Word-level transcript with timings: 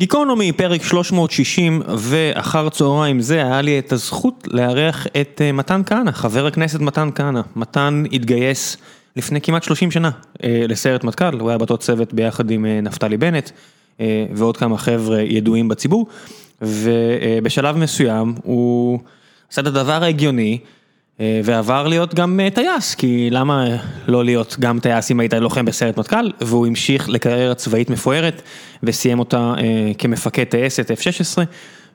גיקונומי, 0.00 0.52
פרק 0.52 0.82
360, 0.82 1.82
ואחר 1.98 2.68
צהריים 2.68 3.20
זה 3.20 3.36
היה 3.36 3.62
לי 3.62 3.78
את 3.78 3.92
הזכות 3.92 4.48
לארח 4.50 5.06
את 5.20 5.40
אה, 5.44 5.52
מתן 5.52 5.82
כהנא, 5.86 6.10
חבר 6.10 6.46
הכנסת 6.46 6.80
מתן 6.80 7.08
כהנא. 7.14 7.40
מתן 7.56 8.04
התגייס 8.12 8.76
לפני 9.16 9.40
כמעט 9.40 9.62
30 9.62 9.90
שנה 9.90 10.10
אה, 10.44 10.64
לסיירת 10.68 11.04
מטכ"ל, 11.04 11.40
הוא 11.40 11.48
היה 11.48 11.58
באותו 11.58 11.78
צוות 11.78 12.14
ביחד 12.14 12.50
עם 12.50 12.66
אה, 12.66 12.80
נפתלי 12.80 13.16
בנט 13.16 13.50
ועוד 14.34 14.56
כמה 14.56 14.78
חבר'ה 14.78 15.20
ידועים 15.20 15.68
בציבור, 15.68 16.06
ובשלב 16.62 17.76
מסוים 17.76 18.34
הוא 18.42 18.98
עשה 19.52 19.60
את 19.60 19.66
הדבר 19.66 20.04
ההגיוני. 20.04 20.58
ועבר 21.20 21.88
להיות 21.88 22.14
גם 22.14 22.40
טייס, 22.54 22.94
כי 22.94 23.28
למה 23.30 23.66
לא 24.08 24.24
להיות 24.24 24.56
גם 24.60 24.80
טייס 24.80 25.10
אם 25.10 25.20
היית 25.20 25.34
לוחם 25.34 25.64
בסיירת 25.64 25.98
מטכ"ל, 25.98 26.30
והוא 26.40 26.66
המשיך 26.66 27.08
לקריירה 27.08 27.54
צבאית 27.54 27.90
מפוארת 27.90 28.42
וסיים 28.82 29.18
אותה 29.18 29.54
כמפקד 29.98 30.44
טייסת 30.44 30.90
F-16, 30.90 31.38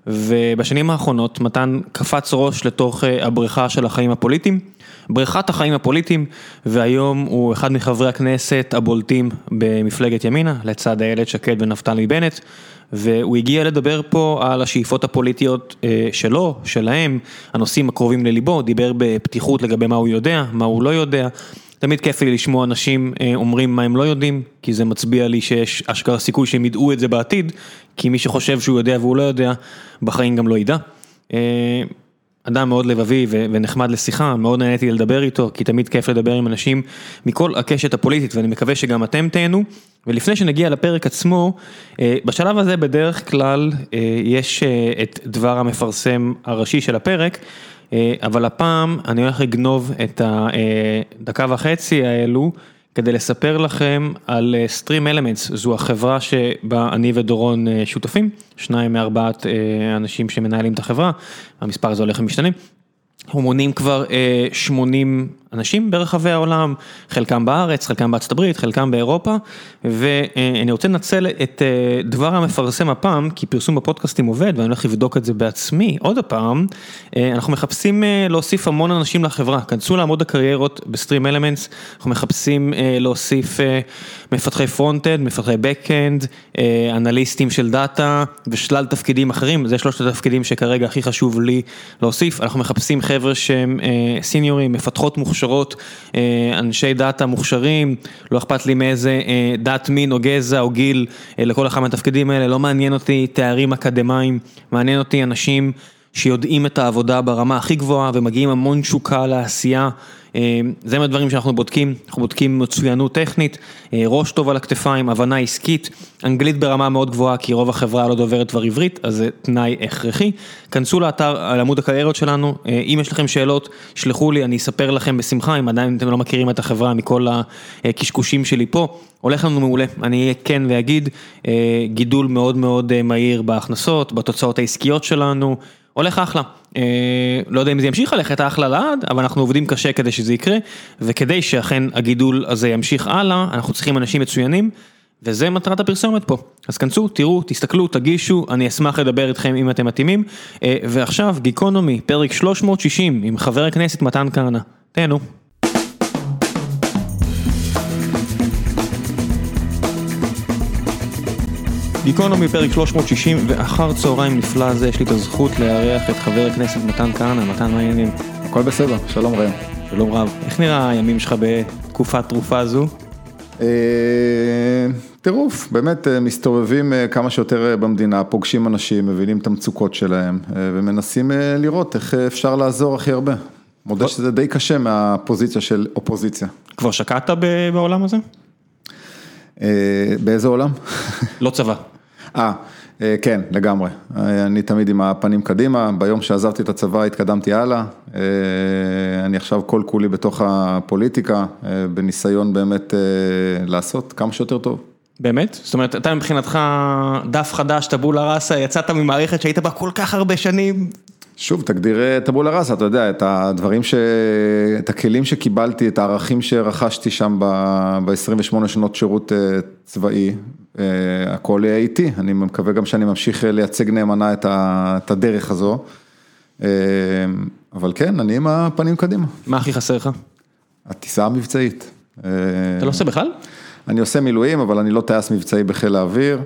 ובשנים 0.07 0.89
האחרונות 0.89 1.39
מתן 1.39 1.79
קפץ 1.91 2.29
ראש 2.33 2.65
לתוך 2.65 3.03
הבריכה 3.21 3.69
של 3.69 3.85
החיים 3.85 4.11
הפוליטיים, 4.11 4.59
בריכת 5.13 5.49
החיים 5.49 5.73
הפוליטיים, 5.73 6.25
והיום 6.65 7.25
הוא 7.29 7.53
אחד 7.53 7.71
מחברי 7.71 8.09
הכנסת 8.09 8.73
הבולטים 8.77 9.29
במפלגת 9.51 10.25
ימינה, 10.25 10.55
לצד 10.63 11.01
איילת 11.01 11.27
שקד 11.27 11.61
ונפתלי 11.61 12.07
בנט. 12.07 12.39
והוא 12.93 13.37
הגיע 13.37 13.63
לדבר 13.63 14.01
פה 14.09 14.39
על 14.43 14.61
השאיפות 14.61 15.03
הפוליטיות 15.03 15.75
שלו, 16.11 16.55
שלהם, 16.63 17.19
הנושאים 17.53 17.89
הקרובים 17.89 18.25
לליבו, 18.25 18.61
דיבר 18.61 18.91
בפתיחות 18.97 19.61
לגבי 19.61 19.87
מה 19.87 19.95
הוא 19.95 20.07
יודע, 20.07 20.45
מה 20.51 20.65
הוא 20.65 20.83
לא 20.83 20.89
יודע. 20.89 21.27
תמיד 21.79 22.01
כיף 22.01 22.21
לי 22.21 22.33
לשמוע 22.33 22.63
אנשים 22.63 23.13
אומרים 23.35 23.75
מה 23.75 23.83
הם 23.83 23.95
לא 23.95 24.03
יודעים, 24.03 24.41
כי 24.61 24.73
זה 24.73 24.85
מצביע 24.85 25.27
לי 25.27 25.41
שיש 25.41 25.83
אשכרה 25.87 26.19
סיכוי 26.19 26.47
שהם 26.47 26.65
ידעו 26.65 26.91
את 26.91 26.99
זה 26.99 27.07
בעתיד, 27.07 27.51
כי 27.97 28.09
מי 28.09 28.19
שחושב 28.19 28.59
שהוא 28.59 28.79
יודע 28.79 28.97
והוא 28.99 29.15
לא 29.15 29.23
יודע, 29.23 29.53
בחיים 30.01 30.35
גם 30.35 30.47
לא 30.47 30.57
ידע. 30.57 30.77
אדם 32.43 32.69
מאוד 32.69 32.85
לבבי 32.85 33.25
ונחמד 33.29 33.91
לשיחה, 33.91 34.35
מאוד 34.35 34.59
נהניתי 34.59 34.91
לדבר 34.91 35.23
איתו, 35.23 35.51
כי 35.53 35.63
תמיד 35.63 35.89
כיף 35.89 36.09
לדבר 36.09 36.33
עם 36.33 36.47
אנשים 36.47 36.81
מכל 37.25 37.55
הקשת 37.55 37.93
הפוליטית, 37.93 38.35
ואני 38.35 38.47
מקווה 38.47 38.75
שגם 38.75 39.03
אתם 39.03 39.29
תהנו. 39.29 39.63
ולפני 40.07 40.35
שנגיע 40.35 40.69
לפרק 40.69 41.05
עצמו, 41.05 41.53
בשלב 42.25 42.57
הזה 42.57 42.77
בדרך 42.77 43.29
כלל 43.31 43.71
יש 44.23 44.63
את 45.01 45.19
דבר 45.25 45.57
המפרסם 45.57 46.33
הראשי 46.45 46.81
של 46.81 46.95
הפרק, 46.95 47.37
אבל 48.21 48.45
הפעם 48.45 48.97
אני 49.07 49.21
הולך 49.21 49.39
לגנוב 49.39 49.91
את 50.03 50.21
הדקה 50.23 51.45
וחצי 51.49 52.05
האלו. 52.05 52.51
כדי 52.95 53.11
לספר 53.11 53.57
לכם 53.57 54.13
על 54.27 54.55
Stream 54.81 55.05
Elements, 55.13 55.55
זו 55.55 55.73
החברה 55.73 56.19
שבה 56.21 56.89
אני 56.91 57.11
ודורון 57.15 57.67
שותפים, 57.85 58.29
שניים 58.57 58.93
מארבעת 58.93 59.45
האנשים 59.93 60.29
שמנהלים 60.29 60.73
את 60.73 60.79
החברה, 60.79 61.11
המספר 61.61 61.91
הזה 61.91 62.03
הולך 62.03 62.19
ומשתנה. 62.19 62.49
אנחנו 63.25 63.41
מונים 63.41 63.73
כבר 63.73 64.05
80 64.51 65.29
אנשים 65.53 65.91
ברחבי 65.91 66.29
העולם, 66.29 66.73
חלקם 67.09 67.45
בארץ, 67.45 67.87
חלקם 67.87 68.11
בארצות 68.11 68.31
הברית, 68.31 68.57
חלקם 68.57 68.91
באירופה, 68.91 69.35
ואני 69.83 70.71
רוצה 70.71 70.87
לנצל 70.87 71.27
את 71.27 71.61
דבר 72.03 72.35
המפרסם 72.35 72.89
הפעם, 72.89 73.29
כי 73.29 73.45
פרסום 73.45 73.75
בפודקאסטים 73.75 74.25
עובד 74.25 74.53
ואני 74.55 74.63
הולך 74.65 74.85
לבדוק 74.85 75.17
את 75.17 75.25
זה 75.25 75.33
בעצמי. 75.33 75.97
עוד 76.01 76.17
הפעם, 76.17 76.65
אנחנו 77.17 77.53
מחפשים 77.53 78.03
להוסיף 78.29 78.67
המון 78.67 78.91
אנשים 78.91 79.23
לחברה, 79.23 79.61
כנסו 79.61 79.97
לעמוד 79.97 80.21
הקריירות 80.21 80.81
בסטרים 80.87 81.27
אלמנטס, 81.27 81.69
אנחנו 81.97 82.11
מחפשים 82.11 82.73
להוסיף 82.99 83.59
מפתחי 84.31 84.67
front-end, 84.67 85.19
מפתחי 85.19 85.57
back-end, 85.61 86.27
אנליסטים 86.95 87.49
של 87.49 87.69
data 87.69 88.23
ושלל 88.47 88.85
תפקידים 88.85 89.29
אחרים, 89.29 89.67
זה 89.67 89.77
שלושת 89.77 90.01
התפקידים 90.01 90.43
שכרגע 90.43 90.85
הכי 90.85 91.03
חשוב 91.03 91.41
לי 91.41 91.61
להוסיף, 92.01 92.41
אנחנו 92.41 92.59
מחפשים 92.59 93.01
חבר'ה 93.01 93.35
שהם 93.35 93.79
סיניורים, 94.21 94.71
מפתחות 94.71 95.17
מוכשרות. 95.17 95.40
מוכשרות, 95.43 95.75
אנשי 96.59 96.93
data 96.93 97.25
מוכשרים, 97.25 97.95
לא 98.31 98.37
אכפת 98.37 98.65
לי 98.65 98.73
מאיזה 98.73 99.21
דת, 99.59 99.89
מין 99.89 100.11
או 100.11 100.17
גזע 100.21 100.59
או 100.59 100.69
גיל 100.69 101.05
לכל 101.37 101.67
אחד 101.67 101.81
מהתפקידים 101.81 102.29
האלה, 102.29 102.47
לא 102.47 102.59
מעניין 102.59 102.93
אותי 102.93 103.27
תארים 103.27 103.73
אקדמיים, 103.73 104.39
מעניין 104.71 104.99
אותי 104.99 105.23
אנשים 105.23 105.71
שיודעים 106.13 106.65
את 106.65 106.77
העבודה 106.77 107.21
ברמה 107.21 107.57
הכי 107.57 107.75
גבוהה 107.75 108.11
ומגיעים 108.13 108.49
המון 108.49 108.81
תשוקה 108.81 109.27
לעשייה. 109.27 109.89
זה 110.83 110.99
מהדברים 110.99 111.29
שאנחנו 111.29 111.55
בודקים, 111.55 111.95
אנחנו 112.07 112.21
בודקים 112.21 112.59
מצוינות 112.59 113.13
טכנית, 113.13 113.57
ראש 113.93 114.31
טוב 114.31 114.49
על 114.49 114.55
הכתפיים, 114.55 115.09
הבנה 115.09 115.37
עסקית, 115.37 115.89
אנגלית 116.23 116.59
ברמה 116.59 116.89
מאוד 116.89 117.11
גבוהה 117.11 117.37
כי 117.37 117.53
רוב 117.53 117.69
החברה 117.69 118.07
לא 118.07 118.15
דוברת 118.15 118.51
כבר 118.51 118.61
עברית, 118.61 118.99
אז 119.03 119.15
זה 119.15 119.29
תנאי 119.41 119.75
הכרחי. 119.81 120.31
כנסו 120.71 120.99
לאתר, 120.99 121.37
על 121.37 121.59
עמוד 121.59 121.79
הקריירות 121.79 122.15
שלנו, 122.15 122.55
אם 122.65 122.97
יש 123.01 123.11
לכם 123.11 123.27
שאלות, 123.27 123.69
שלחו 123.95 124.31
לי, 124.31 124.43
אני 124.43 124.57
אספר 124.57 124.91
לכם 124.91 125.17
בשמחה, 125.17 125.59
אם 125.59 125.67
עדיין 125.67 125.97
אתם 125.97 126.09
לא 126.09 126.17
מכירים 126.17 126.49
את 126.49 126.59
החברה 126.59 126.93
מכל 126.93 127.27
הקשקושים 127.83 128.45
שלי 128.45 128.65
פה, 128.65 128.97
הולך 129.21 129.45
לנו 129.45 129.59
מעולה, 129.59 129.85
אני 130.03 130.21
אהיה 130.21 130.33
כן 130.43 130.63
ואגיד, 130.69 131.09
גידול 131.85 132.27
מאוד 132.27 132.57
מאוד 132.57 133.01
מהיר 133.01 133.41
בהכנסות, 133.41 134.13
בתוצאות 134.13 134.59
העסקיות 134.59 135.03
שלנו. 135.03 135.57
הולך 135.93 136.19
אחלה, 136.19 136.41
לא 137.47 137.59
יודע 137.59 137.71
אם 137.71 137.79
זה 137.79 137.87
ימשיך 137.87 138.13
ללכת 138.13 138.41
אחלה 138.41 138.67
לעד, 138.67 139.05
אבל 139.09 139.23
אנחנו 139.23 139.41
עובדים 139.41 139.65
קשה 139.65 139.93
כדי 139.93 140.11
שזה 140.11 140.33
יקרה, 140.33 140.57
וכדי 141.01 141.41
שאכן 141.41 141.83
הגידול 141.93 142.45
הזה 142.47 142.69
ימשיך 142.69 143.07
הלאה, 143.07 143.47
אנחנו 143.53 143.73
צריכים 143.73 143.97
אנשים 143.97 144.21
מצוינים, 144.21 144.69
וזה 145.23 145.49
מטרת 145.49 145.79
הפרסומת 145.79 146.23
פה. 146.23 146.37
אז 146.67 146.77
כנסו, 146.77 147.07
תראו, 147.07 147.41
תסתכלו, 147.47 147.87
תגישו, 147.87 148.45
אני 148.49 148.67
אשמח 148.67 148.99
לדבר 148.99 149.29
איתכם 149.29 149.55
אם 149.55 149.69
אתם 149.69 149.85
מתאימים. 149.85 150.23
ועכשיו, 150.63 151.35
גיקונומי, 151.41 152.01
פרק 152.05 152.31
360, 152.33 153.21
עם 153.23 153.37
חבר 153.37 153.65
הכנסת 153.65 154.01
מתן 154.01 154.27
כהנא. 154.33 154.59
תהנו. 154.91 155.19
גיקונומי 162.03 162.47
פרק 162.47 162.71
360 162.71 163.37
ואחר 163.47 163.93
צהריים 163.93 164.37
נפלא 164.37 164.73
זה 164.73 164.87
יש 164.87 164.99
לי 164.99 165.05
את 165.05 165.11
הזכות 165.11 165.59
לארח 165.59 166.09
את 166.09 166.15
חבר 166.15 166.47
הכנסת 166.51 166.79
מתן 166.85 167.13
כהנא, 167.13 167.53
מתן 167.53 167.71
מה 167.71 167.77
העניינים? 167.77 168.09
הכל 168.43 168.61
בסדר, 168.61 168.97
שלום 169.07 169.35
ראם. 169.35 169.51
שלום 169.89 170.13
רב, 170.13 170.29
איך 170.45 170.59
נראה 170.59 170.89
הימים 170.89 171.19
שלך 171.19 171.35
בתקופת 171.39 172.29
תרופה 172.29 172.65
זו? 172.65 172.87
טירוף, 175.21 175.67
באמת 175.71 176.07
מסתובבים 176.07 176.93
כמה 177.11 177.29
שיותר 177.29 177.75
במדינה, 177.79 178.23
פוגשים 178.23 178.67
אנשים, 178.67 179.05
מבינים 179.05 179.37
את 179.37 179.47
המצוקות 179.47 179.93
שלהם 179.93 180.39
ומנסים 180.55 181.31
לראות 181.57 181.95
איך 181.95 182.13
אפשר 182.13 182.55
לעזור 182.55 182.95
הכי 182.95 183.11
הרבה. 183.11 183.33
מודה 183.85 184.07
שזה 184.07 184.31
די 184.31 184.47
קשה 184.47 184.77
מהפוזיציה 184.77 185.61
של 185.61 185.87
אופוזיציה. 185.95 186.47
כבר 186.77 186.91
שקעת 186.91 187.29
בעולם 187.73 188.03
הזה? 188.03 188.17
באיזה 190.23 190.47
עולם? 190.47 190.69
לא 191.41 191.49
צבא. 191.49 191.75
אה, 192.35 192.53
כן, 193.21 193.41
לגמרי. 193.51 193.89
אני 194.15 194.61
תמיד 194.61 194.89
עם 194.89 195.01
הפנים 195.01 195.41
קדימה, 195.41 195.91
ביום 195.91 196.21
שעזבתי 196.21 196.61
את 196.61 196.69
הצבא 196.69 197.03
התקדמתי 197.03 197.53
הלאה. 197.53 197.83
אני 199.25 199.37
עכשיו 199.37 199.67
כל 199.67 199.83
כולי 199.85 200.07
בתוך 200.07 200.41
הפוליטיקה, 200.45 201.45
בניסיון 201.93 202.53
באמת 202.53 202.93
לעשות 203.67 204.13
כמה 204.13 204.33
שיותר 204.33 204.57
טוב. 204.57 204.81
באמת? 205.19 205.59
זאת 205.63 205.73
אומרת, 205.73 205.95
אתה 205.95 206.15
מבחינתך 206.15 206.59
דף 207.29 207.53
חדש, 207.53 207.87
טבולה 207.87 208.33
ראסה, 208.33 208.59
יצאת 208.59 208.89
ממערכת 208.89 209.41
שהיית 209.41 209.59
בה 209.59 209.69
כל 209.69 209.89
כך 209.95 210.13
הרבה 210.13 210.37
שנים? 210.37 210.89
שוב, 211.41 211.61
תגדיר 211.61 212.19
טבולה 212.19 212.51
ראסה, 212.59 212.73
אתה 212.73 212.85
יודע, 212.85 213.09
את 213.09 213.23
הדברים 213.25 213.83
ש... 213.83 213.93
את 214.79 214.89
הכלים 214.89 215.25
שקיבלתי, 215.25 215.87
את 215.87 215.97
הערכים 215.97 216.41
שרכשתי 216.41 217.11
שם 217.11 217.37
ב-28 217.39 218.67
שנות 218.67 218.95
שירות 218.95 219.31
צבאי, 219.85 220.35
הכל 221.27 221.61
יהיה 221.65 221.77
איתי, 221.77 222.11
אני 222.17 222.33
מקווה 222.33 222.73
גם 222.73 222.85
שאני 222.85 223.05
ממשיך 223.05 223.43
לייצג 223.43 223.89
נאמנה 223.89 224.33
את 224.43 225.11
הדרך 225.11 225.51
הזו, 225.51 225.83
אבל 227.73 227.91
כן, 227.95 228.19
אני 228.19 228.35
עם 228.35 228.47
הפנים 228.47 228.95
קדימה. 228.95 229.25
מה 229.47 229.57
הכי 229.57 229.73
חסר 229.73 229.95
לך? 229.95 230.09
הטיסה 230.85 231.25
המבצעית. 231.25 231.91
אתה 232.19 232.27
לא 232.81 232.89
עושה 232.89 233.03
בכלל? 233.03 233.31
אני 233.87 233.99
עושה 233.99 234.21
מילואים, 234.21 234.59
אבל 234.59 234.77
אני 234.77 234.91
לא 234.91 235.01
טייס 235.01 235.31
מבצעי 235.31 235.63
בחיל 235.63 235.95
האוויר. 235.95 236.41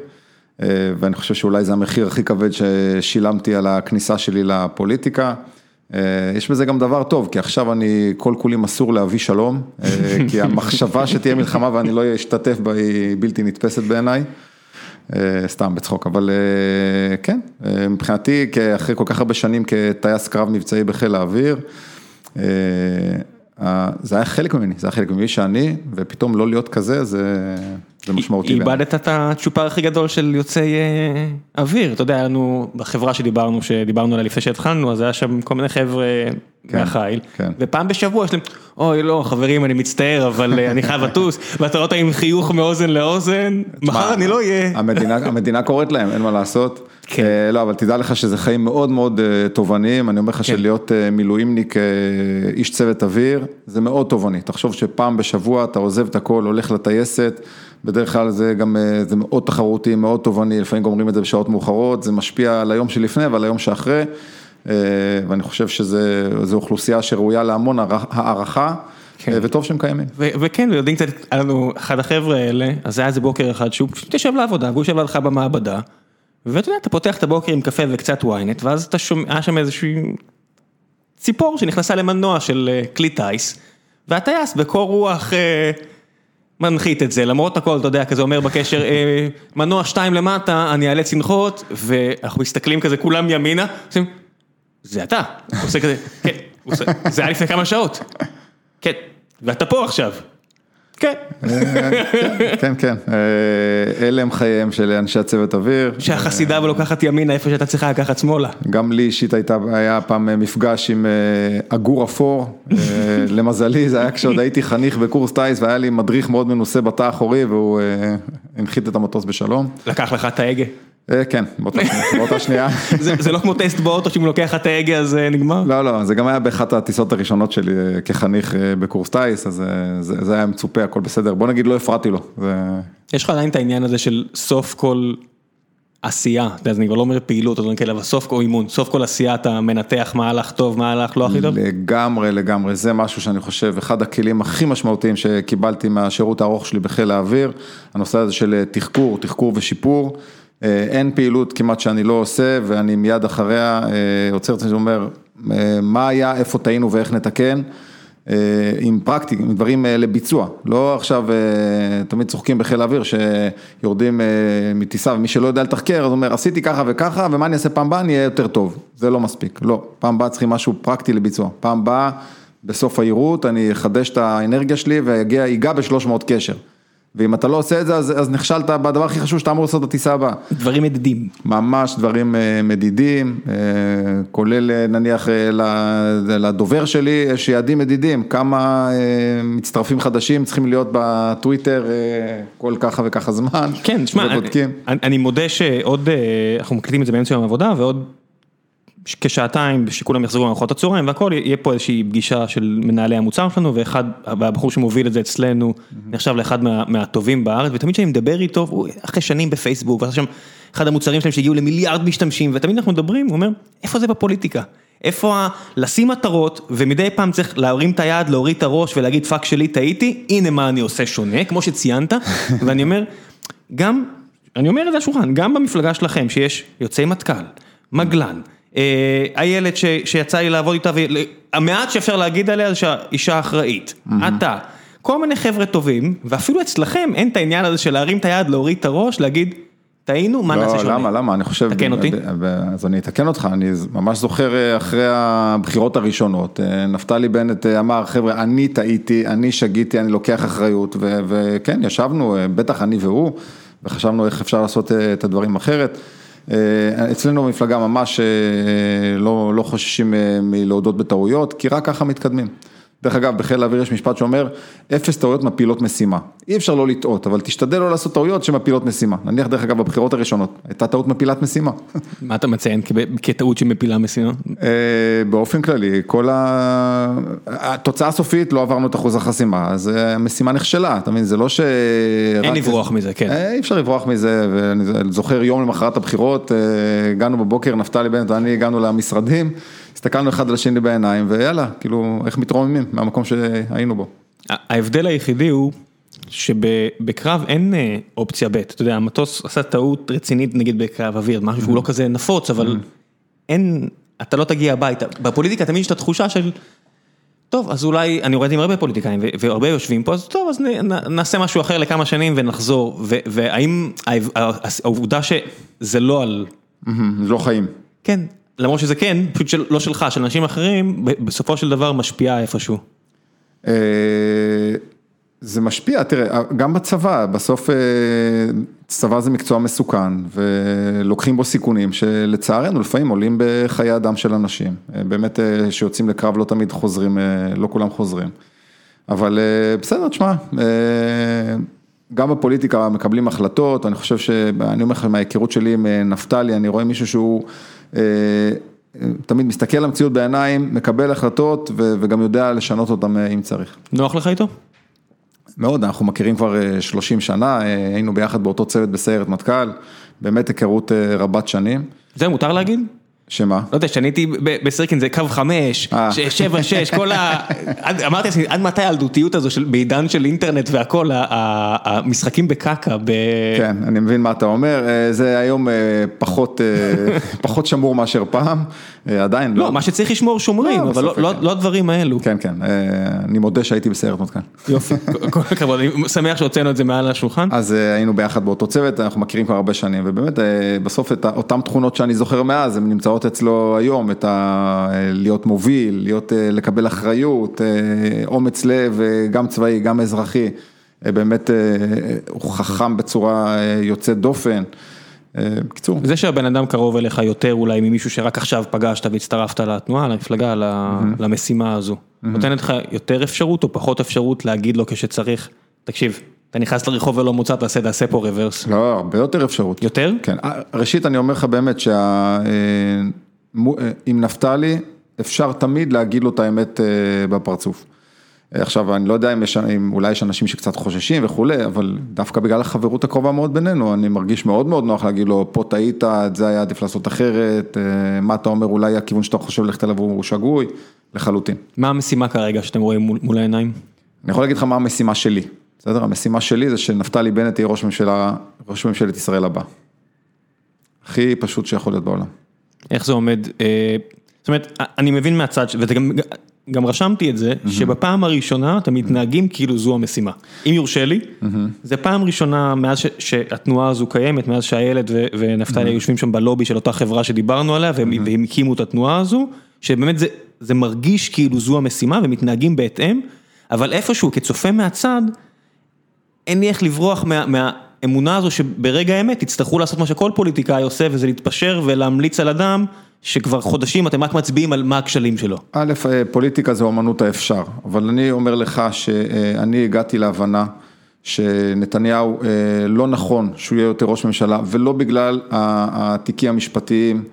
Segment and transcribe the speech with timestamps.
[0.59, 5.33] ואני חושב שאולי זה המחיר הכי כבד ששילמתי על הכניסה שלי לפוליטיקה.
[6.35, 9.61] יש בזה גם דבר טוב, כי עכשיו אני כל כולי מסור להביא שלום,
[10.29, 14.23] כי המחשבה שתהיה מלחמה ואני לא אשתתף בה היא בלתי נתפסת בעיניי.
[15.47, 16.29] סתם בצחוק, אבל
[17.23, 17.39] כן,
[17.89, 21.57] מבחינתי, אחרי כל כך הרבה שנים כטייס קרב מבצעי בחיל האוויר,
[24.03, 27.55] זה היה חלק ממני, זה היה חלק ממי שאני, ופתאום לא להיות כזה, זה...
[28.05, 28.53] זה משמעותי.
[28.53, 30.73] איבדת את הצ'ופר הכי גדול של יוצאי
[31.57, 35.69] אוויר, אתה יודע, לנו בחברה שדיברנו, שדיברנו עליה לפני שהתחלנו, אז היה שם כל מיני
[35.69, 36.05] חבר'ה
[36.73, 37.19] מהחיל,
[37.59, 38.41] ופעם בשבוע יש להם,
[38.77, 42.89] אוי לא חברים אני מצטער אבל אני חייב לטוס, ואתה רואה אותם עם חיוך מאוזן
[42.89, 44.71] לאוזן, מחר אני לא אהיה.
[45.25, 46.87] המדינה קוראת להם, אין מה לעשות.
[47.53, 49.19] לא, אבל תדע לך שזה חיים מאוד מאוד
[49.53, 51.75] תובעניים, אני אומר לך שלהיות מילואימניק,
[52.55, 57.41] איש צוות אוויר, זה מאוד תובעני, תחשוב שפעם בשבוע אתה עוזב את הכל, הולך לטייסת,
[57.85, 58.75] בדרך כלל זה גם,
[59.07, 62.89] זה מאוד תחרותי, מאוד תובעני, לפעמים גומרים את זה בשעות מאוחרות, זה משפיע על היום
[62.89, 64.03] שלפני ועל היום שאחרי,
[65.27, 67.79] ואני חושב שזו אוכלוסייה שראויה להמון
[68.09, 68.75] הערכה.
[69.27, 70.05] וטוב שהם קיימים.
[70.17, 74.13] וכן, ויודעים קצת, היה לנו אחד החבר'ה האלה, אז היה איזה בוקר אחד שהוא פשוט
[74.13, 75.79] יושב לעבודה, והוא יושב לידך במעבדה,
[76.45, 79.95] ואתה יודע, אתה פותח את הבוקר עם קפה וקצת ynet, ואז אתה שומע, שם איזושהי
[81.17, 83.59] ציפור שנכנסה למנוע של כלי טייס,
[84.07, 85.33] והטייס בקור רוח
[86.59, 88.83] מנחית את זה, למרות הכל, אתה יודע, כזה אומר בקשר,
[89.55, 94.05] מנוע שתיים למטה, אני אאלץ לנחות, ואנחנו מסתכלים כזה כולם ימינה, עושים,
[94.83, 95.21] זה אתה,
[95.61, 96.35] עושה כזה, כן,
[97.09, 97.99] זה היה לפני כמה שעות,
[98.81, 98.91] כן,
[99.41, 100.13] ואתה פה עכשיו.
[100.97, 101.13] כן.
[102.59, 102.95] כן, כן,
[104.01, 105.93] אלה הם חייהם של אנשי הצוות אוויר.
[105.99, 108.49] שהחסידה ולוקחת ימינה איפה שאתה צריכה לקחת שמאלה.
[108.69, 109.33] גם לי אישית
[109.73, 111.05] היה פעם מפגש עם
[111.69, 112.59] עגור אפור,
[113.37, 117.45] למזלי זה היה כשעוד הייתי חניך בקורס טייס והיה לי מדריך מאוד מנוסה בתא האחורי
[117.45, 117.81] והוא
[118.57, 119.69] הנחית את המטוס בשלום.
[119.87, 120.65] לקח לך את ההגה?
[121.29, 121.45] כן,
[122.17, 122.67] באותה שנייה.
[123.19, 125.63] זה לא כמו טסט באוטו שאם לוקח לך את ההגה אז נגמר?
[125.63, 127.73] לא, לא, זה גם היה באחת הטיסות הראשונות שלי
[128.05, 129.63] כחניך בקורס טייס, אז
[130.01, 132.19] זה היה מצופה, הכל בסדר, בוא נגיד לא הפרעתי לו.
[133.13, 135.13] יש לך עדיין את העניין הזה של סוף כל
[136.01, 140.11] עשייה, אני כבר לא אומר פעילות, אבל סוף כל אימון, סוף כל עשייה אתה מנתח
[140.15, 141.57] מה הלך טוב, מה הלך לא הכי טוב?
[141.57, 147.11] לגמרי, לגמרי, זה משהו שאני חושב, אחד הכלים הכי משמעותיים שקיבלתי מהשירות הארוך שלי בחיל
[147.11, 147.51] האוויר,
[147.93, 150.17] הנושא הזה של תחקור, תחקור ושיפור.
[150.61, 153.81] אין פעילות כמעט שאני לא עושה ואני מיד אחריה
[154.31, 155.07] עוצר את זה שאומר
[155.81, 157.61] מה היה, איפה טעינו ואיך נתקן,
[158.79, 161.25] עם פרקטי, עם דברים לביצוע, לא עכשיו
[162.07, 164.21] תמיד צוחקים בחיל האוויר שיורדים
[164.75, 167.99] מטיסה ומי שלא יודע לתחקר אז אומר עשיתי ככה וככה ומה אני אעשה פעם באה
[167.99, 171.83] אני אהיה יותר טוב, זה לא מספיק, לא, פעם באה צריכים משהו פרקטי לביצוע, פעם
[171.83, 172.11] באה
[172.63, 176.53] בסוף העירות אני אחדש את האנרגיה שלי ואגע ב-300 קשר.
[177.17, 180.13] ואם אתה לא עושה את זה, אז נכשלת בדבר הכי חשוב שאתה אמור לעשות בטיסה
[180.13, 180.33] הבאה.
[180.51, 181.27] דברים מדידים.
[181.45, 183.39] ממש דברים מדידים,
[184.31, 185.27] כולל נניח
[186.27, 188.89] לדובר שלי, יש יעדים מדידים, כמה
[189.43, 191.85] מצטרפים חדשים צריכים להיות בטוויטר
[192.57, 193.69] כל ככה וככה זמן.
[193.83, 194.27] כן, שמע,
[194.87, 196.09] אני מודה שעוד,
[196.59, 198.05] אנחנו מקליטים את זה באמצע יום העבודה, ועוד
[199.05, 204.03] כשעתיים שכולם יחזרו לארוחות הצהריים והכל, יהיה פה איזושהי פגישה של מנהלי המוצר שלנו, ואחד,
[204.39, 205.73] והבחור שמוביל את זה אצלנו,
[206.07, 210.31] נחשב לאחד מהטובים בארץ, ותמיד כשאני מדבר איתו, הוא אחרי שנים בפייסבוק, ועכשיו שם
[210.75, 213.49] אחד המוצרים שלהם שהגיעו למיליארד משתמשים, ותמיד אנחנו מדברים, הוא אומר,
[213.83, 214.61] איפה זה בפוליטיקה?
[215.03, 215.47] איפה
[215.77, 220.23] לשים מטרות, ומדי פעם צריך להרים את היד, להוריד את הראש ולהגיד פאק שלי, טעיתי,
[220.29, 222.13] הנה מה אני עושה שונה, כמו שציינת,
[222.65, 223.03] ואני אומר,
[223.75, 224.03] גם,
[224.55, 227.33] אני אומר את זה לשולחן, גם במפלגה שלכם, שיש יוצאי מטכ"ל,
[227.91, 228.41] מגלן,
[229.37, 230.91] איילת שיצא לי לעבוד איתה,
[231.53, 233.93] והמעט שאפשר להגיד עליה זה שהאישה אחראית,
[234.27, 234.57] אתה,
[235.01, 238.77] כל מיני חבר'ה טובים, ואפילו אצלכם אין את העניין הזה של להרים את היד, להוריד
[238.79, 239.55] את הראש, להגיד,
[240.05, 240.89] טעינו, מה נעשה שונה?
[240.89, 242.11] לא, למה, למה, אני חושב, תקן אותי.
[242.73, 248.67] אז אני אתקן אותך, אני ממש זוכר אחרי הבחירות הראשונות, נפתלי בנט אמר, חבר'ה, אני
[248.67, 253.31] טעיתי, אני שגיתי, אני לוקח אחריות, וכן, ישבנו, בטח אני והוא,
[253.83, 255.97] וחשבנו איך אפשר לעשות את הדברים אחרת.
[257.11, 258.19] אצלנו במפלגה ממש
[259.17, 262.47] לא לא חוששים מלהודות בטעויות, כי רק ככה מתקדמים.
[263.05, 264.47] דרך אגב, בחיל האוויר יש משפט שאומר,
[264.95, 266.17] אפס טעויות מפילות משימה.
[266.47, 269.15] אי אפשר לא לטעות, אבל תשתדל לא לעשות טעויות שמפילות משימה.
[269.25, 271.71] נניח דרך אגב בבחירות הראשונות, הייתה טעות מפילת משימה.
[272.21, 272.81] מה אתה מציין
[273.21, 274.31] כטעות שמפילה משימה?
[275.29, 276.27] באופן כללי, כל
[277.47, 281.59] התוצאה הסופית לא עברנו את אחוז החסימה, אז המשימה נכשלה, אתה מבין, זה לא ש...
[282.43, 283.31] אין לברוח מזה, כן.
[283.31, 286.51] אי אפשר לברוח מזה, ואני זוכר יום למחרת הבחירות,
[287.11, 289.49] הגענו בבוקר, נפתלי בנט ואני הגענו למשרדים.
[289.95, 294.07] הסתכלנו אחד על השני בעיניים ויאללה, כאילו איך מתרוממים מהמקום שהיינו בו.
[294.49, 295.71] ההבדל היחידי הוא
[296.29, 297.73] שבקרב אין
[298.17, 302.07] אופציה ב', אתה יודע, המטוס עשה טעות רצינית נגיד בקרב אוויר, משהו שהוא לא כזה
[302.07, 302.77] נפוץ, אבל
[303.49, 303.89] אין,
[304.21, 306.51] אתה לא תגיע הביתה, בפוליטיקה תמיד יש את התחושה של,
[307.49, 310.59] טוב, אז אולי, אני רואה עם הרבה פוליטיקאים והרבה יושבים פה, אז טוב, אז
[311.09, 313.91] נעשה משהו אחר לכמה שנים ונחזור, והאם
[314.83, 316.45] העובדה שזה לא על...
[317.23, 317.65] זה לא חיים.
[318.03, 318.19] כן.
[318.59, 322.77] למרות שזה כן, פשוט לא שלך, של אנשים אחרים, בסופו של דבר משפיעה איפשהו.
[325.41, 327.75] זה משפיע, תראה, גם בצבא, בסוף אה,
[328.87, 335.03] צבא זה מקצוע מסוכן ולוקחים בו סיכונים שלצערנו לפעמים עולים בחיי אדם של אנשים, אה,
[335.03, 337.17] באמת אה, שיוצאים לקרב לא תמיד חוזרים,
[337.55, 338.29] לא כולם חוזרים,
[339.09, 339.39] אבל
[339.81, 340.33] בסדר, תשמע,
[342.13, 346.83] גם בפוליטיקה מקבלים החלטות, אני חושב שאני אומר לך מההיכרות שלי עם נפתלי, אני רואה
[346.83, 347.43] מישהו שהוא
[349.25, 353.77] תמיד מסתכל על המציאות בעיניים, מקבל החלטות וגם יודע לשנות אותם אם צריך.
[353.93, 354.47] נוח לך איתו?
[355.57, 359.71] מאוד, אנחנו מכירים כבר 30 אה, שנה, אה, היינו ביחד באותו צוות בסיירת מטכ"ל,
[360.21, 361.83] באמת היכרות אה, רבת שנים.
[362.15, 362.79] זה מותר להגיד?
[363.27, 363.61] שמה?
[363.71, 364.27] לא יודע, כשאני הייתי
[364.63, 365.89] בסירקין זה קו חמש,
[366.29, 367.39] שבע, שש, כל ה...
[368.07, 373.11] אמרתי לעצמי, עד מתי הילדותיות הזו בעידן של אינטרנט והכל, המשחקים בקקה, ב...
[373.57, 375.67] כן, אני מבין מה אתה אומר, זה היום
[377.41, 378.63] פחות שמור מאשר פעם,
[379.05, 379.65] עדיין לא.
[379.65, 381.45] לא, מה שצריך לשמור שומרים, לא, אבל לא, לא, כן.
[381.45, 382.19] לא הדברים האלו.
[382.19, 382.53] כן, כן,
[383.29, 384.39] אני מודה שהייתי בסיירת מטכ"ל.
[384.67, 384.93] יופי,
[385.31, 387.49] כל הכבוד, אני שמח שהוצאנו את זה מעל השולחן.
[387.51, 390.39] אז היינו ביחד באותו צוות, אנחנו מכירים כבר הרבה שנים, ובאמת,
[390.83, 394.89] בסוף אותן תכונות שאני זוכר מאז, הן נמצאות אצלו היום, את ה...
[395.13, 400.49] להיות מוביל, להיות, אה, לקבל אחריות, אה, אומץ לב, אה, גם צבאי, גם אזרחי,
[401.01, 401.49] באמת
[402.29, 404.63] הוא חכם בצורה יוצאת דופן.
[405.37, 405.99] בקיצור.
[406.03, 410.55] זה שהבן אדם קרוב אליך יותר אולי ממישהו שרק עכשיו פגשת והצטרפת לתנועה, למפלגה.
[411.19, 411.95] למשימה הזו.
[412.23, 415.49] נותנת לך יותר אפשרות או פחות אפשרות להגיד לו כשצריך,
[415.83, 416.19] תקשיב,
[416.55, 418.67] אתה נכנס לרחוב ולא מוצא, תעשה, תעשה פה רוורס.
[418.67, 419.83] לא, הרבה יותר אפשרות.
[419.83, 420.13] יותר?
[420.23, 420.35] כן,
[420.73, 422.45] ראשית אני אומר לך באמת שעם
[423.55, 424.77] אה, אה, נפתלי
[425.19, 427.85] אפשר תמיד להגיד לו את האמת אה, בפרצוף.
[428.51, 432.41] עכשיו, אני לא יודע אם, יש, אם אולי יש אנשים שקצת חוששים וכולי, אבל דווקא
[432.41, 436.35] בגלל החברות הקרובה מאוד בינינו, אני מרגיש מאוד מאוד נוח להגיד לו, פה טעית, את
[436.35, 437.77] זה היה עדיף לעשות אחרת,
[438.21, 440.65] מה אתה אומר, אולי הכיוון שאתה חושב ללכת אליו הוא שגוי,
[441.15, 441.55] לחלוטין.
[441.77, 443.71] מה המשימה כרגע שאתם רואים מול, מול העיניים?
[444.23, 445.41] אני יכול להגיד לך מה המשימה שלי.
[445.79, 446.03] בסדר?
[446.03, 448.35] המשימה שלי זה שנפתלי בנט יהיה ראש ממשלה,
[448.67, 449.61] ראש ממשלת ישראל הבא.
[451.05, 452.25] הכי פשוט שיכול להיות בעולם.
[452.91, 453.47] איך זה עומד?
[453.61, 453.95] אה,
[454.39, 456.23] זאת אומרת, אני מבין מהצד, וגם גם
[456.73, 457.71] רשמתי את זה, mm-hmm.
[457.71, 460.31] שבפעם הראשונה אתם מתנהגים כאילו זו המשימה.
[460.65, 461.45] אם יורשה לי, mm-hmm.
[461.83, 465.93] זה פעם ראשונה מאז ש, שהתנועה הזו קיימת, מאז שהילד ו, ונפתלי mm-hmm.
[465.93, 468.21] יושבים שם בלובי של אותה חברה שדיברנו עליה, והם, mm-hmm.
[468.25, 469.47] והם הקימו את התנועה הזו,
[469.81, 470.27] שבאמת זה,
[470.59, 473.21] זה מרגיש כאילו זו המשימה ומתנהגים בהתאם,
[473.71, 475.21] אבל איפשהו כצופה מהצד,
[476.47, 481.07] אין לי איך לברוח מה, מהאמונה הזו שברגע האמת יצטרכו לעשות מה שכל פוליטיקאי עושה
[481.11, 482.85] וזה להתפשר ולהמליץ על אדם
[483.25, 485.57] שכבר חודשים אתם רק מצביעים על מה הכשלים שלו.
[485.71, 490.65] א', אה, פוליטיקה זה אומנות האפשר, אבל אני אומר לך שאני הגעתי להבנה
[491.23, 497.23] שנתניהו אה, לא נכון שהוא יהיה יותר ראש ממשלה ולא בגלל התיקים המשפטיים,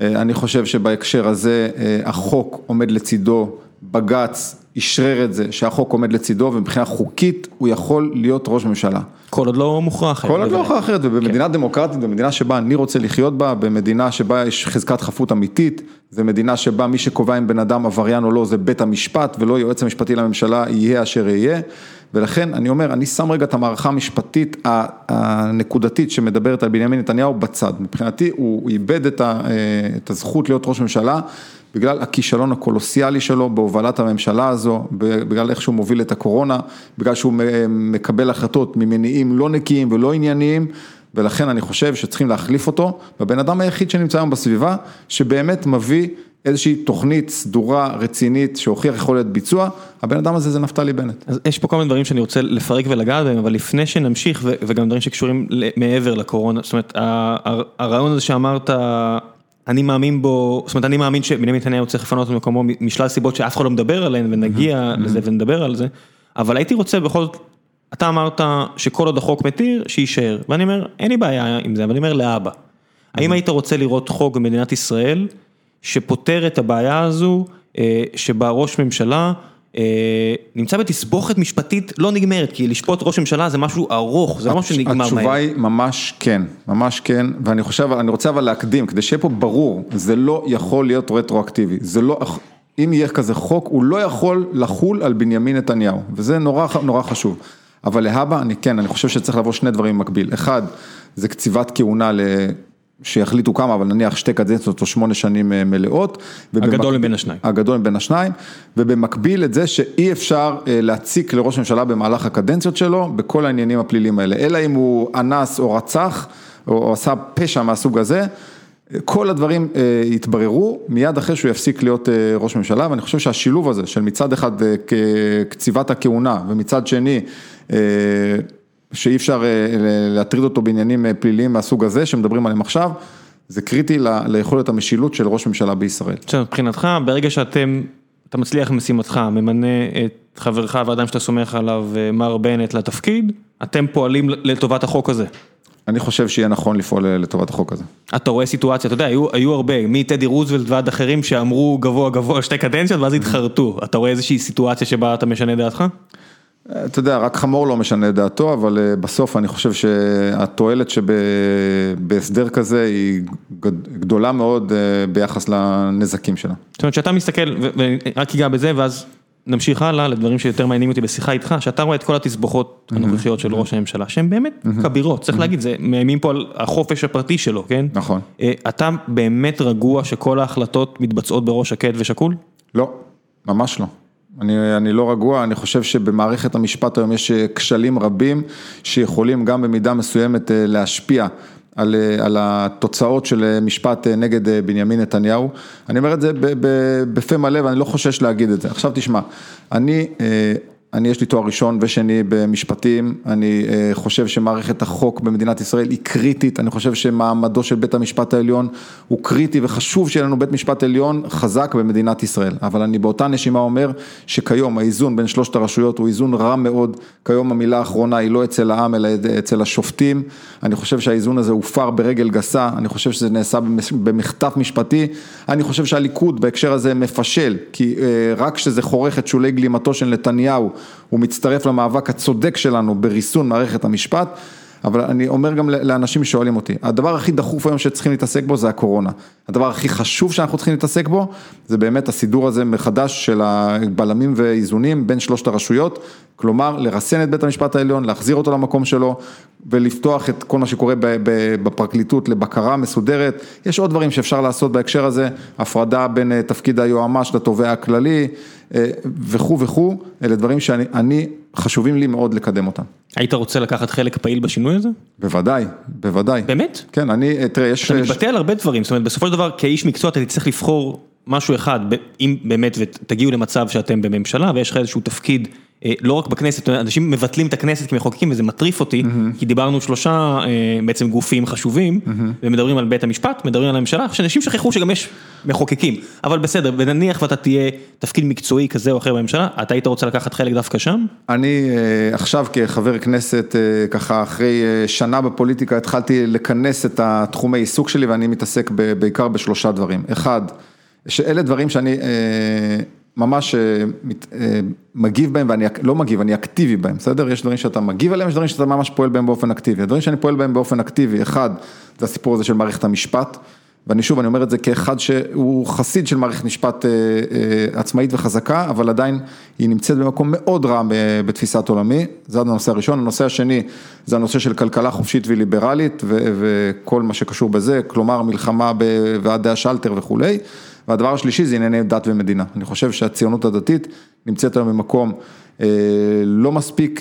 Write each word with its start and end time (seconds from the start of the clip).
אה, 0.00 0.20
אני 0.20 0.34
חושב 0.34 0.64
שבהקשר 0.64 1.28
הזה 1.28 1.70
החוק 2.04 2.62
עומד 2.66 2.90
לצידו, 2.90 3.56
בג"ץ 3.82 4.57
אשרר 4.78 5.24
את 5.24 5.34
זה 5.34 5.52
שהחוק 5.52 5.92
עומד 5.92 6.12
לצידו 6.12 6.50
ומבחינה 6.54 6.84
חוקית 6.84 7.48
הוא 7.58 7.68
יכול 7.68 8.12
להיות 8.14 8.44
ראש 8.48 8.64
ממשלה. 8.64 9.00
כל 9.30 9.46
עוד 9.46 9.56
לא 9.56 9.82
מוכרח 9.82 10.18
אחרת. 10.18 10.30
כל 10.30 10.42
עוד 10.42 10.50
לא 10.50 10.58
מוכרח 10.58 10.78
אחרת 10.78 11.00
ובמדינה 11.02 11.46
כן. 11.46 11.52
דמוקרטית, 11.52 12.00
במדינה 12.00 12.32
שבה 12.32 12.58
אני 12.58 12.74
רוצה 12.74 12.98
לחיות 12.98 13.38
בה, 13.38 13.54
במדינה 13.54 14.12
שבה 14.12 14.46
יש 14.46 14.66
חזקת 14.66 15.00
חפות 15.00 15.32
אמיתית, 15.32 15.82
זה 16.10 16.24
מדינה 16.24 16.56
שבה 16.56 16.86
מי 16.86 16.98
שקובע 16.98 17.38
אם 17.38 17.46
בן 17.46 17.58
אדם 17.58 17.86
עבריין 17.86 18.24
או 18.24 18.30
לא 18.30 18.44
זה 18.44 18.56
בית 18.56 18.80
המשפט 18.80 19.36
ולא 19.40 19.58
יועץ 19.58 19.82
המשפטי 19.82 20.16
לממשלה 20.16 20.64
יהיה 20.68 21.02
אשר 21.02 21.28
יהיה. 21.28 21.60
ולכן 22.14 22.54
אני 22.54 22.68
אומר, 22.68 22.92
אני 22.92 23.06
שם 23.06 23.32
רגע 23.32 23.44
את 23.44 23.54
המערכה 23.54 23.88
המשפטית 23.88 24.56
הנקודתית 25.08 26.10
שמדברת 26.10 26.62
על 26.62 26.68
בנימין 26.68 26.98
נתניהו 26.98 27.34
בצד. 27.34 27.72
מבחינתי 27.80 28.30
הוא 28.36 28.70
איבד 28.70 29.06
את 29.06 29.20
את 29.96 30.10
הזכות 30.10 30.48
להיות 30.48 30.62
ראש 30.66 30.80
ממשלה. 30.80 31.20
בגלל 31.78 31.98
הכישלון 32.00 32.52
הקולוסיאלי 32.52 33.20
שלו 33.20 33.50
בהובלת 33.50 33.98
הממשלה 33.98 34.48
הזו, 34.48 34.84
בגלל 34.92 35.50
איך 35.50 35.62
שהוא 35.62 35.74
מוביל 35.74 36.00
את 36.00 36.12
הקורונה, 36.12 36.58
בגלל 36.98 37.14
שהוא 37.14 37.32
מקבל 37.68 38.30
החלטות 38.30 38.76
ממניעים 38.76 39.38
לא 39.38 39.48
נקיים 39.48 39.92
ולא 39.92 40.12
ענייניים, 40.12 40.66
ולכן 41.14 41.48
אני 41.48 41.60
חושב 41.60 41.94
שצריכים 41.94 42.28
להחליף 42.28 42.66
אותו, 42.66 42.98
והבן 43.20 43.38
אדם 43.38 43.60
היחיד 43.60 43.90
שנמצא 43.90 44.18
היום 44.18 44.30
בסביבה, 44.30 44.76
שבאמת 45.08 45.66
מביא 45.66 46.08
איזושהי 46.44 46.74
תוכנית 46.74 47.30
סדורה, 47.30 47.96
רצינית, 48.00 48.56
שהוכיח 48.56 48.94
יכולת 48.94 49.26
ביצוע, 49.26 49.68
הבן 50.02 50.16
אדם 50.16 50.34
הזה 50.34 50.50
זה 50.50 50.58
נפתלי 50.58 50.92
בנט. 50.92 51.24
אז 51.26 51.40
יש 51.44 51.58
פה 51.58 51.68
כל 51.68 51.76
מיני 51.76 51.88
דברים 51.88 52.04
שאני 52.04 52.20
רוצה 52.20 52.42
לפרק 52.42 52.84
ולגעת 52.88 53.24
בהם, 53.26 53.38
אבל 53.38 53.52
לפני 53.52 53.86
שנמשיך, 53.86 54.42
וגם 54.44 54.86
דברים 54.86 55.00
שקשורים 55.00 55.48
מעבר 55.76 56.14
לקורונה, 56.14 56.60
זאת 56.62 56.72
אומרת, 56.72 56.92
הרעיון 57.78 58.12
הזה 58.12 58.20
שאמרת, 58.20 58.70
אני 59.68 59.82
מאמין 59.82 60.22
בו, 60.22 60.64
זאת 60.66 60.74
אומרת 60.74 60.84
אני 60.84 60.96
מאמין 60.96 61.22
שבנימין 61.22 61.54
נתניהו 61.60 61.86
צריך 61.86 62.04
לפנות 62.04 62.28
את 62.28 62.32
מקומו 62.32 62.62
משלל 62.80 63.08
סיבות 63.08 63.36
שאף 63.36 63.56
אחד 63.56 63.64
לא 63.64 63.70
מדבר 63.70 64.04
עליהן 64.04 64.32
ונגיע 64.32 64.94
לזה 64.98 65.20
ונדבר 65.22 65.62
על 65.62 65.74
זה, 65.74 65.86
אבל 66.36 66.56
הייתי 66.56 66.74
רוצה 66.74 67.00
בכל 67.00 67.24
זאת, 67.24 67.36
אתה 67.92 68.08
אמרת 68.08 68.40
שכל 68.76 69.06
עוד 69.06 69.18
החוק 69.18 69.44
מתיר, 69.44 69.84
שיישאר, 69.86 70.38
ואני 70.48 70.62
אומר, 70.62 70.86
אין 70.98 71.10
לי 71.10 71.16
בעיה 71.16 71.58
עם 71.58 71.76
זה, 71.76 71.84
אבל 71.84 71.90
אני 71.90 71.98
אומר 71.98 72.12
לאבא, 72.12 72.50
האם 73.14 73.32
היית 73.32 73.48
רוצה 73.48 73.76
לראות 73.76 74.08
חוק 74.08 74.36
במדינת 74.36 74.72
ישראל 74.72 75.28
שפותר 75.82 76.46
את 76.46 76.58
הבעיה 76.58 77.00
הזו, 77.00 77.44
אה, 77.78 78.02
שבה 78.16 78.50
ראש 78.50 78.80
ממשלה 78.80 79.32
נמצא 80.56 80.76
בתסבוכת 80.76 81.38
משפטית 81.38 81.92
לא 81.98 82.12
נגמרת, 82.12 82.52
כי 82.52 82.66
לשפוט 82.66 83.02
ראש 83.02 83.18
ממשלה 83.18 83.48
זה 83.50 83.58
משהו 83.58 83.88
ארוך, 83.90 84.40
זה 84.40 84.48
לא 84.48 84.56
משהו 84.56 84.74
שנגמר 84.74 84.94
מהר. 84.94 85.04
התשובה 85.04 85.34
היא 85.34 85.56
ממש 85.56 86.14
כן, 86.20 86.42
ממש 86.68 87.00
כן, 87.00 87.26
ואני 87.44 87.62
חושב, 87.62 87.92
אני 87.92 88.10
רוצה 88.10 88.28
אבל 88.28 88.44
להקדים, 88.44 88.86
כדי 88.86 89.02
שיהיה 89.02 89.20
פה 89.20 89.28
ברור, 89.28 89.84
זה 89.92 90.16
לא 90.16 90.44
יכול 90.46 90.86
להיות 90.86 91.10
רטרואקטיבי, 91.10 91.78
זה 91.80 92.00
לא, 92.00 92.18
אם 92.78 92.92
יהיה 92.92 93.08
כזה 93.08 93.34
חוק, 93.34 93.68
הוא 93.70 93.84
לא 93.84 93.96
יכול 93.96 94.46
לחול 94.52 95.02
על 95.02 95.12
בנימין 95.12 95.56
נתניהו, 95.56 96.00
וזה 96.12 96.38
נורא, 96.38 96.66
נורא 96.82 97.02
חשוב. 97.02 97.38
אבל 97.84 98.04
להבא, 98.04 98.42
אני 98.42 98.56
כן, 98.56 98.78
אני 98.78 98.88
חושב 98.88 99.08
שצריך 99.08 99.38
לבוא 99.38 99.52
שני 99.52 99.70
דברים 99.70 99.98
במקביל. 99.98 100.34
אחד, 100.34 100.62
זה 101.16 101.28
קציבת 101.28 101.72
כהונה 101.74 102.10
שיחליטו 103.02 103.54
כמה, 103.54 103.74
אבל 103.74 103.86
נניח 103.86 104.16
שתי 104.16 104.32
קדנציות 104.32 104.80
או 104.80 104.86
שמונה 104.86 105.14
שנים 105.14 105.52
אה, 105.52 105.64
מלאות. 105.64 106.22
הגדול 106.54 106.98
מבין 106.98 107.14
השניים. 107.14 107.40
הגדול 107.42 107.78
מבין 107.78 107.96
השניים, 107.96 108.32
ובמקביל 108.76 109.44
את 109.44 109.54
זה 109.54 109.66
שאי 109.66 110.12
אפשר 110.12 110.56
אה, 110.66 110.80
להציק 110.80 111.32
לראש 111.32 111.56
הממשלה 111.56 111.84
במהלך 111.84 112.26
הקדנציות 112.26 112.76
שלו 112.76 113.12
בכל 113.16 113.46
העניינים 113.46 113.78
הפליליים 113.78 114.18
האלה, 114.18 114.36
אלא 114.36 114.58
אם 114.64 114.72
הוא 114.72 115.10
אנס 115.14 115.58
או 115.58 115.74
רצח 115.74 116.28
או 116.66 116.92
עשה 116.92 117.14
פשע 117.34 117.62
מהסוג 117.62 117.98
הזה. 117.98 118.26
כל 119.04 119.30
הדברים 119.30 119.68
יתבררו 120.04 120.80
מיד 120.88 121.18
אחרי 121.18 121.36
שהוא 121.36 121.50
יפסיק 121.50 121.82
להיות 121.82 122.08
ראש 122.40 122.56
ממשלה, 122.56 122.90
ואני 122.90 123.00
חושב 123.00 123.18
שהשילוב 123.18 123.68
הזה 123.68 123.86
של 123.86 124.00
מצד 124.00 124.32
אחד 124.32 124.52
קציבת 125.48 125.90
הכהונה 125.90 126.42
ומצד 126.48 126.86
שני 126.86 127.20
שאי 128.92 129.16
אפשר 129.16 129.42
להטריד 130.10 130.44
אותו 130.44 130.62
בעניינים 130.62 131.06
פליליים 131.20 131.52
מהסוג 131.52 131.84
הזה 131.84 132.06
שמדברים 132.06 132.46
עליהם 132.46 132.60
עכשיו, 132.60 132.90
זה 133.48 133.62
קריטי 133.62 133.98
ליכולת 134.26 134.68
המשילות 134.68 135.14
של 135.14 135.28
ראש 135.28 135.46
ממשלה 135.46 135.74
בישראל. 135.74 136.16
עכשיו 136.24 136.40
מבחינתך, 136.40 136.88
ברגע 137.04 137.30
שאתם, 137.30 137.82
אתה 138.28 138.38
מצליח 138.38 138.70
במשימתך, 138.70 139.20
ממנה 139.32 139.66
את 140.04 140.38
חברך 140.38 140.76
ואדם 140.86 141.06
שאתה 141.06 141.18
סומך 141.18 141.54
עליו, 141.54 141.88
מר 142.12 142.36
בנט 142.36 142.74
לתפקיד, 142.74 143.32
אתם 143.62 143.86
פועלים 143.92 144.28
לטובת 144.30 144.84
החוק 144.84 145.10
הזה. 145.10 145.26
אני 145.88 146.00
חושב 146.00 146.28
שיהיה 146.28 146.48
נכון 146.48 146.76
לפעול 146.76 147.06
לטובת 147.06 147.50
החוק 147.50 147.72
הזה. 147.72 147.84
אתה 148.16 148.30
רואה 148.30 148.46
סיטואציה, 148.46 148.88
אתה 148.88 148.94
יודע, 148.94 149.06
היו, 149.06 149.26
היו 149.32 149.52
הרבה, 149.54 149.86
מטדי 149.86 150.26
רוזוולט 150.26 150.64
ועד 150.68 150.88
אחרים 150.88 151.22
שאמרו 151.22 151.78
גבוה 151.78 152.10
גבוה 152.10 152.42
שתי 152.42 152.58
קדנציות 152.58 153.00
ואז 153.00 153.14
התחרטו, 153.14 153.78
אתה 153.84 153.98
רואה 153.98 154.10
איזושהי 154.10 154.38
סיטואציה 154.38 154.86
שבה 154.86 155.14
אתה 155.14 155.26
משנה 155.26 155.54
דעתך? 155.54 155.84
אתה 156.86 156.98
יודע, 156.98 157.18
רק 157.18 157.36
חמור 157.36 157.66
לא 157.66 157.76
משנה 157.76 158.10
דעתו, 158.10 158.52
אבל 158.52 158.94
בסוף 159.00 159.36
אני 159.36 159.48
חושב 159.48 159.72
שהתועלת 159.72 160.90
שבהסדר 160.90 162.48
כזה 162.48 162.82
היא 162.84 163.22
גדולה 163.98 164.32
מאוד 164.32 164.72
ביחס 165.12 165.48
לנזקים 165.48 166.36
שלה. 166.36 166.54
זאת 166.72 166.82
אומרת, 166.82 166.94
שאתה 166.94 167.12
מסתכל, 167.12 167.56
ורק 167.60 168.34
אגע 168.34 168.48
בזה 168.48 168.72
ואז 168.76 169.06
נמשיך 169.46 169.82
הלאה 169.82 170.08
לדברים 170.08 170.38
שיותר 170.38 170.66
מעניינים 170.66 170.90
אותי 170.90 171.00
בשיחה 171.00 171.32
איתך, 171.32 171.54
שאתה 171.60 171.82
רואה 171.82 171.96
את 171.96 172.02
כל 172.02 172.14
התסבוכות 172.14 172.92
הנוכחיות 172.96 173.40
של 173.40 173.54
ראש 173.54 173.74
הממשלה, 173.74 174.08
שהן 174.08 174.30
באמת 174.30 174.66
כבירות, 174.82 175.22
צריך 175.22 175.38
להגיד, 175.38 175.60
זה 175.60 175.74
מאיימים 175.78 176.18
פה 176.18 176.30
על 176.30 176.46
החופש 176.54 177.04
הפרטי 177.04 177.38
שלו, 177.38 177.66
כן? 177.68 177.86
נכון. 177.94 178.20
אתה 178.68 178.90
באמת 179.08 179.60
רגוע 179.60 180.04
שכל 180.04 180.40
ההחלטות 180.40 181.00
מתבצעות 181.00 181.44
בראש 181.44 181.68
שקט 181.68 181.94
ושקול? 181.94 182.34
לא, 182.74 182.90
ממש 183.46 183.80
לא. 183.80 183.86
אני, 184.40 184.76
אני 184.76 184.92
לא 184.92 185.10
רגוע, 185.10 185.44
אני 185.44 185.54
חושב 185.54 185.82
שבמערכת 185.82 186.54
המשפט 186.54 186.98
היום 186.98 187.12
יש 187.12 187.32
כשלים 187.54 187.98
רבים 187.98 188.42
שיכולים 188.82 189.44
גם 189.44 189.62
במידה 189.62 189.94
מסוימת 189.94 190.50
להשפיע 190.54 191.26
על, 191.76 191.94
על 192.20 192.36
התוצאות 192.40 193.26
של 193.26 193.58
משפט 193.62 194.06
נגד 194.06 194.66
בנימין 194.66 195.00
נתניהו. 195.00 195.50
אני 195.88 195.98
אומר 195.98 196.14
את 196.14 196.20
זה 196.20 196.32
בפה 197.12 197.36
מלא 197.36 197.60
ואני 197.60 197.78
לא 197.78 197.84
חושש 197.84 198.22
להגיד 198.22 198.50
את 198.50 198.60
זה. 198.60 198.68
עכשיו 198.68 198.90
תשמע, 198.94 199.20
אני... 199.72 200.08
אני 200.94 201.08
יש 201.08 201.20
לי 201.20 201.26
תואר 201.26 201.44
ראשון 201.46 201.78
ושני 201.80 202.22
במשפטים, 202.28 203.14
אני 203.26 203.66
חושב 203.92 204.26
שמערכת 204.26 204.82
החוק 204.82 205.20
במדינת 205.20 205.60
ישראל 205.60 205.90
היא 205.90 205.98
קריטית, 206.02 206.60
אני 206.60 206.70
חושב 206.70 206.94
שמעמדו 206.94 207.62
של 207.62 207.74
בית 207.74 207.94
המשפט 207.94 208.34
העליון 208.34 208.68
הוא 209.08 209.18
קריטי 209.22 209.60
וחשוב 209.62 210.10
שיהיה 210.10 210.26
לנו 210.26 210.38
בית 210.38 210.52
משפט 210.52 210.82
עליון 210.82 211.22
חזק 211.28 211.74
במדינת 211.74 212.22
ישראל, 212.22 212.52
אבל 212.62 212.82
אני 212.82 212.98
באותה 212.98 213.28
נשימה 213.28 213.58
אומר 213.58 213.90
שכיום 214.26 214.78
האיזון 214.78 215.16
בין 215.16 215.26
שלושת 215.26 215.56
הרשויות 215.56 215.98
הוא 215.98 216.06
איזון 216.06 216.34
רע 216.34 216.56
מאוד, 216.56 216.96
כיום 217.24 217.50
המילה 217.50 217.78
האחרונה 217.78 218.16
היא 218.16 218.30
לא 218.30 218.44
אצל 218.44 218.70
העם 218.70 218.94
אלא 218.94 219.08
אצל 219.38 219.62
השופטים, 219.62 220.22
אני 220.62 220.76
חושב 220.76 221.00
שהאיזון 221.00 221.38
הזה 221.38 221.52
הופר 221.52 221.90
ברגל 221.90 222.30
גסה, 222.30 222.70
אני 222.76 222.88
חושב 222.88 223.12
שזה 223.12 223.30
נעשה 223.30 223.58
במחטף 223.90 224.52
משפטי, 224.56 225.06
אני 225.48 225.62
חושב 225.62 225.84
שהליכוד 225.84 226.40
בהקשר 226.40 226.72
הזה 226.72 226.94
מפשל, 226.94 227.56
כי 227.72 227.94
רק 228.36 228.54
כשזה 228.54 228.82
חורך 228.82 229.18
את 229.18 229.26
שולי 229.26 229.50
גלימתו 229.50 229.94
של 229.94 230.06
נתניהו 230.06 230.70
הוא 231.10 231.20
מצטרף 231.20 231.66
למאבק 231.66 232.10
הצודק 232.10 232.56
שלנו 232.56 232.94
בריסון 232.94 233.48
מערכת 233.48 233.84
המשפט, 233.84 234.28
אבל 234.84 235.00
אני 235.00 235.28
אומר 235.28 235.54
גם 235.54 235.70
לאנשים 235.70 236.24
ששואלים 236.24 236.56
אותי, 236.56 236.74
הדבר 236.82 237.14
הכי 237.14 237.32
דחוף 237.32 237.66
היום 237.66 237.78
שצריכים 237.78 238.12
להתעסק 238.12 238.44
בו 238.44 238.56
זה 238.56 238.68
הקורונה, 238.68 239.10
הדבר 239.48 239.68
הכי 239.68 239.88
חשוב 239.88 240.32
שאנחנו 240.32 240.58
צריכים 240.58 240.74
להתעסק 240.74 241.08
בו 241.08 241.28
זה 241.66 241.78
באמת 241.78 242.08
הסידור 242.08 242.48
הזה 242.48 242.64
מחדש 242.64 243.26
של 243.26 243.40
הבלמים 243.42 244.32
ואיזונים 244.36 245.06
בין 245.06 245.20
שלושת 245.20 245.46
הרשויות, 245.46 245.98
כלומר 246.36 246.76
לרסן 246.78 247.22
את 247.22 247.30
בית 247.30 247.42
המשפט 247.42 247.76
העליון, 247.76 248.04
להחזיר 248.04 248.36
אותו 248.36 248.50
למקום 248.50 248.84
שלו 248.84 249.16
ולפתוח 249.70 250.28
את 250.28 250.42
כל 250.42 250.58
מה 250.58 250.66
שקורה 250.66 250.94
בפרקליטות 251.62 252.28
לבקרה 252.28 252.76
מסודרת, 252.76 253.42
יש 253.66 253.78
עוד 253.78 253.90
דברים 253.90 254.10
שאפשר 254.10 254.40
לעשות 254.40 254.72
בהקשר 254.72 255.04
הזה, 255.04 255.28
הפרדה 255.58 256.08
בין 256.08 256.42
תפקיד 256.42 256.80
היועמ"ש 256.80 257.34
לתובע 257.34 257.72
הכללי 257.72 258.28
וכו' 259.04 259.58
וכו', 259.58 259.96
אלה 260.22 260.36
דברים 260.36 260.60
שאני, 260.60 261.26
חשובים 261.58 261.96
לי 261.96 262.06
מאוד 262.06 262.34
לקדם 262.34 262.66
אותם. 262.66 262.82
היית 263.16 263.34
רוצה 263.34 263.60
לקחת 263.60 263.90
חלק 263.90 264.16
פעיל 264.16 264.38
בשינוי 264.38 264.74
הזה? 264.74 264.88
בוודאי, 265.18 265.64
בוודאי. 265.88 266.42
באמת? 266.42 266.82
כן, 266.92 267.10
אני, 267.10 267.48
תראה, 267.48 267.68
יש... 267.68 267.90
אתה 267.90 268.00
מתבטא 268.00 268.26
על 268.26 268.36
הרבה 268.36 268.54
דברים, 268.54 268.84
זאת 268.84 268.90
אומרת 268.90 269.02
בסופו 269.02 269.26
של 269.26 269.32
דבר 269.32 269.50
כאיש 269.58 269.86
מקצוע 269.86 270.10
אתה 270.10 270.24
תצטרך 270.24 270.46
לבחור 270.46 271.00
משהו 271.26 271.54
אחד, 271.54 271.80
אם 272.20 272.36
באמת 272.44 272.76
ותגיעו 272.80 273.30
למצב 273.30 273.68
שאתם 273.68 274.02
בממשלה 274.02 274.52
ויש 274.54 274.70
לך 274.70 274.76
איזשהו 274.76 275.00
תפקיד. 275.00 275.48
לא 276.00 276.12
רק 276.12 276.26
בכנסת, 276.26 276.68
אנשים 276.68 277.10
מבטלים 277.10 277.46
את 277.46 277.52
הכנסת 277.52 277.90
כמחוקקים 277.90 278.30
וזה 278.30 278.42
מטריף 278.42 278.80
אותי, 278.80 279.02
כי 279.38 279.46
דיברנו 279.46 279.80
שלושה 279.80 280.38
בעצם 280.84 281.10
גופים 281.10 281.46
חשובים, 281.46 282.00
ומדברים 282.42 282.78
על 282.78 282.84
בית 282.84 283.04
המשפט, 283.04 283.44
מדברים 283.44 283.68
על 283.68 283.76
הממשלה, 283.76 284.06
שאנשים 284.12 284.42
שכחו 284.42 284.72
שגם 284.72 284.90
יש 284.90 285.08
מחוקקים, 285.46 285.94
אבל 286.24 286.38
בסדר, 286.38 286.72
ונניח 286.76 287.22
ואתה 287.22 287.36
תהיה 287.36 287.70
תפקיד 287.98 288.24
מקצועי 288.24 288.68
כזה 288.68 288.90
או 288.90 288.98
אחר 288.98 289.14
בממשלה, 289.14 289.48
אתה 289.62 289.74
היית 289.74 289.86
רוצה 289.86 290.06
לקחת 290.06 290.34
חלק 290.34 290.52
דווקא 290.52 290.78
שם? 290.78 291.06
אני 291.28 291.70
עכשיו 292.12 292.46
כחבר 292.52 292.98
כנסת, 292.98 293.56
ככה 293.90 294.22
אחרי 294.22 294.62
שנה 294.86 295.20
בפוליטיקה, 295.20 295.76
התחלתי 295.76 296.26
לכנס 296.26 296.86
את 296.86 297.00
התחומי 297.02 297.58
עיסוק 297.58 297.88
שלי 297.88 298.06
ואני 298.06 298.26
מתעסק 298.26 298.70
בעיקר 298.98 299.28
בשלושה 299.28 299.72
דברים. 299.72 300.02
אחד, 300.12 300.42
שאלה 301.08 301.42
דברים 301.42 301.68
שאני... 301.68 301.96
ממש 303.16 303.54
מגיב 304.94 305.32
בהם 305.32 305.48
ואני 305.50 305.64
לא 305.82 305.94
מגיב, 305.94 306.20
אני 306.20 306.34
אקטיבי 306.34 306.76
בהם, 306.76 306.96
בסדר? 306.96 307.30
יש 307.30 307.40
דברים 307.42 307.56
שאתה 307.56 307.80
מגיב 307.80 308.12
עליהם, 308.12 308.28
יש 308.28 308.34
דברים 308.34 308.48
שאתה 308.48 308.66
ממש 308.66 308.90
פועל 308.90 309.10
בהם 309.10 309.26
באופן 309.26 309.50
אקטיבי. 309.50 309.82
הדברים 309.82 310.02
שאני 310.02 310.16
פועל 310.16 310.34
בהם 310.34 310.54
באופן 310.54 310.80
אקטיבי, 310.80 311.22
אחד, 311.22 311.50
זה 311.98 312.04
הסיפור 312.04 312.34
הזה 312.34 312.44
של 312.44 312.52
מערכת 312.52 312.84
המשפט, 312.84 313.36
ואני 313.86 314.02
שוב, 314.02 314.18
אני 314.18 314.26
אומר 314.26 314.42
את 314.42 314.50
זה 314.50 314.58
כאחד 314.58 314.98
שהוא 314.98 315.66
חסיד 315.66 316.06
של 316.06 316.16
מערכת 316.16 316.44
משפט 316.44 316.84
עצמאית 317.72 318.14
וחזקה, 318.14 318.66
אבל 318.70 318.88
עדיין 318.88 319.18
היא 319.58 319.68
נמצאת 319.68 319.98
במקום 319.98 320.28
מאוד 320.30 320.66
רע 320.66 320.82
בתפיסת 321.26 321.68
עולמי, 321.68 322.06
זה 322.26 322.40
הנושא 322.40 322.72
הראשון. 322.72 322.98
הנושא 322.98 323.24
השני, 323.24 323.62
זה 324.06 324.16
הנושא 324.16 324.38
של 324.38 324.54
כלכלה 324.54 324.90
חופשית 324.90 325.24
וליברלית 325.26 326.02
וכל 326.06 327.02
מה 327.02 327.14
שקשור 327.14 327.50
בזה, 327.50 327.80
כלומר 327.86 328.22
מלחמה 328.22 328.72
בוועדי 328.72 329.48
השלטר 329.48 329.92
וכולי. 329.96 330.38
והדבר 330.88 331.14
השלישי 331.14 331.44
זה 331.44 331.56
ענייני 331.56 331.82
דת 331.82 332.06
ומדינה, 332.06 332.44
אני 332.56 332.64
חושב 332.64 332.92
שהציונות 332.92 333.44
הדתית 333.44 333.88
נמצאת 334.26 334.56
היום 334.56 334.68
במקום 334.68 335.12
לא 336.24 336.52
מספיק 336.52 337.00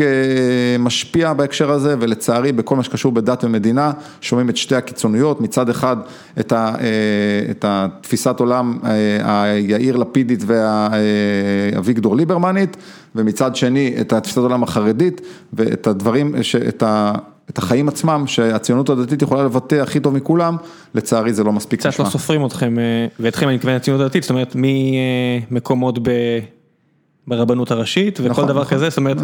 משפיע 0.79 1.33
בהקשר 1.33 1.71
הזה 1.71 1.95
ולצערי 1.99 2.51
בכל 2.51 2.75
מה 2.75 2.83
שקשור 2.83 3.11
בדת 3.11 3.43
ומדינה 3.43 3.91
שומעים 4.21 4.49
את 4.49 4.57
שתי 4.57 4.75
הקיצוניות, 4.75 5.41
מצד 5.41 5.69
אחד 5.69 5.97
את 6.39 7.65
התפיסת 7.65 8.39
עולם 8.39 8.79
היאיר 9.23 9.97
לפידית 9.97 10.43
והאביגדור 10.45 12.15
ליברמנית 12.15 12.77
ומצד 13.15 13.55
שני 13.55 13.95
את 14.01 14.13
התפיסת 14.13 14.37
עולם 14.37 14.63
החרדית 14.63 15.21
ואת 15.53 15.87
הדברים, 15.87 16.35
את 16.67 16.83
החיים 17.55 17.87
עצמם 17.87 18.23
שהציונות 18.27 18.89
הדתית 18.89 19.21
יכולה 19.21 19.43
לבטא 19.43 19.75
הכי 19.75 19.99
טוב 19.99 20.13
מכולם, 20.13 20.57
לצערי 20.95 21.33
זה 21.33 21.43
לא 21.43 21.51
מספיק 21.51 21.79
נשמע. 21.79 21.91
קצת 21.91 21.99
לא 21.99 22.09
סופרים 22.09 22.45
אתכם, 22.45 22.75
ואתכם 23.19 23.47
אני 23.47 23.55
מתכוון 23.55 23.75
לציונות 23.75 24.01
הדתית, 24.05 24.23
זאת 24.23 24.29
אומרת 24.29 24.55
ממקומות 24.55 25.99
ברבנות 27.27 27.71
הראשית 27.71 28.19
וכל 28.23 28.45
דבר 28.45 28.65
כזה, 28.65 28.89
זאת 28.89 28.97
אומרת, 28.97 29.17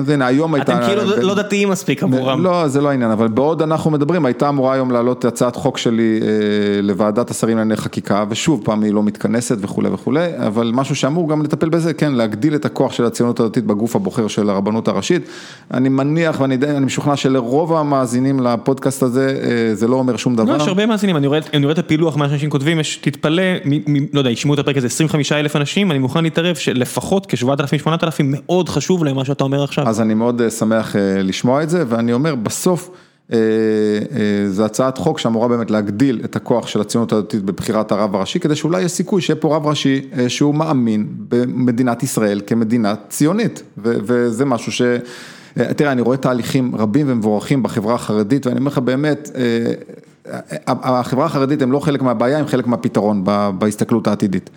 אתם 0.61 0.79
כאילו 0.85 1.01
לא 1.21 1.35
דתיים 1.35 1.69
מספיק 1.69 2.03
עבורם. 2.03 2.43
לא, 2.43 2.67
זה 2.67 2.81
לא 2.81 2.89
העניין, 2.89 3.11
אבל 3.11 3.27
בעוד 3.27 3.61
אנחנו 3.61 3.91
מדברים, 3.91 4.25
הייתה 4.25 4.49
אמורה 4.49 4.73
היום 4.73 4.91
לעלות 4.91 5.25
הצעת 5.25 5.55
חוק 5.55 5.77
שלי 5.77 6.19
לוועדת 6.83 7.31
השרים 7.31 7.57
לענייני 7.57 7.75
חקיקה, 7.75 8.25
ושוב 8.29 8.61
פעם 8.63 8.83
היא 8.83 8.93
לא 8.93 9.03
מתכנסת 9.03 9.57
וכולי 9.61 9.89
וכולי, 9.89 10.27
אבל 10.37 10.71
משהו 10.73 10.95
שאמור 10.95 11.29
גם 11.29 11.43
לטפל 11.43 11.69
בזה, 11.69 11.93
כן, 11.93 12.13
להגדיל 12.13 12.55
את 12.55 12.65
הכוח 12.65 12.93
של 12.93 13.05
הציונות 13.05 13.39
הדתית 13.39 13.65
בגוף 13.65 13.95
הבוחר 13.95 14.27
של 14.27 14.49
הרבנות 14.49 14.87
הראשית. 14.87 15.21
אני 15.73 15.89
מניח 15.89 16.39
ואני 16.39 16.57
משוכנע 16.81 17.15
שלרוב 17.15 17.73
המאזינים 17.73 18.39
לפודקאסט 18.39 19.03
הזה, 19.03 19.39
זה 19.73 19.87
לא 19.87 19.95
אומר 19.95 20.17
שום 20.17 20.35
דבר. 20.35 20.57
לא, 20.57 20.61
יש 20.61 20.67
הרבה 20.67 20.85
מאזינים, 20.85 21.17
אני 21.17 21.27
רואה 21.27 21.71
את 21.71 21.79
הפילוח, 21.79 22.17
מה 22.17 22.29
שאנשים 22.29 22.49
כותבים, 22.49 22.77
תתפלא, 23.01 23.43
לא 24.13 24.19
יודע, 24.19 24.29
ישמעו 24.29 24.53
את 24.53 24.59
הפרק 24.59 24.77
הזה 24.77 24.87
25 24.87 25.31
אלף 25.31 25.55
אנשים, 25.55 25.91
אני 25.91 25.99
מוכן 25.99 26.23
להתערב 26.23 26.55
שלפחות 26.55 27.25
כ-7,000-8,000 27.97 28.23
מאוד 28.23 28.69
חשוב 28.69 29.03
להם 29.03 29.15
מה 29.15 29.25
שאתה 29.25 29.43
אומר 29.43 29.63
עכשיו. 29.63 29.87
אז 29.87 30.01
אני 30.01 30.13
מאוד 30.13 30.41
שמח 30.49 30.95
לשמוע 31.23 31.63
את 31.63 31.69
זה, 31.69 31.83
ואני 31.87 32.13
אומר, 32.13 32.35
בסוף, 32.35 32.89
זו 34.47 34.65
הצעת 34.65 34.97
חוק 34.97 35.19
שאמורה 35.19 35.47
באמת 35.47 35.71
להגדיל 35.71 36.21
את 36.25 36.35
הכוח 36.35 36.67
של 36.67 36.81
הציונות 36.81 37.13
הדתית 37.13 37.41
בבחירת 37.41 37.91
הרב 37.91 38.15
הראשי, 38.15 38.39
כדי 38.39 38.55
שאולי 38.55 38.81
יש 38.81 38.91
סיכוי 38.91 39.21
שיהיה 39.21 39.39
פה 39.39 39.55
רב 39.55 39.67
ראשי 39.67 40.09
שהוא 40.27 40.55
מאמין 40.55 41.07
במדינת 41.29 42.03
ישראל 42.03 42.41
כמדינה 42.47 42.95
ציונית, 43.09 43.63
וזה 43.77 44.45
משהו 44.45 44.71
ש... 44.71 44.81
תראה, 45.75 45.91
אני 45.91 46.01
רואה 46.01 46.17
תהליכים 46.17 46.75
רבים 46.75 47.05
ומבורכים 47.09 47.63
בחברה 47.63 47.95
החרדית, 47.95 48.47
ואני 48.47 48.59
אומר 48.59 48.71
לך 48.71 48.77
באמת, 48.77 49.29
החברה 50.67 51.25
החרדית 51.25 51.61
הם 51.61 51.71
לא 51.71 51.79
חלק 51.79 52.01
מהבעיה, 52.01 52.37
הם 52.37 52.47
חלק 52.47 52.67
מהפתרון 52.67 53.23
בהסתכלות 53.57 54.07
העתידית. 54.07 54.49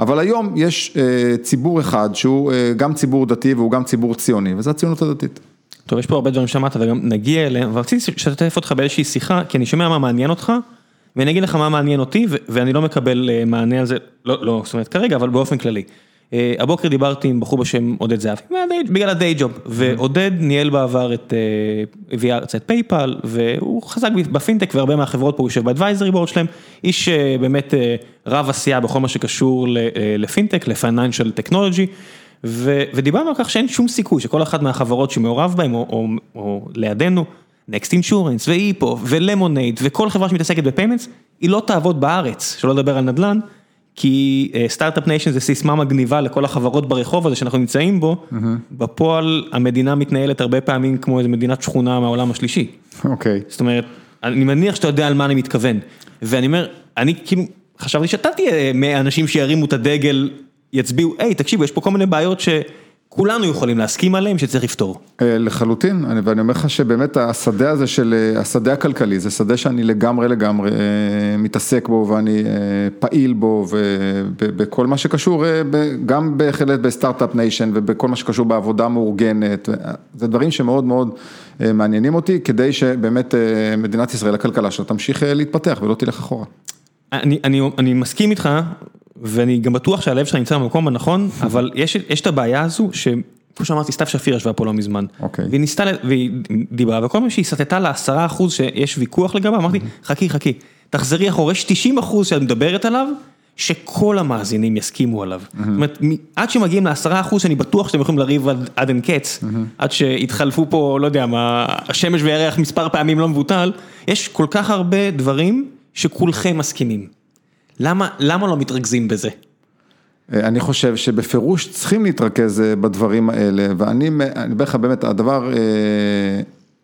אבל 0.00 0.18
היום 0.18 0.52
יש 0.56 0.96
ציבור 1.42 1.80
אחד 1.80 2.10
שהוא 2.14 2.52
גם 2.76 2.94
ציבור 2.94 3.26
דתי 3.26 3.54
והוא 3.54 3.70
גם 3.70 3.84
ציבור 3.84 4.14
ציוני, 4.14 4.54
וזה 4.54 4.70
הציונות 4.70 5.02
הדתית. 5.02 5.40
טוב, 5.86 5.98
יש 5.98 6.06
פה 6.06 6.14
הרבה 6.14 6.30
דברים 6.30 6.46
ששמעת 6.46 6.76
וגם 6.80 7.00
נגיע 7.02 7.46
אליהם, 7.46 7.68
אבל 7.68 7.80
רציתי 7.80 8.12
לשתף 8.16 8.56
אותך 8.56 8.72
באיזושהי 8.76 9.04
שיחה, 9.04 9.42
כי 9.48 9.58
אני 9.58 9.66
שומע 9.66 9.88
מה 9.88 9.98
מעניין 9.98 10.30
אותך, 10.30 10.52
ואני 11.16 11.30
אגיד 11.30 11.42
לך 11.42 11.54
מה 11.54 11.68
מעניין 11.68 12.00
אותי, 12.00 12.26
ואני 12.48 12.72
לא 12.72 12.82
מקבל 12.82 13.30
מענה 13.46 13.80
על 13.80 13.86
זה, 13.86 13.96
לא, 14.24 14.38
לא, 14.44 14.62
זאת 14.64 14.74
אומרת 14.74 14.88
כרגע, 14.88 15.16
אבל 15.16 15.28
באופן 15.28 15.58
כללי. 15.58 15.82
הבוקר 16.58 16.88
דיברתי 16.88 17.28
עם 17.28 17.40
בחור 17.40 17.58
בשם 17.58 17.94
עודד 17.98 18.20
זהבי, 18.20 18.42
בגלל 18.90 19.08
הדיי 19.08 19.34
ג'וב, 19.38 19.58
ועודד 19.66 20.30
ניהל 20.38 20.70
בעבר 20.70 21.14
את, 21.14 21.32
הביא 22.12 22.34
ארצה 22.34 22.58
את 22.58 22.62
PayPal, 22.66 23.14
והוא 23.24 23.82
חזק 23.82 24.10
בפינטק 24.32 24.72
והרבה 24.74 24.96
מהחברות 24.96 25.36
פה, 25.36 25.42
הוא 25.42 25.48
יושב 25.48 25.64
ב 25.64 25.69
advisory 25.69 26.10
board 26.10 26.28
שלהם, 26.28 26.46
איש 26.84 27.08
באמת 27.40 27.74
רב 28.26 28.48
עשייה 28.48 28.80
בכל 28.80 29.00
מה 29.00 29.08
שקשור 29.08 29.66
לפינטק, 30.18 30.68
ל 30.68 30.74
financial 30.74 31.30
technology, 31.30 31.86
ודיברנו 32.44 33.28
על 33.28 33.34
כך 33.38 33.50
שאין 33.50 33.68
שום 33.68 33.88
סיכוי 33.88 34.20
שכל 34.20 34.42
אחת 34.42 34.62
מהחברות 34.62 35.10
שמעורב 35.10 35.54
בהן, 35.56 35.74
או 36.34 36.68
לידינו, 36.74 37.24
Next 37.68 37.92
Insurance, 37.92 38.48
ו 38.48 38.98
Hippo, 39.04 39.33
ו 39.33 39.37
Lemonade, 39.37 39.80
וכל 39.82 40.10
חברה 40.10 40.28
שמתעסקת 40.28 40.64
ב 40.64 40.68
payments, 40.68 41.08
היא 41.40 41.50
לא 41.50 41.62
תעבוד 41.66 42.00
בארץ, 42.00 42.56
שלא 42.60 42.74
לדבר 42.74 42.98
על 42.98 43.04
נדל"ן. 43.04 43.38
כי 44.00 44.52
startup 44.68 45.06
nation 45.06 45.30
זה 45.30 45.40
סיסמה 45.40 45.74
מגניבה 45.74 46.20
לכל 46.20 46.44
החברות 46.44 46.88
ברחוב 46.88 47.26
הזה 47.26 47.36
שאנחנו 47.36 47.58
נמצאים 47.58 48.00
בו, 48.00 48.24
בפועל 48.72 49.44
המדינה 49.52 49.94
מתנהלת 49.94 50.40
הרבה 50.40 50.60
פעמים 50.60 50.98
כמו 50.98 51.18
איזה 51.18 51.28
מדינת 51.28 51.62
שכונה 51.62 52.00
מהעולם 52.00 52.30
השלישי. 52.30 52.66
אוקיי. 53.04 53.40
זאת 53.48 53.60
אומרת, 53.60 53.84
אני 54.24 54.44
מניח 54.44 54.74
שאתה 54.74 54.88
יודע 54.88 55.06
על 55.06 55.14
מה 55.14 55.24
אני 55.24 55.34
מתכוון, 55.34 55.78
ואני 56.22 56.46
אומר, 56.46 56.66
אני 56.96 57.14
כאילו, 57.24 57.42
חשבתי 57.80 58.08
שאתה 58.08 58.28
תהיה 58.36 58.72
מהאנשים 58.72 59.26
שירימו 59.26 59.64
את 59.64 59.72
הדגל, 59.72 60.30
יצביעו, 60.72 61.14
היי 61.18 61.34
תקשיבו, 61.34 61.64
יש 61.64 61.70
פה 61.70 61.80
כל 61.80 61.90
מיני 61.90 62.06
בעיות 62.06 62.40
ש... 62.40 62.48
כולנו 63.12 63.44
יכולים 63.44 63.78
להסכים 63.78 64.14
עליהם 64.14 64.38
שצריך 64.38 64.64
לפתור. 64.64 65.00
לחלוטין, 65.20 66.04
ואני 66.24 66.40
אומר 66.40 66.54
לך 66.54 66.70
שבאמת 66.70 67.16
השדה 67.16 67.70
הזה 67.70 67.86
של, 67.86 68.32
השדה 68.36 68.72
הכלכלי, 68.72 69.20
זה 69.20 69.30
שדה 69.30 69.56
שאני 69.56 69.84
לגמרי 69.84 70.28
לגמרי 70.28 70.70
מתעסק 71.38 71.88
בו 71.88 72.06
ואני 72.08 72.42
פעיל 72.98 73.32
בו 73.32 73.66
ובכל 74.38 74.86
מה 74.86 74.96
שקשור, 74.96 75.44
גם 76.06 76.38
בהחלט 76.38 76.80
ב 76.80 76.87
startup 76.87 77.34
nation 77.34 77.70
ובכל 77.74 78.08
מה 78.08 78.16
שקשור 78.16 78.46
בעבודה 78.46 78.88
מאורגנת, 78.88 79.68
זה 80.14 80.26
דברים 80.26 80.50
שמאוד 80.50 80.84
מאוד 80.84 81.10
מעניינים 81.74 82.14
אותי, 82.14 82.40
כדי 82.40 82.72
שבאמת 82.72 83.34
מדינת 83.78 84.14
ישראל, 84.14 84.34
הכלכלה 84.34 84.70
שלה, 84.70 84.84
תמשיך 84.84 85.22
להתפתח 85.26 85.78
ולא 85.82 85.94
תלך 85.94 86.18
אחורה. 86.18 86.44
אני, 87.12 87.40
אני, 87.44 87.60
אני 87.78 87.94
מסכים 87.94 88.30
איתך. 88.30 88.48
ואני 89.22 89.58
גם 89.58 89.72
בטוח 89.72 90.00
שהלב 90.00 90.26
שלך 90.26 90.34
נמצא 90.34 90.58
במקום 90.58 90.88
הנכון, 90.88 91.30
אבל 91.40 91.70
יש 91.74 92.20
את 92.20 92.26
הבעיה 92.26 92.62
הזו, 92.62 92.90
שכמו 92.92 93.66
שאמרתי, 93.66 93.92
סתיו 93.92 94.06
שפיר 94.06 94.36
ישבה 94.36 94.52
פה 94.52 94.66
לא 94.66 94.72
מזמן, 94.72 95.04
והיא 95.50 95.60
ניסתה, 95.60 95.84
והיא 96.04 96.30
דיברה, 96.72 97.06
וכל 97.06 97.20
מה 97.20 97.30
שהיא 97.30 97.44
סטתה 97.44 97.78
לעשרה 97.78 98.26
אחוז 98.26 98.52
שיש 98.52 98.98
ויכוח 98.98 99.34
לגביו, 99.34 99.56
אמרתי, 99.56 99.78
חכי, 100.04 100.30
חכי, 100.30 100.52
תחזרי 100.90 101.28
אחורה, 101.28 101.52
יש 101.52 101.64
90 101.64 101.98
אחוז 101.98 102.26
שאת 102.26 102.42
מדברת 102.42 102.84
עליו, 102.84 103.08
שכל 103.56 104.18
המאזינים 104.18 104.76
יסכימו 104.76 105.22
עליו. 105.22 105.40
זאת 105.58 105.66
אומרת, 105.66 105.98
עד 106.36 106.50
שמגיעים 106.50 106.86
לעשרה 106.86 107.20
אחוז, 107.20 107.42
שאני 107.42 107.54
בטוח 107.54 107.88
שאתם 107.88 108.00
יכולים 108.00 108.18
לריב 108.18 108.48
עד 108.76 108.88
אין 108.88 109.00
קץ, 109.00 109.44
עד 109.78 109.92
שהתחלפו 109.92 110.66
פה, 110.70 110.98
לא 111.00 111.06
יודע 111.06 111.26
מה, 111.26 111.66
השמש 111.88 112.22
וירח 112.22 112.58
מספר 112.58 112.88
פעמים 112.88 113.18
לא 113.18 113.28
מבוטל, 113.28 113.72
יש 114.08 114.28
כל 114.28 114.46
כך 114.50 114.70
הרבה 114.70 115.10
דברים 115.10 115.68
שכולכם 115.94 116.58
מסכימים. 116.58 117.19
למה, 117.80 118.08
למה 118.18 118.46
לא 118.46 118.56
מתרכזים 118.56 119.08
בזה? 119.08 119.28
אני 120.32 120.60
חושב 120.60 120.96
שבפירוש 120.96 121.68
צריכים 121.68 122.04
להתרכז 122.04 122.62
בדברים 122.80 123.30
האלה, 123.30 123.66
ואני 123.76 124.08
אומר 124.08 124.64
לך 124.64 124.74
באמת, 124.74 125.04
הדבר 125.04 125.52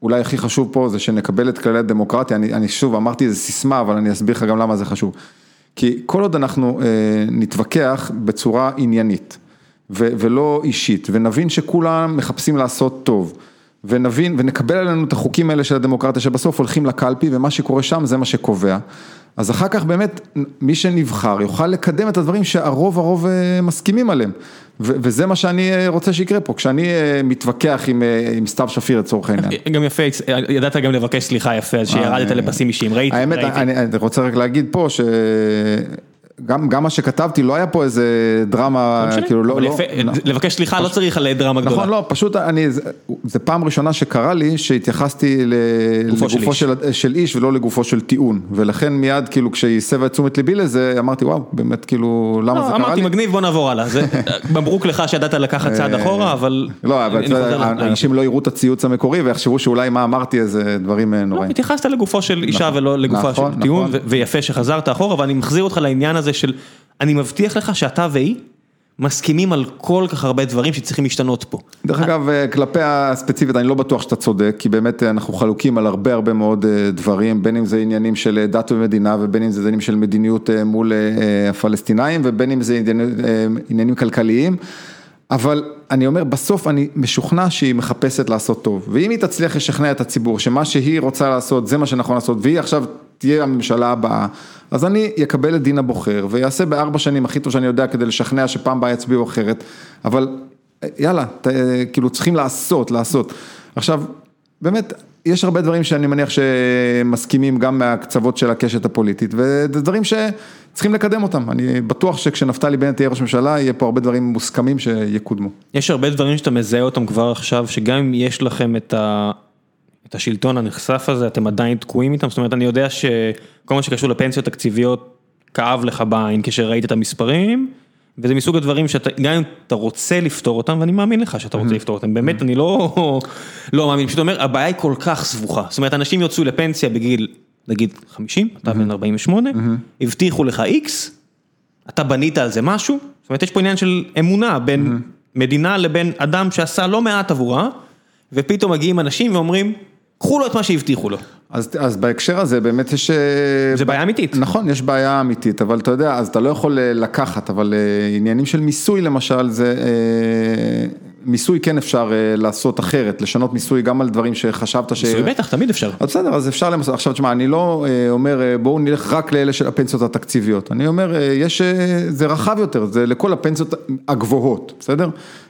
אולי 0.02 0.20
הכי 0.20 0.38
חשוב 0.38 0.68
פה 0.72 0.88
זה 0.88 0.98
שנקבל 0.98 1.48
את 1.48 1.58
כללי 1.58 1.78
הדמוקרטיה, 1.78 2.36
אני, 2.36 2.54
אני 2.54 2.68
שוב 2.68 2.94
אמרתי 2.94 3.24
איזה 3.24 3.36
סיסמה, 3.36 3.80
אבל 3.80 3.96
אני 3.96 4.12
אסביר 4.12 4.36
לך 4.36 4.42
גם 4.42 4.58
למה 4.58 4.76
זה 4.76 4.84
חשוב. 4.84 5.14
כי 5.76 6.02
כל 6.06 6.22
עוד 6.22 6.36
אנחנו 6.36 6.80
נתווכח 7.30 8.10
בצורה 8.24 8.70
עניינית, 8.76 9.38
ו, 9.90 10.08
ולא 10.18 10.60
אישית, 10.64 11.08
ונבין 11.12 11.48
שכולם 11.48 12.16
מחפשים 12.16 12.56
לעשות 12.56 13.00
טוב, 13.04 13.36
ונבין 13.88 14.34
ונקבל 14.38 14.76
עלינו 14.76 15.04
את 15.04 15.12
החוקים 15.12 15.50
האלה 15.50 15.64
של 15.64 15.74
הדמוקרטיה 15.74 16.22
שבסוף 16.22 16.58
הולכים 16.58 16.86
לקלפי 16.86 17.28
ומה 17.32 17.50
שקורה 17.50 17.82
שם 17.82 18.06
זה 18.06 18.16
מה 18.16 18.24
שקובע. 18.24 18.78
אז 19.36 19.50
אחר 19.50 19.68
כך 19.68 19.84
באמת 19.84 20.20
מי 20.60 20.74
שנבחר 20.74 21.38
יוכל 21.40 21.66
לקדם 21.66 22.08
את 22.08 22.16
הדברים 22.16 22.44
שהרוב 22.44 22.98
הרוב 22.98 23.26
מסכימים 23.62 24.10
עליהם. 24.10 24.30
וזה 24.80 25.26
מה 25.26 25.36
שאני 25.36 25.88
רוצה 25.88 26.12
שיקרה 26.12 26.40
פה, 26.40 26.54
כשאני 26.54 26.88
מתווכח 27.24 27.84
עם 28.36 28.46
סתיו 28.46 28.68
שפיר 28.68 28.98
לצורך 28.98 29.30
העניין. 29.30 29.50
גם 29.72 29.84
יפה, 29.84 30.02
ידעת 30.48 30.76
גם 30.76 30.92
לבקש 30.92 31.24
סליחה 31.24 31.56
יפה, 31.56 31.76
אז 31.76 31.88
שירדת 31.88 32.30
לפסים 32.30 32.68
אישיים, 32.68 32.94
ראיתי. 32.94 33.16
האמת, 33.16 33.38
אני 33.38 33.96
רוצה 33.98 34.22
רק 34.22 34.34
להגיד 34.34 34.66
פה 34.70 34.86
ש... 34.88 35.00
גם 36.44 36.82
מה 36.82 36.90
שכתבתי, 36.90 37.42
לא 37.42 37.54
היה 37.54 37.66
פה 37.66 37.84
איזה 37.84 38.04
דרמה, 38.48 39.08
כאילו 39.26 39.44
לא... 39.44 39.60
לבקש 40.24 40.54
סליחה 40.54 40.80
לא 40.80 40.88
צריך 40.88 41.16
על 41.16 41.32
דרמה 41.32 41.60
גדולה. 41.60 41.76
נכון, 41.76 41.88
לא, 41.88 42.04
פשוט 42.08 42.36
אני, 42.36 42.66
זה 43.24 43.38
פעם 43.38 43.64
ראשונה 43.64 43.92
שקרה 43.92 44.34
לי 44.34 44.58
שהתייחסתי 44.58 45.42
לגופו 45.46 46.54
של 46.92 47.14
איש. 47.14 47.36
ולא 47.36 47.52
לגופו 47.52 47.84
של 47.84 48.00
טיעון, 48.00 48.40
ולכן 48.52 48.92
מיד 48.92 49.28
כאילו 49.28 49.52
כשהיא 49.52 49.76
הסבה 49.76 50.06
את 50.06 50.12
תשומת 50.12 50.36
ליבי 50.36 50.54
לזה, 50.54 50.94
אמרתי 50.98 51.24
וואו, 51.24 51.44
באמת 51.52 51.84
כאילו, 51.84 52.40
למה 52.44 52.62
זה 52.62 52.68
קרה 52.68 52.78
לי? 52.78 52.84
אמרתי 52.84 53.02
מגניב, 53.02 53.30
בוא 53.30 53.40
נעבור 53.40 53.70
הלאה, 53.70 53.86
מברוק 54.54 54.86
לך 54.86 55.02
שידעת 55.06 55.34
לקחת 55.34 55.72
צעד 55.72 55.94
אחורה, 55.94 56.32
אבל... 56.32 56.68
לא, 56.84 57.06
אבל 57.06 57.24
אנשים 57.82 58.14
לא 58.14 58.24
יראו 58.24 58.38
את 58.38 58.46
הציוץ 58.46 58.84
המקורי 58.84 59.22
ויחשבו 59.22 59.58
שאולי 59.58 59.88
מה 59.88 60.04
אמרתי 60.04 60.40
איזה 60.40 60.78
דברים 60.80 61.14
נוראים. 61.14 61.44
לא, 61.44 61.50
התייחסת 61.50 61.84
לגופו 61.84 62.22
של 62.22 62.42
אישה 62.42 62.70
ולא 62.74 62.98
לגופו 62.98 63.34
של 63.34 63.60
טיעון, 63.62 63.90
ויפה 64.04 64.42
שחזרת 64.42 64.88
אחורה, 64.88 65.20
ואני 65.20 65.34
מחזיר 65.34 65.64
אותך 65.64 65.78
לעניין 65.82 66.16
הזה 66.16 66.25
של, 66.32 66.52
אני 67.00 67.14
מבטיח 67.14 67.56
לך 67.56 67.76
שאתה 67.76 68.08
והיא 68.12 68.36
מסכימים 68.98 69.52
על 69.52 69.64
כל 69.76 70.06
כך 70.10 70.24
הרבה 70.24 70.44
דברים 70.44 70.72
שצריכים 70.72 71.04
להשתנות 71.04 71.44
פה. 71.44 71.58
דרך 71.86 72.00
אגב, 72.00 72.28
כלפי 72.52 72.78
הספציפית, 72.82 73.56
אני 73.56 73.68
לא 73.68 73.74
בטוח 73.74 74.02
שאתה 74.02 74.16
צודק, 74.16 74.56
כי 74.58 74.68
באמת 74.68 75.02
אנחנו 75.02 75.34
חלוקים 75.34 75.78
על 75.78 75.86
הרבה 75.86 76.12
הרבה 76.12 76.32
מאוד 76.32 76.66
דברים, 76.94 77.42
בין 77.42 77.56
אם 77.56 77.66
זה 77.66 77.78
עניינים 77.78 78.16
של 78.16 78.46
דת 78.50 78.72
ומדינה, 78.72 79.16
ובין 79.20 79.42
אם 79.42 79.50
זה 79.50 79.60
עניינים 79.60 79.80
של 79.80 79.94
מדיניות 79.94 80.50
מול 80.64 80.92
הפלסטינאים, 81.50 82.20
ובין 82.24 82.50
אם 82.50 82.62
זה 82.62 82.82
עניינים 83.68 83.94
כלכליים. 83.94 84.56
אבל 85.30 85.64
אני 85.90 86.06
אומר, 86.06 86.24
בסוף 86.24 86.68
אני 86.68 86.88
משוכנע 86.96 87.50
שהיא 87.50 87.74
מחפשת 87.74 88.30
לעשות 88.30 88.64
טוב, 88.64 88.86
ואם 88.88 89.10
היא 89.10 89.18
תצליח 89.18 89.56
לשכנע 89.56 89.90
את 89.90 90.00
הציבור 90.00 90.38
שמה 90.38 90.64
שהיא 90.64 91.00
רוצה 91.00 91.28
לעשות 91.28 91.66
זה 91.66 91.78
מה 91.78 91.86
שנכון 91.86 92.14
לעשות, 92.14 92.38
והיא 92.40 92.58
עכשיו 92.58 92.84
תהיה 93.18 93.42
הממשלה 93.42 93.92
הבאה, 93.92 94.26
אז 94.70 94.84
אני 94.84 95.10
אקבל 95.22 95.56
את 95.56 95.62
דין 95.62 95.78
הבוחר 95.78 96.26
ויעשה 96.30 96.66
בארבע 96.66 96.98
שנים 96.98 97.24
הכי 97.24 97.40
טוב 97.40 97.52
שאני 97.52 97.66
יודע 97.66 97.86
כדי 97.86 98.04
לשכנע 98.06 98.48
שפעם 98.48 98.78
הבאה 98.78 98.92
יצביעו 98.92 99.24
אחרת, 99.24 99.64
אבל 100.04 100.28
יאללה, 100.98 101.24
כאילו 101.92 102.10
צריכים 102.10 102.36
לעשות, 102.36 102.90
לעשות. 102.90 103.32
עכשיו, 103.76 104.02
באמת, 104.62 104.92
יש 105.26 105.44
הרבה 105.44 105.60
דברים 105.60 105.84
שאני 105.84 106.06
מניח 106.06 106.28
שמסכימים 106.30 107.58
גם 107.58 107.78
מהקצוות 107.78 108.36
של 108.36 108.50
הקשת 108.50 108.84
הפוליטית, 108.84 109.30
וזה 109.34 109.80
דברים 109.80 110.02
שצריכים 110.04 110.94
לקדם 110.94 111.22
אותם, 111.22 111.50
אני 111.50 111.80
בטוח 111.80 112.16
שכשנפתלי 112.16 112.76
בנט 112.76 113.00
יהיה 113.00 113.10
ראש 113.10 113.20
ממשלה, 113.20 113.60
יהיה 113.60 113.72
פה 113.72 113.86
הרבה 113.86 114.00
דברים 114.00 114.22
מוסכמים 114.22 114.78
שיקודמו. 114.78 115.48
יש 115.74 115.90
הרבה 115.90 116.10
דברים 116.10 116.38
שאתה 116.38 116.50
מזהה 116.50 116.80
אותם 116.80 117.06
כבר 117.06 117.30
עכשיו, 117.30 117.68
שגם 117.68 117.98
אם 117.98 118.14
יש 118.14 118.42
לכם 118.42 118.76
את 118.76 118.94
ה... 118.94 119.30
את 120.08 120.14
השלטון 120.14 120.58
הנחשף 120.58 121.04
הזה, 121.08 121.26
אתם 121.26 121.46
עדיין 121.46 121.78
תקועים 121.78 122.12
איתם, 122.12 122.28
זאת 122.28 122.38
אומרת, 122.38 122.52
אני 122.52 122.64
יודע 122.64 122.90
שכל 122.90 123.74
מה 123.74 123.82
שקשור 123.82 124.08
לפנסיות 124.08 124.44
תקציביות, 124.44 125.16
כאב 125.54 125.84
לך 125.84 126.04
בעין 126.08 126.40
כשראית 126.44 126.84
את 126.84 126.92
המספרים, 126.92 127.70
וזה 128.18 128.34
מסוג 128.34 128.56
הדברים 128.56 128.88
שאתה, 128.88 129.10
גם 129.22 129.32
אם 129.32 129.42
אתה 129.66 129.74
רוצה 129.74 130.20
לפתור 130.20 130.56
אותם, 130.56 130.80
ואני 130.80 130.92
מאמין 130.92 131.20
לך 131.20 131.40
שאתה 131.40 131.56
רוצה 131.56 131.74
לפתור 131.74 131.96
אותם, 131.96 132.14
באמת, 132.14 132.42
אני 132.42 132.54
לא, 132.54 133.20
לא 133.72 133.86
מאמין, 133.86 134.06
פשוט 134.06 134.18
אומר, 134.18 134.42
הבעיה 134.42 134.66
היא 134.66 134.74
כל 134.78 134.94
כך 134.98 135.24
סבוכה, 135.24 135.64
זאת 135.68 135.78
אומרת, 135.78 135.94
אנשים 135.94 136.20
יוצאו 136.20 136.44
לפנסיה 136.44 136.88
בגיל, 136.88 137.26
נגיד 137.68 137.94
50, 138.08 138.48
אתה 138.62 138.72
בן 138.72 138.90
48, 138.90 139.50
הבטיחו 140.00 140.44
לך 140.44 140.60
איקס, 140.60 141.10
אתה 141.88 142.04
בנית 142.04 142.38
על 142.38 142.50
זה 142.50 142.62
משהו, 142.62 142.98
זאת 143.22 143.30
אומרת, 143.30 143.42
יש 143.42 143.50
פה 143.50 143.60
עניין 143.60 143.76
של 143.76 144.04
אמונה 144.18 144.58
בין 144.58 145.00
מדינה 145.34 145.76
לבין 145.76 146.12
אדם 146.18 146.50
שעשה 146.50 146.86
לא 146.86 147.02
מעט 147.02 147.30
עבורה, 147.30 147.68
ופתאום 148.32 148.72
מגיעים 148.72 149.00
אנשים 149.00 149.34
ואומרים, 149.34 149.72
קחו 150.18 150.38
לו 150.38 150.46
את 150.46 150.54
מה 150.54 150.62
שהבטיחו 150.62 151.10
לו. 151.10 151.18
אז 151.50 151.96
בהקשר 151.96 152.40
הזה 152.40 152.60
באמת 152.60 152.92
יש... 152.92 153.10
זה 153.74 153.84
בעיה 153.84 154.02
אמיתית. 154.02 154.36
נכון, 154.36 154.70
יש 154.70 154.82
בעיה 154.82 155.20
אמיתית, 155.20 155.62
אבל 155.62 155.78
אתה 155.78 155.90
יודע, 155.90 156.14
אז 156.14 156.28
אתה 156.28 156.40
לא 156.40 156.48
יכול 156.48 156.78
לקחת, 156.80 157.50
אבל 157.50 157.74
עניינים 158.16 158.46
של 158.46 158.60
מיסוי 158.60 159.00
למשל, 159.00 159.50
זה 159.50 159.74
מיסוי 161.26 161.60
כן 161.60 161.78
אפשר 161.78 162.12
לעשות 162.36 162.80
אחרת, 162.80 163.22
לשנות 163.22 163.52
מיסוי 163.52 163.82
גם 163.82 164.00
על 164.00 164.08
דברים 164.08 164.34
שחשבת 164.34 164.96
ש... 164.96 165.04
מיסוי 165.04 165.22
בטח, 165.22 165.48
תמיד 165.48 165.70
אפשר. 165.70 165.90
אז 166.00 166.08
בסדר, 166.08 166.34
אז 166.34 166.48
אפשר 166.48 166.70
למסות, 166.70 166.94
עכשיו 166.94 167.12
תשמע, 167.12 167.32
אני 167.32 167.46
לא 167.46 167.86
אומר 168.10 168.56
בואו 168.62 168.78
נלך 168.78 169.12
רק 169.12 169.32
לאלה 169.32 169.52
של 169.52 169.66
הפנסיות 169.66 170.02
התקציביות, 170.02 170.72
אני 170.72 170.86
אומר, 170.86 171.16
יש, 171.32 171.62
זה 172.08 172.26
רחב 172.26 172.56
יותר, 172.58 172.84
זה 172.84 173.06
לכל 173.06 173.32
הפנסיות 173.32 173.74
הגבוהות, 174.08 174.72
בסדר? 174.80 175.08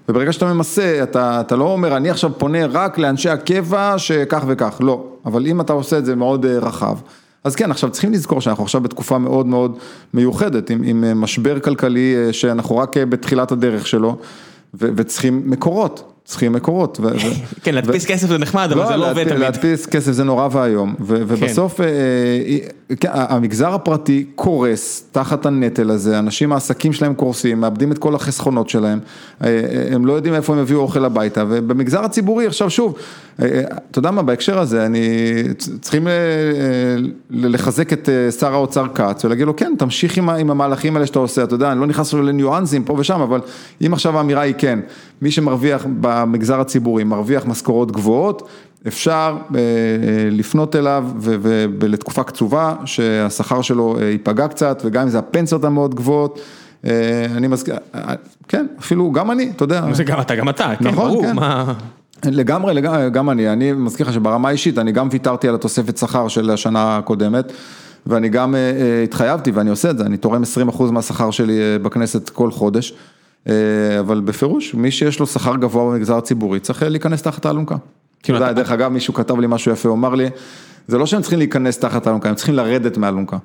וברגע 0.08 0.32
שאתה 0.32 0.52
ממסה, 0.52 1.00
אתה, 1.02 1.40
אתה 1.40 1.56
לא 1.56 1.64
אומר, 1.64 1.96
אני 1.96 2.10
עכשיו 2.10 2.30
פונה 2.38 2.66
רק 2.66 2.98
לאנשי 2.98 3.28
הקבע 3.28 3.94
שכך 3.96 4.44
וכך, 4.46 4.76
לא, 4.80 5.04
אבל 5.26 5.46
אם 5.46 5.60
אתה 5.60 5.72
עושה 5.72 5.98
את 5.98 6.04
זה 6.04 6.16
מאוד 6.16 6.46
רחב. 6.46 6.96
אז 7.44 7.56
כן, 7.56 7.70
עכשיו 7.70 7.90
צריכים 7.90 8.12
לזכור 8.12 8.40
שאנחנו 8.40 8.64
עכשיו 8.64 8.80
בתקופה 8.80 9.18
מאוד 9.18 9.46
מאוד 9.46 9.78
מיוחדת, 10.14 10.70
עם, 10.70 10.82
עם 10.82 11.20
משבר 11.20 11.60
כלכלי 11.60 12.14
שאנחנו 12.32 12.76
רק 12.76 12.96
בתחילת 12.96 13.52
הדרך 13.52 13.86
שלו, 13.86 14.16
וצריכים 14.74 15.42
מקורות. 15.50 16.12
צריכים 16.24 16.52
מקורות. 16.52 17.00
כן, 17.62 17.74
להדפיס 17.74 18.06
כסף 18.06 18.28
זה 18.28 18.38
נחמד, 18.38 18.72
אבל 18.72 18.86
זה 18.86 18.96
לא 18.96 19.10
עובד 19.10 19.28
תמיד. 19.28 19.38
להדפיס 19.38 19.86
כסף 19.86 20.12
זה 20.12 20.24
נורא 20.24 20.48
ואיום, 20.52 20.94
ובסוף 21.00 21.80
המגזר 23.02 23.74
הפרטי 23.74 24.26
קורס 24.34 25.04
תחת 25.12 25.46
הנטל 25.46 25.90
הזה, 25.90 26.18
אנשים 26.18 26.52
העסקים 26.52 26.92
שלהם 26.92 27.14
קורסים, 27.14 27.60
מאבדים 27.60 27.92
את 27.92 27.98
כל 27.98 28.14
החסכונות 28.14 28.68
שלהם, 28.68 28.98
הם 29.90 30.06
לא 30.06 30.12
יודעים 30.12 30.34
איפה 30.34 30.52
הם 30.52 30.58
יביאו 30.58 30.80
אוכל 30.80 31.04
הביתה, 31.04 31.44
ובמגזר 31.48 32.04
הציבורי 32.04 32.46
עכשיו 32.46 32.70
שוב, 32.70 32.94
אתה 33.34 33.98
יודע 33.98 34.10
מה, 34.10 34.22
בהקשר 34.22 34.58
הזה, 34.58 34.86
אני, 34.86 35.08
צריכים 35.80 36.08
לחזק 37.30 37.92
את 37.92 38.08
שר 38.38 38.52
האוצר 38.52 38.86
כץ 38.94 39.24
ולהגיד 39.24 39.46
לו 39.46 39.56
כן, 39.56 39.74
תמשיך 39.78 40.18
עם 40.18 40.50
המהלכים 40.50 40.96
האלה 40.96 41.06
שאתה 41.06 41.18
עושה, 41.18 41.44
אתה 41.44 41.54
יודע, 41.54 41.72
אני 41.72 41.80
לא 41.80 41.86
נכנס 41.86 42.14
לניואנסים 42.14 42.84
פה 42.84 42.92
ושם, 42.98 43.20
אבל 43.20 43.40
אם 43.86 43.92
עכשיו 43.92 44.18
האמירה 44.18 44.40
היא 44.40 44.54
כן, 44.58 44.78
מי 45.22 45.30
שמרוויח 45.30 45.86
במגזר 46.00 46.60
הציבורי 46.60 47.04
מרוויח 47.04 47.46
משכורות 47.46 47.92
גבוהות, 47.92 48.48
אפשר 48.88 49.36
לפנות 50.30 50.76
אליו 50.76 51.04
ולתקופה 51.20 52.22
קצובה 52.22 52.74
שהשכר 52.84 53.62
שלו 53.62 53.96
ייפגע 54.00 54.48
קצת 54.48 54.82
וגם 54.84 55.02
אם 55.02 55.08
זה 55.08 55.18
הפנסיות 55.18 55.64
המאוד 55.64 55.94
גבוהות, 55.94 56.40
אני 57.36 57.46
מזכיר, 57.46 57.76
כן, 58.48 58.66
אפילו 58.78 59.12
גם 59.12 59.30
אני, 59.30 59.50
אתה 59.56 59.64
יודע. 59.64 59.92
זה 59.92 60.04
גם 60.04 60.20
אתה, 60.20 60.34
גם 60.34 60.48
אתה, 60.48 60.72
כן, 60.78 60.84
נכון, 60.88 61.08
ברור, 61.08 61.22
כן. 61.22 61.36
מה... 61.36 61.72
לגמרי, 62.24 62.74
לגמרי, 62.74 63.10
גם 63.10 63.30
אני, 63.30 63.52
אני 63.52 63.72
מזכיר 63.72 64.06
לך 64.06 64.12
שברמה 64.12 64.48
האישית, 64.48 64.78
אני 64.78 64.92
גם 64.92 65.08
ויתרתי 65.10 65.48
על 65.48 65.54
התוספת 65.54 65.96
שכר 65.96 66.28
של 66.28 66.50
השנה 66.50 66.96
הקודמת, 66.96 67.52
ואני 68.06 68.28
גם 68.28 68.54
התחייבתי 69.04 69.50
ואני 69.50 69.70
עושה 69.70 69.90
את 69.90 69.98
זה, 69.98 70.04
אני 70.04 70.16
תורם 70.16 70.42
20% 70.70 70.82
מהשכר 70.82 71.30
שלי 71.30 71.78
בכנסת 71.82 72.28
כל 72.28 72.50
חודש. 72.50 72.94
אבל 74.00 74.20
בפירוש, 74.20 74.74
מי 74.74 74.90
שיש 74.90 75.20
לו 75.20 75.26
שכר 75.26 75.56
גבוה 75.56 75.84
במגזר 75.84 76.16
הציבורי 76.16 76.60
צריך 76.60 76.82
להיכנס 76.82 77.22
תחת 77.22 77.46
האלונקה. 77.46 77.76
דרך 78.34 78.70
אגב, 78.70 78.92
מישהו 78.92 79.14
כתב 79.14 79.38
לי 79.40 79.46
משהו 79.46 79.72
יפה, 79.72 79.88
הוא 79.88 79.96
אמר 79.96 80.14
לי, 80.14 80.30
זה 80.88 80.98
לא 80.98 81.06
שהם 81.06 81.20
צריכים 81.20 81.38
להיכנס 81.38 81.78
תחת 81.78 82.06
האלונקה, 82.06 82.28
הם 82.28 82.34
צריכים 82.34 82.54
לרדת 82.54 82.96
מהאלונקה. 82.96 83.36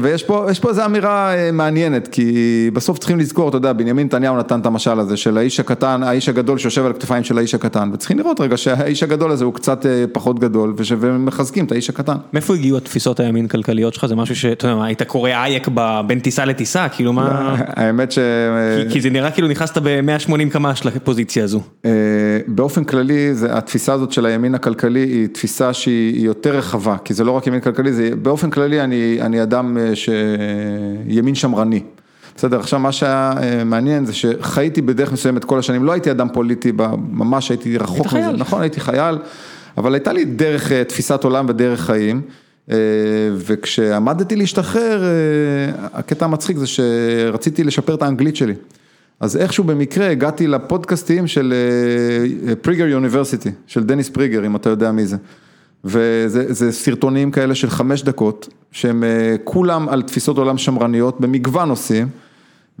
ויש 0.00 0.24
פה 0.24 0.48
איזו 0.68 0.84
אמירה 0.84 1.34
מעניינת, 1.52 2.08
כי 2.08 2.70
בסוף 2.72 2.98
צריכים 2.98 3.18
לזכור, 3.18 3.48
אתה 3.48 3.56
יודע, 3.56 3.72
בנימין 3.72 4.06
נתניהו 4.06 4.36
נתן 4.36 4.60
את 4.60 4.66
המשל 4.66 5.00
הזה 5.00 5.16
של 5.16 5.38
האיש 5.38 5.60
הקטן, 5.60 6.02
האיש 6.02 6.28
הגדול 6.28 6.58
שיושב 6.58 6.84
על 6.84 6.90
הכתפיים 6.90 7.24
של 7.24 7.38
האיש 7.38 7.54
הקטן, 7.54 7.90
וצריכים 7.92 8.18
לראות 8.18 8.40
רגע 8.40 8.56
שהאיש 8.56 9.02
הגדול 9.02 9.30
הזה 9.30 9.44
הוא 9.44 9.54
קצת 9.54 9.86
פחות 10.12 10.38
גדול, 10.38 10.74
ומחזקים 11.00 11.64
את 11.64 11.72
האיש 11.72 11.90
הקטן. 11.90 12.16
מאיפה 12.32 12.54
הגיעו 12.54 12.76
התפיסות 12.76 13.20
הימין 13.20 13.48
כלכליות 13.48 13.94
שלך? 13.94 14.06
זה 14.06 14.16
משהו 14.16 14.36
שאתה 14.36 14.68
יודע, 14.68 14.84
היית 14.84 15.02
קורא 15.02 15.30
אייק 15.30 15.68
בין 16.06 16.20
טיסה 16.20 16.44
לטיסה, 16.44 16.88
כאילו 16.88 17.12
מה... 17.12 17.56
האמת 17.58 18.12
ש... 18.12 18.18
כי 18.90 19.00
זה 19.00 19.10
נראה 19.10 19.30
כאילו 19.30 19.48
נכנסת 19.48 19.78
ב-180 19.78 20.50
קמ"ש 20.50 20.86
לפוזיציה 20.86 21.44
הזו. 21.44 21.60
באופן 22.46 22.84
כללי, 22.84 23.32
התפיסה 23.50 23.92
הזאת 23.92 24.12
של 24.12 24.26
הימין 24.26 24.54
הכלכלי 24.54 25.00
היא 25.00 25.28
תפיסה 25.32 25.72
שהיא 25.80 26.26
יותר 26.26 26.56
רחבה, 26.56 26.96
כי 27.04 27.14
זה 27.14 27.24
לא 27.24 27.32
רק 27.32 27.46
ימין 27.46 27.60
כלכלי, 27.60 27.92
זה 27.92 28.10
באופן 28.22 28.50
כללי 28.50 28.80
אני, 28.80 29.18
אני 29.20 29.42
אדם 29.42 29.76
שימין 29.94 31.34
שמרני. 31.34 31.82
בסדר, 32.36 32.60
עכשיו 32.60 32.80
מה 32.80 32.92
שהיה 32.92 33.34
מעניין 33.64 34.06
זה 34.06 34.12
שחייתי 34.12 34.82
בדרך 34.82 35.12
מסוימת 35.12 35.44
כל 35.44 35.58
השנים, 35.58 35.84
לא 35.84 35.92
הייתי 35.92 36.10
אדם 36.10 36.28
פוליטי, 36.32 36.72
ממש 37.10 37.48
הייתי 37.48 37.78
רחוק 37.78 38.06
מזה, 38.06 38.08
חייל. 38.08 38.36
נכון, 38.36 38.62
הייתי 38.62 38.80
חייל, 38.80 39.18
אבל 39.78 39.94
הייתה 39.94 40.12
לי 40.12 40.24
דרך 40.24 40.72
תפיסת 40.72 41.24
עולם 41.24 41.46
ודרך 41.48 41.80
חיים, 41.80 42.20
וכשעמדתי 43.36 44.36
להשתחרר, 44.36 45.04
הקטע 45.92 46.24
המצחיק 46.24 46.56
זה 46.56 46.66
שרציתי 46.66 47.64
לשפר 47.64 47.94
את 47.94 48.02
האנגלית 48.02 48.36
שלי. 48.36 48.54
אז 49.20 49.36
איכשהו 49.36 49.64
במקרה 49.64 50.10
הגעתי 50.10 50.46
לפודקאסטים 50.46 51.26
של 51.26 51.54
פריגר 52.62 52.86
יוניברסיטי, 52.86 53.50
של 53.66 53.84
דניס 53.84 54.08
פריגר, 54.08 54.46
אם 54.46 54.56
אתה 54.56 54.70
יודע 54.70 54.92
מי 54.92 55.06
זה. 55.06 55.16
וזה 55.84 56.72
סרטונים 56.72 57.30
כאלה 57.30 57.54
של 57.54 57.70
חמש 57.70 58.02
דקות, 58.02 58.48
שהם 58.72 59.04
כולם 59.44 59.88
על 59.88 60.02
תפיסות 60.02 60.38
עולם 60.38 60.58
שמרניות 60.58 61.20
במגוון 61.20 61.68
נושאים, 61.68 62.08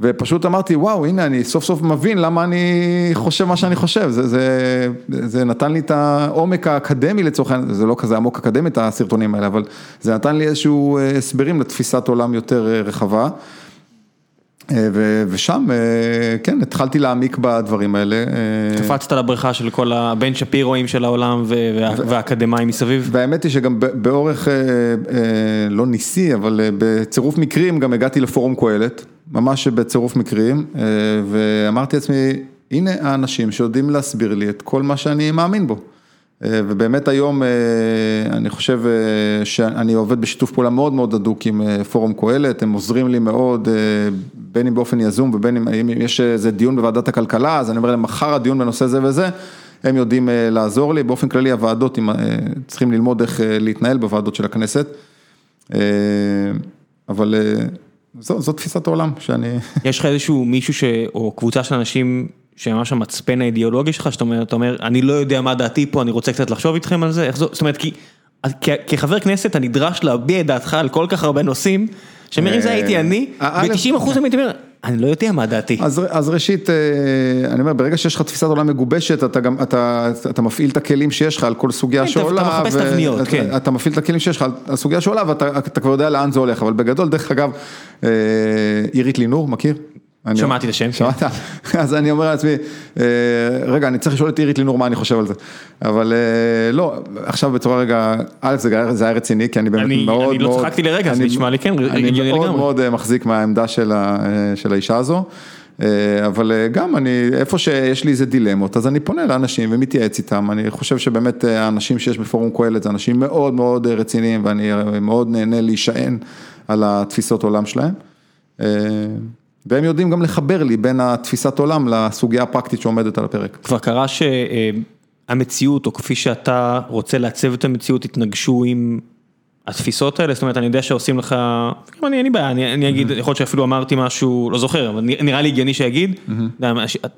ופשוט 0.00 0.46
אמרתי, 0.46 0.76
וואו, 0.76 1.06
הנה 1.06 1.26
אני 1.26 1.44
סוף 1.44 1.64
סוף 1.64 1.82
מבין 1.82 2.18
למה 2.18 2.44
אני 2.44 3.10
חושב 3.14 3.44
מה 3.44 3.56
שאני 3.56 3.76
חושב, 3.76 4.10
זה, 4.10 4.28
זה, 4.28 4.88
זה 5.08 5.44
נתן 5.44 5.72
לי 5.72 5.78
את 5.78 5.90
העומק 5.90 6.66
האקדמי 6.66 7.22
לצורך 7.22 7.50
העניין, 7.50 7.74
זה 7.74 7.86
לא 7.86 7.94
כזה 7.98 8.16
עמוק 8.16 8.38
אקדמי 8.38 8.68
את 8.68 8.78
הסרטונים 8.78 9.34
האלה, 9.34 9.46
אבל 9.46 9.64
זה 10.00 10.14
נתן 10.14 10.36
לי 10.36 10.46
איזשהו 10.46 10.98
הסברים 11.18 11.60
לתפיסת 11.60 12.08
עולם 12.08 12.34
יותר 12.34 12.62
רחבה. 12.84 13.28
ושם, 15.28 15.66
כן, 16.42 16.58
התחלתי 16.62 16.98
להעמיק 16.98 17.36
בדברים 17.40 17.94
האלה. 17.94 18.24
קפצת 18.78 19.12
לבריכה 19.12 19.54
של 19.54 19.70
כל 19.70 19.92
הבן 19.92 20.34
שפירואים 20.34 20.86
של 20.86 21.04
העולם 21.04 21.44
והאקדמאים 22.06 22.68
מסביב. 22.68 23.08
והאמת 23.12 23.44
היא 23.44 23.52
שגם 23.52 23.80
באורך, 23.80 24.48
לא 25.70 25.86
ניסי, 25.86 26.34
אבל 26.34 26.60
בצירוף 26.78 27.38
מקרים 27.38 27.78
גם 27.78 27.92
הגעתי 27.92 28.20
לפורום 28.20 28.54
קהלת, 28.54 29.04
ממש 29.32 29.68
בצירוף 29.68 30.16
מקרים, 30.16 30.66
ואמרתי 31.30 31.96
לעצמי, 31.96 32.32
הנה 32.70 32.90
האנשים 33.00 33.52
שיודעים 33.52 33.90
להסביר 33.90 34.34
לי 34.34 34.48
את 34.48 34.62
כל 34.62 34.82
מה 34.82 34.96
שאני 34.96 35.30
מאמין 35.30 35.66
בו. 35.66 35.78
ובאמת 36.42 37.08
היום 37.08 37.42
אני 38.30 38.50
חושב 38.50 38.80
שאני 39.44 39.92
עובד 39.92 40.20
בשיתוף 40.20 40.52
פעולה 40.52 40.70
מאוד 40.70 40.92
מאוד 40.92 41.14
הדוק 41.14 41.46
עם 41.46 41.62
פורום 41.90 42.12
קהלת, 42.12 42.62
הם 42.62 42.72
עוזרים 42.72 43.08
לי 43.08 43.18
מאוד, 43.18 43.68
בין 44.34 44.66
אם 44.66 44.74
באופן 44.74 45.00
יזום 45.00 45.34
ובין 45.34 45.56
אם 45.56 45.88
יש 45.88 46.20
איזה 46.20 46.50
דיון 46.50 46.76
בוועדת 46.76 47.08
הכלכלה, 47.08 47.58
אז 47.58 47.70
אני 47.70 47.78
אומר 47.78 47.90
להם 47.90 48.02
מחר 48.02 48.34
הדיון 48.34 48.58
בנושא 48.58 48.86
זה 48.86 49.02
וזה, 49.02 49.28
הם 49.84 49.96
יודעים 49.96 50.28
לעזור 50.32 50.94
לי, 50.94 51.02
באופן 51.02 51.28
כללי 51.28 51.50
הוועדות 51.50 51.98
צריכים 52.66 52.92
ללמוד 52.92 53.20
איך 53.20 53.40
להתנהל 53.44 53.98
בוועדות 53.98 54.34
של 54.34 54.44
הכנסת, 54.44 54.86
אבל 57.08 57.34
זו 58.20 58.52
תפיסת 58.52 58.86
העולם 58.86 59.10
שאני... 59.18 59.58
יש 59.84 59.98
לך 59.98 60.06
איזשהו 60.06 60.44
מישהו 60.44 60.74
ש... 60.74 60.84
או 61.14 61.32
קבוצה 61.32 61.64
של 61.64 61.74
אנשים 61.74 62.28
שממש 62.60 62.92
המצפן 62.92 63.40
האידיאולוגי 63.40 63.92
שלך, 63.92 64.12
שאתה 64.12 64.24
אומר, 64.24 64.42
אתה 64.42 64.54
אומר, 64.54 64.76
אני 64.82 65.02
לא 65.02 65.12
יודע 65.12 65.40
מה 65.40 65.54
דעתי 65.54 65.86
פה, 65.86 66.02
אני 66.02 66.10
רוצה 66.10 66.32
קצת 66.32 66.50
לחשוב 66.50 66.74
איתכם 66.74 67.02
על 67.02 67.12
זה, 67.12 67.24
איך 67.24 67.36
זאת 67.36 67.60
אומרת, 67.60 67.76
כי 67.76 67.90
כחבר 68.86 69.20
כנסת 69.20 69.46
אתה 69.46 69.58
נדרש 69.58 70.04
להביע 70.04 70.40
את 70.40 70.46
דעתך 70.46 70.74
על 70.74 70.88
כל 70.88 71.06
כך 71.08 71.24
הרבה 71.24 71.42
נושאים, 71.42 71.86
שאומר, 72.30 72.56
אם 72.56 72.60
זה 72.60 72.70
הייתי 72.70 73.00
אני, 73.00 73.26
ב-90 73.40 73.96
אחוז 73.96 74.16
הייתי 74.16 74.36
אומר, 74.36 74.50
אני 74.84 75.02
לא 75.02 75.06
יודע 75.06 75.32
מה 75.32 75.46
דעתי. 75.46 75.78
אז 76.10 76.28
ראשית, 76.28 76.70
אני 77.50 77.60
אומר, 77.60 77.72
ברגע 77.72 77.96
שיש 77.96 78.14
לך 78.14 78.22
תפיסת 78.22 78.46
עולם 78.46 78.66
מגובשת, 78.66 79.24
אתה 79.24 79.40
גם, 79.40 79.56
אתה 80.30 80.42
מפעיל 80.42 80.70
את 80.70 80.76
הכלים 80.76 81.10
שיש 81.10 81.36
לך 81.36 81.44
על 81.44 81.54
כל 81.54 81.70
סוגיה 81.70 82.06
שעולה, 82.06 82.42
אתה 82.42 82.62
מחפש 82.62 82.76
תבניות, 82.76 83.28
כן. 83.28 83.46
אתה 83.56 83.70
מפעיל 83.70 83.92
את 83.92 83.98
הכלים 83.98 84.18
שיש 84.20 84.36
לך 84.36 84.46
על 84.66 84.76
סוגיה 84.76 85.00
שעולה, 85.00 85.22
ואתה 85.26 85.80
כבר 85.80 85.90
יודע 85.90 86.10
לאן 86.10 86.32
זה 86.32 86.38
הולך, 86.38 86.62
אבל 86.62 86.72
בגדול, 86.72 87.08
דרך 87.08 87.30
אגב, 87.30 87.50
עירית 88.92 89.18
לינור, 89.18 89.48
מכיר? 89.48 89.74
שמעתי 90.34 90.66
את 90.66 90.70
השם. 90.70 90.92
שמעת? 90.92 91.22
אז 91.82 91.94
אני 91.94 92.10
אומר 92.10 92.24
לעצמי, 92.24 92.54
רגע, 93.66 93.88
אני 93.88 93.98
צריך 93.98 94.14
לשאול 94.14 94.28
את 94.28 94.38
עירית 94.38 94.58
לינור 94.58 94.78
מה 94.78 94.86
אני 94.86 94.96
חושב 94.96 95.18
על 95.18 95.26
זה, 95.26 95.34
אבל 95.82 96.12
לא, 96.72 96.94
עכשיו 97.24 97.50
בצורה 97.50 97.78
רגע, 97.78 98.14
א', 98.40 98.56
זה 98.90 99.04
היה 99.04 99.12
רציני, 99.12 99.48
כי 99.48 99.58
אני 99.58 99.70
באמת 99.70 99.86
מאוד 99.86 100.04
מאוד, 100.04 100.34
אני 100.34 100.38
לא 100.38 100.58
צחקתי 100.62 100.82
לרגע, 100.82 101.14
זה 101.14 101.24
נשמע 101.24 101.50
לי 101.50 101.58
כן, 101.58 101.78
אני 101.78 102.32
מאוד 102.32 102.56
מאוד 102.56 102.88
מחזיק 102.88 103.26
מהעמדה 103.26 103.68
של 103.68 103.92
האישה 104.72 104.96
הזו, 104.96 105.24
אבל 106.26 106.52
גם 106.72 106.96
אני, 106.96 107.30
איפה 107.32 107.58
שיש 107.58 108.04
לי 108.04 108.10
איזה 108.10 108.26
דילמות, 108.26 108.76
אז 108.76 108.86
אני 108.86 109.00
פונה 109.00 109.26
לאנשים 109.26 109.72
ומתייעץ 109.72 110.18
איתם, 110.18 110.50
אני 110.50 110.70
חושב 110.70 110.98
שבאמת 110.98 111.44
האנשים 111.44 111.98
שיש 111.98 112.18
בפורום 112.18 112.50
קהלת, 112.56 112.82
זה 112.82 112.90
אנשים 112.90 113.20
מאוד 113.20 113.54
מאוד 113.54 113.86
רציניים, 113.86 114.44
ואני 114.44 114.70
מאוד 115.00 115.28
נהנה 115.28 115.60
להישען 115.60 116.18
על 116.68 116.82
התפיסות 116.86 117.42
עולם 117.42 117.66
שלהם. 117.66 117.92
והם 119.66 119.84
יודעים 119.84 120.10
גם 120.10 120.22
לחבר 120.22 120.62
לי 120.62 120.76
בין 120.76 121.00
התפיסת 121.00 121.58
עולם 121.58 121.88
לסוגיה 121.88 122.42
הפרקטית 122.42 122.80
שעומדת 122.80 123.18
על 123.18 123.24
הפרק. 123.24 123.58
כבר 123.62 123.78
קרה 123.78 124.06
שהמציאות, 124.08 125.86
או 125.86 125.92
כפי 125.92 126.14
שאתה 126.14 126.80
רוצה 126.88 127.18
לעצב 127.18 127.52
את 127.52 127.64
המציאות, 127.64 128.04
התנגשו 128.04 128.64
עם 128.66 129.00
התפיסות 129.66 130.20
האלה, 130.20 130.34
זאת 130.34 130.42
אומרת, 130.42 130.56
אני 130.56 130.66
יודע 130.66 130.82
שעושים 130.82 131.18
לך, 131.18 131.36
גם 131.98 132.06
אני, 132.06 132.16
אין 132.16 132.24
לי 132.24 132.30
בעיה, 132.30 132.50
אני, 132.50 132.74
אני 132.74 132.88
אגיד, 132.88 133.10
יכול 133.10 133.30
להיות 133.30 133.36
שאפילו 133.36 133.64
אמרתי 133.64 133.94
משהו, 133.98 134.48
לא 134.52 134.58
זוכר, 134.58 134.90
אבל 134.90 135.00
נראה 135.00 135.42
לי 135.42 135.48
הגיוני 135.48 135.74
שיגיד, 135.74 136.20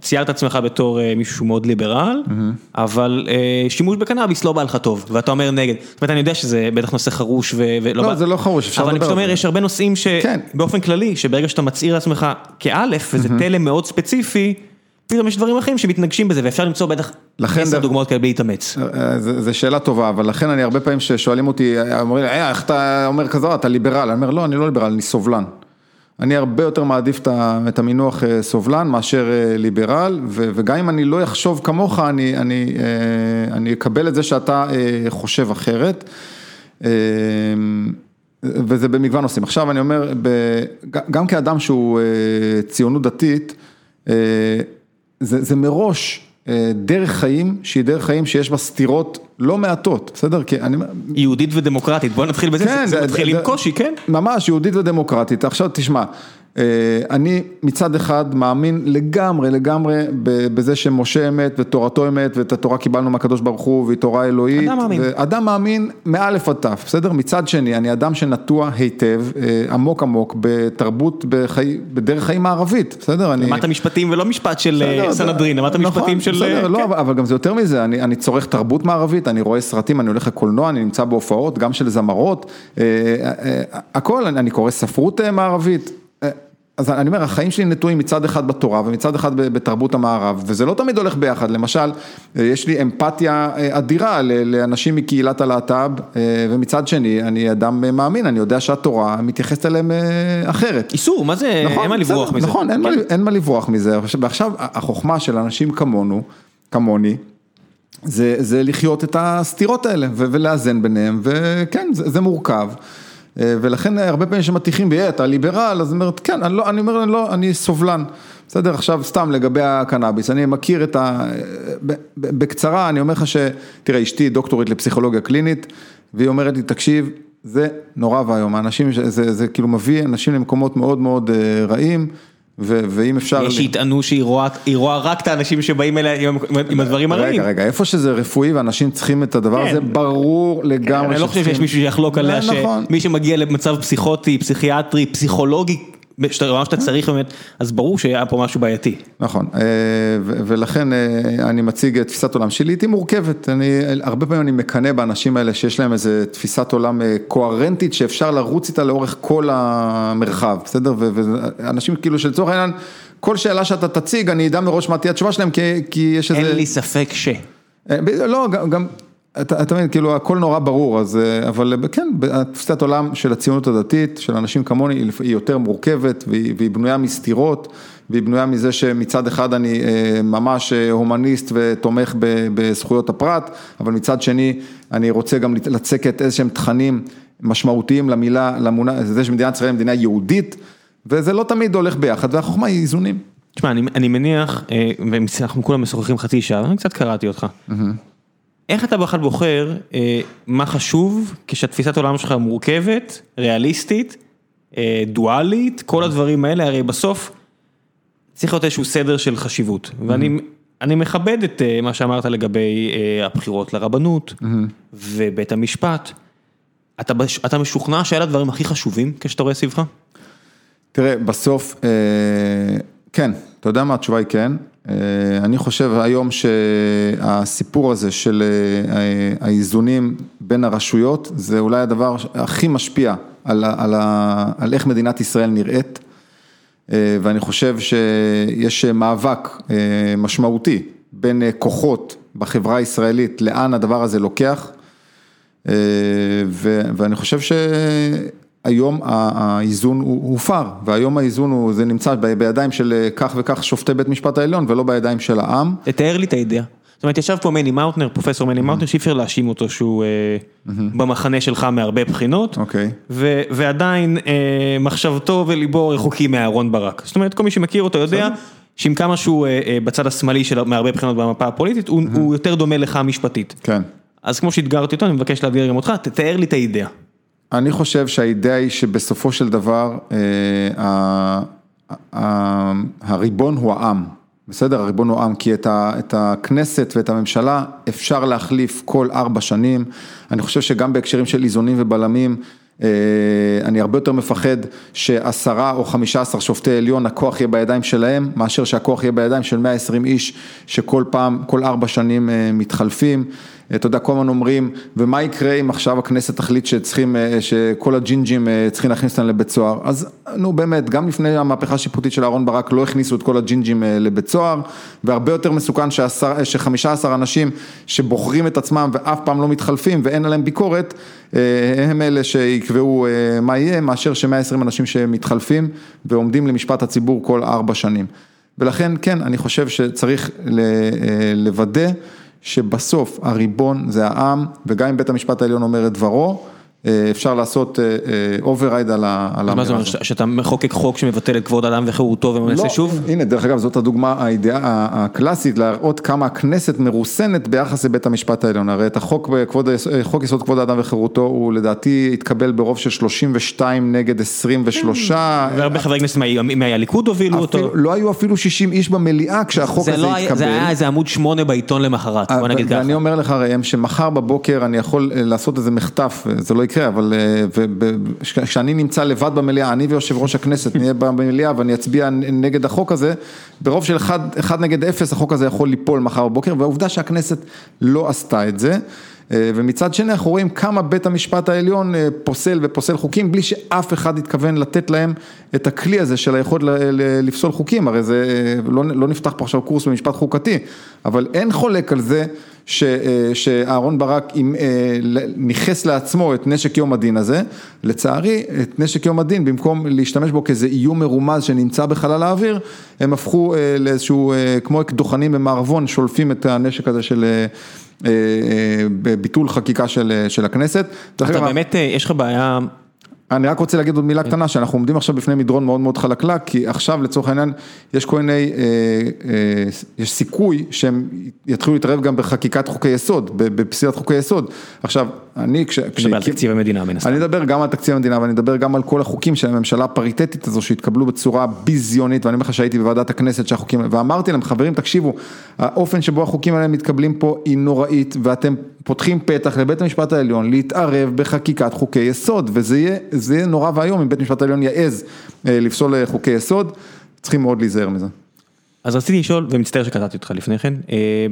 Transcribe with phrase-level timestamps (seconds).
[0.01, 2.23] ציירת עצמך בתור אה, מישהו שהוא מאוד ליברל,
[2.75, 6.35] אבל אה, שימוש בקנאביס לא בא לך טוב, ואתה אומר נגד, זאת אומרת, אני יודע
[6.35, 9.13] שזה בטח נושא חרוש ולא לא, בא, זה לא חרוש, אפשר אבל אני לדבר פשוט
[9.13, 9.33] על אומר, זה.
[9.33, 10.41] יש הרבה נושאים כן.
[10.55, 12.27] שבאופן כללי, שברגע שאתה מצהיר לעצמך
[12.61, 14.55] כאלף, וזה תלם מאוד ספציפי,
[15.13, 17.13] פתאום יש דברים אחרים שמתנגשים בזה, ואפשר למצוא בטח
[17.57, 18.77] עשר דוגמאות כאלה בלי להתאמץ.
[19.19, 23.07] זו שאלה טובה, אבל לכן אני הרבה פעמים ששואלים אותי, אומרים לי, "אה, איך אתה
[23.07, 25.45] אומר כזה, אתה ליברל, אני אומר, לא, אני לא ליברל, אני סובלן.
[26.21, 27.21] אני הרבה יותר מעדיף
[27.69, 32.75] את המינוח אה, סובלן מאשר אה, ליברל, וגם אם אני לא אחשוב כמוך, אני, אני,
[32.79, 36.05] אה, אני אקבל את זה שאתה אה, חושב אחרת.
[36.85, 36.91] אה,
[38.43, 39.45] וזה במגוון נושאים.
[39.45, 40.13] עכשיו אני אומר,
[41.11, 42.05] גם כאדם שהוא אה,
[42.69, 43.55] ציונות דתית,
[44.09, 44.15] אה,
[45.23, 50.43] זה, זה מראש אה, דרך חיים, שהיא דרך חיים שיש בה סתירות לא מעטות, בסדר?
[50.43, 50.77] כי אני...
[51.15, 53.95] יהודית ודמוקרטית, בוא נתחיל בזה, כן, זה זה- מתחיל זה- עם קושי, כן?
[54.09, 55.45] ממש יהודית ודמוקרטית.
[55.45, 56.05] עכשיו תשמע,
[57.11, 63.41] אני מצד אחד מאמין לגמרי, לגמרי בזה שמשה אמת ותורתו אמת ואת התורה קיבלנו מהקדוש
[63.41, 64.69] ברוך הוא והיא תורה אלוהית.
[64.69, 65.03] אדם מאמין.
[65.15, 67.13] אדם מאמין מאלף עד תף, בסדר?
[67.13, 71.79] מצד שני, אני אדם שנטוע היטב, אה, עמוק עמוק, בתרבות, בחי...
[71.95, 73.35] בדרך חיים מערבית, בסדר?
[73.35, 73.47] אני...
[73.47, 76.33] למדת משפטים ולא משפט של אה, סנהדרין, למדת נכון, משפטים של...
[76.33, 76.93] בסדר, אה, לא, כן.
[76.93, 80.27] אבל- גם זה יותר מזה, אני אני צורך תרבות מערבית, אני רואה סרטים, אני הולך
[80.27, 83.63] לקולנוע, אני נמצא בהופעות, גם של זמרות, אה, אה, אה,
[83.95, 86.02] הכל, אני אני קורא ספרות אה, מערבית.
[86.77, 90.75] אז אני אומר, החיים שלי נטועים מצד אחד בתורה ומצד אחד בתרבות המערב, וזה לא
[90.75, 91.93] תמיד הולך ביחד, למשל,
[92.39, 98.27] אה, יש לי אמפתיה אה, אדירה לאנשים מקהילת הלהט"ב, אה, ומצד שני, אני אדם מאמין,
[98.27, 99.91] אני יודע שהתורה מתייחסת אליהם
[100.47, 100.93] אחרת.
[100.93, 102.47] איסור, מה זה, אין מה לברוח מזה.
[102.47, 102.97] נכון, אין, כן.
[102.97, 106.23] מה, אין מה לברוח מזה, עכשיו- ועכשיו החוכמה של אנשים כמונו,
[106.71, 107.17] כמוני,
[108.05, 112.69] זה, זה לחיות את הסתירות האלה ולאזן ביניהם, וכן, זה, זה מורכב.
[113.41, 116.69] אה, ולכן הרבה פעמים שמטיחים בי, "אה, אתה ליברל, אז אני אומר, כן, אני, לא,
[116.71, 118.05] אני אומר, לא, אני סובלן.
[118.49, 121.25] בסדר, עכשיו סתם לגבי הקנאביס, אני מכיר את ה...
[122.17, 123.37] בקצרה, אני אומר לך ש...
[123.85, 125.73] תראה, אשתי דוקטורית לפסיכולוגיה קלינית,
[126.15, 127.11] והיא אומרת לי, תקשיב,
[127.45, 131.37] זה נורא ואיום, האנשים, ש- זה, זה כאילו מביא אנשים למקומות מאוד מאוד אה,
[131.69, 132.09] רעים,
[132.59, 133.43] ואם אפשר...
[133.47, 134.23] יש שיטענו שהיא
[134.75, 136.29] רואה רק את האנשים שבאים אליה
[136.71, 137.41] עם- הדברים הרעים.
[137.41, 139.71] רגע, רגע, איפה שזה רפואי ואנשים צריכים את הדבר כן.
[139.71, 142.85] הזה, ברור לגמרי אני לא חושב שיש מישהו שיחלוק עליה, נכון.
[142.89, 145.79] שמי שמגיע למצב פסיכוטי, פסיכיאטרי, פסיכולוגי,
[146.31, 148.97] שאתה רואה שאתה צריך באמת, אז ברור שהיה פה משהו בעייתי.
[149.21, 149.61] נכון, אה,
[150.25, 150.99] ולכן אה,
[151.41, 153.67] אני מציג תפיסת עולם שהיא לעיתים מורכבת, אני,
[154.03, 158.69] הרבה פעמים אני מקנא באנשים האלה שיש להם איזה תפיסת עולם אה, קוהרנטית שאפשר לרוץ
[158.69, 160.95] איתה לאורך כל המרחב, בסדר?
[160.99, 162.73] ואנשים כאילו שלצורך העניין,
[163.21, 166.49] כל שאלה שאתה תציג, אני אדע מראש מה תהיה התשובה שלהם, כי, כי יש איזה...
[166.49, 167.29] אין לי ספק ש...
[168.27, 168.87] לא, גם, גם,
[169.41, 172.09] אתה אתה מבין, כאילו הכל נורא ברור, אז, אה, אבל אה, כן,
[172.53, 177.73] תפיסת עולם של הציונות הדתית, של אנשים כמוני, היא יותר מורכבת, והיא, והיא בנויה מסתירות,
[178.11, 182.15] והיא בנויה מזה שמצד אחד אני אה, ממש אה, הומניסט ותומך
[182.55, 184.61] בזכויות הפרט, אבל מצד שני,
[184.93, 187.05] אני רוצה גם לצקת איזה שהם תכנים
[187.41, 190.57] משמעותיים למילה, למונה, זה שמדינת ישראל היא מדינה יהודית,
[191.07, 193.19] וזה לא תמיד הולך ביחד, והחוכמה היא איזונים.
[193.55, 194.91] תשמע, אני, אני מניח, אה,
[195.41, 197.47] ואנחנו כולם משוחחים חצי שעה, אני קצת קראתי אותך.
[198.69, 204.17] איך אתה בכלל בוחר אה, מה חשוב כשהתפיסת העולם שלך מורכבת, ריאליסטית,
[204.77, 207.33] אה, דואלית, כל הדברים האלה, הרי בסוף
[208.35, 209.91] צריך להיות איזשהו סדר של חשיבות.
[210.07, 210.39] ואני
[210.83, 214.35] אני מכבד את אה, מה שאמרת לגבי אה, הבחירות לרבנות
[214.93, 216.11] ובית המשפט.
[217.01, 217.15] אתה,
[217.47, 219.83] אתה משוכנע שאלה הדברים הכי חשובים כשאתה רואה סביבך?
[220.93, 222.77] תראה, בסוף, אה,
[223.13, 224.53] כן, אתה יודע מה התשובה היא כן.
[224.89, 224.95] אה,
[225.45, 233.15] אני חושב היום שהסיפור הזה של אה, האיזונים בין הרשויות, זה אולי הדבר הכי משפיע
[233.45, 233.95] על, על,
[234.59, 235.99] על איך מדינת ישראל נראית.
[236.93, 239.77] אה, ואני חושב שיש מאבק אה,
[240.19, 244.71] משמעותי בין אה, כוחות בחברה הישראלית, לאן הדבר הזה לוקח.
[245.69, 245.75] אה,
[246.97, 248.71] ואני חושב שהיום ה-
[249.03, 254.09] האיזון הוא הופר, והיום האיזון הוא, זה נמצא בידיים של אה, כך וכך שופטי בית
[254.09, 255.75] משפט העליון ולא בידיים של העם.
[255.83, 256.65] תתאר לי את הידיעה.
[256.97, 260.37] זאת אומרת, ישב פה מני מאוטנר, פרופסור מני מאוטנר, שאי אפשר להאשים אותו שהוא אה,
[260.95, 262.91] במחנה שלך מהרבה בחינות, אוקיי.
[263.11, 264.33] ו- ועדיין אה,
[264.81, 267.03] מחשבתו וליבו רחוקים מאהרון ברק.
[267.05, 268.29] זאת אומרת, כל מי שמכיר אותו יודע
[268.77, 269.47] שעם כמה שהוא
[269.85, 273.55] בצד השמאלי של מהרבה בחינות במפה הפוליטית, הוא יותר דומה לך משפטית.
[273.63, 273.83] כן.
[274.23, 276.87] אז כמו שאתגרתי אותו, אני מבקש לאתגר גם אותך, תתאר לי את האידאה.
[277.53, 281.41] אני חושב שהאידאה היא שבסופו של דבר, אה,
[283.03, 284.05] הריבון הוא העם,
[284.49, 289.41] בסדר, הריבון הוא עם, כי את, ה, את הכנסת ואת הממשלה אפשר להחליף כל ארבע
[289.41, 289.85] שנים.
[290.31, 292.37] אני חושב שגם בהקשרים של איזונים ובלמים,
[292.83, 292.89] אה,
[293.65, 294.57] אני הרבה יותר מפחד
[294.93, 299.57] שעשרה או חמישה עשר שופטי עליון, הכוח יהיה בידיים שלהם, מאשר שהכוח יהיה בידיים של
[299.57, 300.35] 120 איש,
[300.67, 303.25] שכל פעם, כל ארבע שנים אה, מתחלפים.
[303.75, 308.49] אתה יודע, כל הזמן אומרים, ומה יקרה אם עכשיו הכנסת תחליט שצריכים, אה, שכל הג'ינג'ים
[308.49, 312.45] אה, צריכים להכניס אותם לבית סוהר, אז נו באמת, גם לפני המהפכה השיפוטית של אהרן
[312.45, 314.61] ברק לא הכניסו את כל הג'ינג'ים אה, לבית סוהר,
[315.05, 315.89] והרבה יותר מסוכן
[316.45, 317.51] שחמישה עשר אנשים
[317.87, 320.95] שבוחרים את עצמם ואף פעם לא מתחלפים ואין עליהם ביקורת,
[321.89, 323.07] הם אלה שיקבעו
[323.43, 325.69] מה יהיה, מאשר שמאה עשרים אנשים שמתחלפים
[326.05, 328.07] ועומדים למשפט הציבור כל ארבע שנים.
[328.59, 330.31] ולכן כן, אני חושב שצריך
[331.37, 331.89] לוודא
[332.43, 336.47] שבסוף הריבון זה העם, וגם אם בית המשפט העליון אומר את דברו,
[337.11, 337.79] אפשר לעשות
[338.43, 339.57] override אה, אה, על האמירה הזאת.
[339.57, 343.01] מה זה אומר, שאתה מחוקק חוק שמבטל את כבוד האדם וחירותו ומנסה לא, שוב?
[343.09, 344.29] הנה, דרך אגב, זאת הדוגמה,
[344.65, 348.69] הקלאסית, להראות כמה הכנסת מרוסנת ביחס לבית המשפט העליון.
[348.69, 349.31] הרי את החוק,
[350.03, 355.11] חוק יסוד כבוד האדם וחירותו, הוא לדעתי התקבל ברוב של 32 נגד 23.
[355.11, 356.17] והרבה חברי כנסת
[356.57, 357.71] מהליכוד הובילו אותו.
[357.75, 360.37] לא היו אפילו 60 איש במליאה כשהחוק הזה לא התקבל.
[360.37, 362.79] זה היה איזה עמוד 8 בעיתון למחרת, בוא נגיד ככה.
[362.79, 367.13] ואני אומר לך, ראם, שמחר בבוקר אני יכול לעשות איזה מחטף, זה לא יקרה, אבל
[367.17, 372.93] אה, כשאני נמצא לבד במליאה, אני ויושב ראש הכנסת נהיה במליאה ואני אצביע נגד החוק
[372.93, 373.15] הזה,
[373.61, 377.39] ברוב של 1 נגד 0 החוק הזה יכול ליפול מחר בבוקר, והעובדה שהכנסת
[377.81, 378.79] לא עשתה את זה.
[379.33, 383.93] אה, ומצד שני אנחנו רואים כמה בית המשפט העליון אה, פוסל ופוסל חוקים בלי שאף
[383.93, 385.15] אחד התכוון לתת להם
[385.55, 386.65] את הכלי הזה של היכולת
[387.23, 388.25] לפסול חוקים, הרי זה
[388.69, 390.59] לא, לא נפתח פה עכשיו קורס במשפט חוקתי,
[391.05, 392.25] אבל אין חולק על זה
[392.83, 392.87] אה,
[393.35, 394.33] שאהרון ברק
[395.37, 397.43] ניכס לעצמו את נשק יום הדין הזה,
[397.85, 402.59] לצערי את נשק יום הדין במקום להשתמש בו כאיזה איום מרומז שנמצא בחלל האוויר,
[403.01, 407.25] הם הפכו לאיזשהו, כמו אקדוחנים במערבון, שולפים את הנשק הזה של
[409.21, 410.87] ביטול חקיקה של, של הכנסת.
[411.17, 412.59] אתה באמת, יש לך בעיה
[413.37, 416.43] אני רק רוצה להגיד עוד מילה קטנה, שאנחנו עומדים עכשיו בפני מדרון מאוד מאוד חלקלק,
[416.47, 417.53] כי עכשיו לצורך העניין
[417.95, 418.63] יש כל מיני, אה,
[419.29, 419.65] אה,
[419.99, 421.09] יש סיכוי שהם
[421.47, 424.51] יתחילו להתערב גם בחקיקת חוקי יסוד, בפסילת חוקי יסוד.
[424.83, 425.07] עכשיו,
[425.37, 425.79] אני כש...
[425.79, 427.09] מדבר על תקציב המדינה מן הסתם.
[427.09, 430.47] אני אדבר גם על תקציב המדינה ואני אדבר גם על כל החוקים של הממשלה הפריטטית
[430.47, 435.15] הזו שהתקבלו בצורה ביזיונית, ואני אומר לך שהייתי בוועדת הכנסת שהחוקים, ואמרתי להם, חברים, תקשיבו,
[435.59, 438.55] האופן שבו החוקים האלה מתקבלים פה היא נוראית, ואתם
[438.85, 442.99] פותחים פתח לבית המשפט העליון להתערב בחקיקת חוקי יסוד, וזה יהיה,
[443.31, 445.05] יהיה נורא ואיום אם בית המשפט העליון יעז
[445.49, 446.77] אה, לפסול אה, חוקי יסוד,
[447.23, 448.07] צריכים מאוד להיזהר מזה.
[448.85, 451.27] אז רציתי לשאול, ומצטער שקטעתי אותך לפני כן, אה,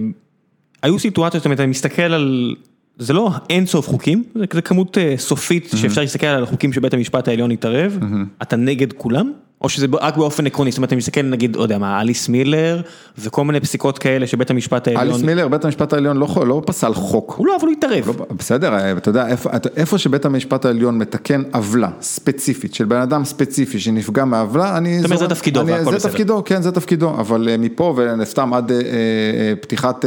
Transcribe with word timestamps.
היו 0.82 0.98
סיטואציות, 0.98 1.40
זאת 1.40 1.44
אומרת, 1.44 1.60
אני 1.60 1.66
מסתכל 1.66 2.02
על, 2.02 2.54
זה 2.98 3.12
לא 3.12 3.30
אין 3.50 3.66
סוף 3.66 3.88
חוקים, 3.88 4.24
זה 4.34 4.62
כמות 4.62 4.98
סופית 5.16 5.70
שאפשר 5.76 6.00
להסתכל 6.00 6.26
על 6.26 6.42
החוקים 6.42 6.72
שבית 6.72 6.94
המשפט 6.94 7.28
העליון 7.28 7.50
התערב, 7.50 7.98
אתה 8.42 8.56
נגד 8.56 8.92
כולם? 8.92 9.32
או 9.60 9.68
שזה 9.68 9.86
רק 10.00 10.16
באופן 10.16 10.46
עקרוני, 10.46 10.70
זאת 10.70 10.78
אומרת, 10.78 10.92
אני 10.92 10.98
מסתכל 10.98 11.22
נגיד, 11.22 11.56
לא 11.56 11.62
יודע 11.62 11.78
מה, 11.78 12.00
אליס 12.00 12.28
מילר 12.28 12.82
וכל 13.18 13.44
מיני 13.44 13.60
פסיקות 13.60 13.98
כאלה 13.98 14.26
שבית 14.26 14.50
המשפט 14.50 14.88
העליון... 14.88 15.08
אליס 15.08 15.22
מילר, 15.22 15.48
בית 15.48 15.64
המשפט 15.64 15.92
העליון 15.92 16.16
לא, 16.16 16.28
לא 16.46 16.62
פסל 16.66 16.94
חוק. 16.94 17.34
הוא 17.38 17.46
לא, 17.46 17.56
אבל 17.56 17.66
הוא 17.66 17.72
התערב. 17.72 18.06
לא, 18.06 18.26
בסדר, 18.36 18.74
אה, 18.74 18.92
אתה 18.92 19.08
יודע, 19.08 19.26
איפה, 19.26 19.50
איפה 19.76 19.98
שבית 19.98 20.24
המשפט 20.24 20.64
העליון 20.64 20.98
מתקן 20.98 21.42
עוולה 21.52 21.88
ספציפית 22.00 22.74
של 22.74 22.84
בן 22.84 23.00
אדם 23.00 23.24
ספציפי 23.24 23.80
שנפגע 23.80 24.24
מעוולה, 24.24 24.76
אני... 24.76 24.96
זאת 24.96 25.04
אומרת, 25.04 25.18
זה 25.18 25.28
תפקידו, 25.28 25.60
אני, 25.60 25.84
זה 25.84 25.90
בסדר. 25.90 26.10
תפקידו, 26.10 26.42
כן, 26.44 26.62
זה 26.62 26.72
תפקידו, 26.72 27.10
אבל 27.10 27.48
אה, 27.48 27.56
מפה 27.56 27.94
וסתם 28.20 28.54
עד 28.54 28.72
אה, 28.72 28.76
אה, 28.76 28.82
פתיחת... 29.60 30.04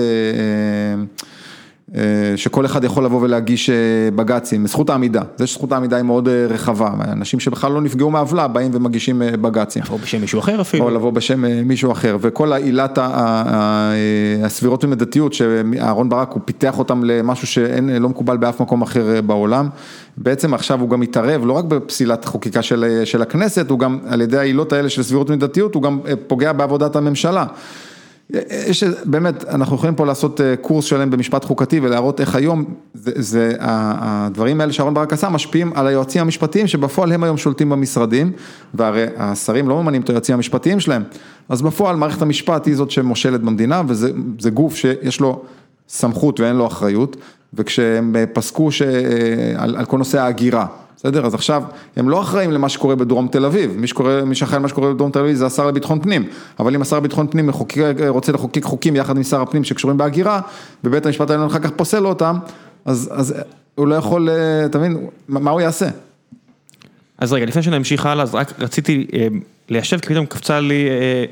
אה, 1.98 2.02
שכל 2.36 2.66
אחד 2.66 2.84
יכול 2.84 3.06
לבוא 3.06 3.22
ולהגיש 3.22 3.70
אה, 3.70 3.76
בג"צים, 4.16 4.68
זכות 4.68 4.90
העמידה, 4.90 5.22
זה 5.38 5.48
שזכות 5.48 5.72
העמידה 5.72 5.96
היא 5.96 6.04
מאוד 6.04 6.28
אה, 6.28 6.46
רחבה, 6.50 6.90
אנשים 7.12 7.40
שבכלל 7.40 7.72
לא 7.72 7.82
נפגעו 7.82 8.10
מעוולה 8.10 8.48
באים 8.48 8.72
ומגישים 8.74 9.22
בג"צים. 9.42 9.84
לבוא 9.84 10.00
בשם 10.00 10.22
מישהו 10.22 10.40
אחר 10.40 10.62
אפילו. 10.62 10.86
או 10.86 10.90
לבוא 10.90 11.12
בשם 11.12 11.68
מישהו 11.68 11.92
אחר, 11.92 12.18
וכל 12.22 12.54
העילת 12.54 13.00
הסבירות 14.44 14.84
ומידתיות 14.84 15.34
שאהרן 15.34 16.10
ברק 16.10 16.32
הוא 16.32 16.42
פיתח 16.46 16.80
אותם 16.80 17.04
למשהו 17.04 17.48
שלא 17.48 18.10
מקובל 18.10 18.38
באף 18.38 18.62
מקום 18.62 18.82
אחר 18.82 19.22
בעולם, 19.26 19.70
בעצם 20.18 20.54
עכשיו 20.54 20.82
הוא 20.82 20.90
גם 20.90 21.00
מתערב 21.00 21.46
לא 21.46 21.54
רק 21.54 21.66
בפסילת 21.66 22.26
חוקיקה 22.26 22.62
של, 22.62 23.02
של 23.06 23.22
הכנסת, 23.22 23.70
הוא 23.70 23.80
גם 23.80 24.00
על 24.08 24.22
ידי 24.22 24.38
העילות 24.38 24.74
האלה 24.74 24.90
של 24.90 25.04
סבירות 25.04 25.30
ומידתיות, 25.30 25.76
הוא 25.76 25.84
גם 25.84 26.00
פוגע 26.28 26.52
בעבודת 26.52 26.96
הממשלה. 26.96 27.46
יש, 28.68 28.84
באמת, 29.06 29.46
אנחנו 29.46 29.76
יכולים 29.76 29.96
פה 29.96 30.06
לעשות 30.06 30.42
אה, 30.42 30.56
קורס 30.56 30.86
שלם 30.86 31.10
במשפט 31.10 31.46
חוקתי 31.46 31.80
ולהראות 31.80 32.22
איך 32.22 32.36
היום, 32.36 32.66
זה, 32.94 33.12
זה, 33.16 33.56
הדברים 33.60 34.62
האלה 34.62 34.74
שאהרן 34.74 34.94
ברק 34.94 35.14
עשה 35.14 35.30
משפיעים 35.30 35.72
על 35.76 35.88
היועצים 35.88 36.22
המשפטיים 36.22 36.68
שבפועל 36.68 37.12
הם 37.12 37.24
היום 37.24 37.38
שולטים 37.38 37.70
במשרדים, 37.70 38.32
והרי 38.74 39.06
השרים 39.18 39.70
לא 39.70 39.84
ממנים 39.84 40.02
את 40.02 40.10
היועצים 40.10 40.36
המשפטיים 40.36 40.80
שלהם, 40.80 41.04
אז 41.50 41.62
בפועל 41.62 41.96
מערכת 41.96 42.22
המשפט 42.22 42.66
היא 42.66 42.76
זאת 42.76 42.92
שמושלת 42.92 43.42
במדינה 43.42 43.82
וזה 43.88 44.50
גוף 44.54 44.76
שיש 44.76 45.20
לו 45.20 45.42
סמכות 45.90 46.40
ואין 46.40 46.56
לו 46.56 46.68
אחריות, 46.68 47.18
וכשהם 47.54 48.16
פסקו 48.34 48.72
ש, 48.72 48.82
אה, 48.82 49.54
על 49.58 49.86
כל 49.86 49.98
נושא 49.98 50.22
ההגירה. 50.22 50.66
בסדר? 51.04 51.26
אז 51.26 51.34
עכשיו, 51.34 51.64
הם 51.96 52.10
לא 52.10 52.22
אחראים 52.22 52.52
למה 52.52 52.70
שקורה 52.70 52.96
בדרום 52.96 53.28
תל 53.28 53.46
אביב, 53.46 53.72
מי 53.78 53.88
שקורה, 53.88 54.26
מי 54.26 54.36
שאחראי 54.36 54.60
למה 54.60 54.68
שקורה 54.68 54.94
בדרום 54.94 55.12
תל 55.12 55.20
אביב 55.20 55.36
זה 55.36 55.46
השר 55.46 55.68
לביטחון 55.68 56.02
פנים, 56.02 56.28
אבל 56.60 56.76
אם 56.76 56.82
השר 56.82 56.98
לביטחון 56.98 57.28
פנים 57.28 57.48
מחוקק, 57.48 57.96
רוצה 58.08 58.32
לחוקק 58.32 58.64
חוקים 58.64 58.96
יחד 58.96 59.18
עם 59.18 59.24
שר 59.24 59.42
הפנים 59.42 59.64
שקשורים 59.64 59.98
בהגירה, 59.98 60.42
ובית 60.84 61.06
המשפט 61.06 61.30
העליון 61.30 61.48
אחר 61.48 61.60
כך 61.60 61.72
פוסל 61.72 62.08
אותם, 62.08 62.38
אז, 62.86 63.10
אז 63.14 63.34
הוא 63.76 63.88
לא 63.88 63.96
יכול, 63.96 64.30
אה, 64.30 64.66
אתה 64.66 64.78
מבין, 64.78 65.08
מה 65.28 65.52
הוא 65.52 65.62
יעשה? 65.62 65.88
אז 67.18 67.34
רגע, 67.34 67.46
לפני 67.46 67.64
שנמשיך 67.64 68.06
הלאה, 68.06 68.24
אז 68.24 68.36
רק 68.36 68.54
רציתי 68.60 69.08
אה, 69.14 69.28
ליישב, 69.70 70.00
כי 70.00 70.08
פתאום 70.08 70.26
קפצה 70.26 70.60
לי 70.60 70.90
אה, 70.90 71.26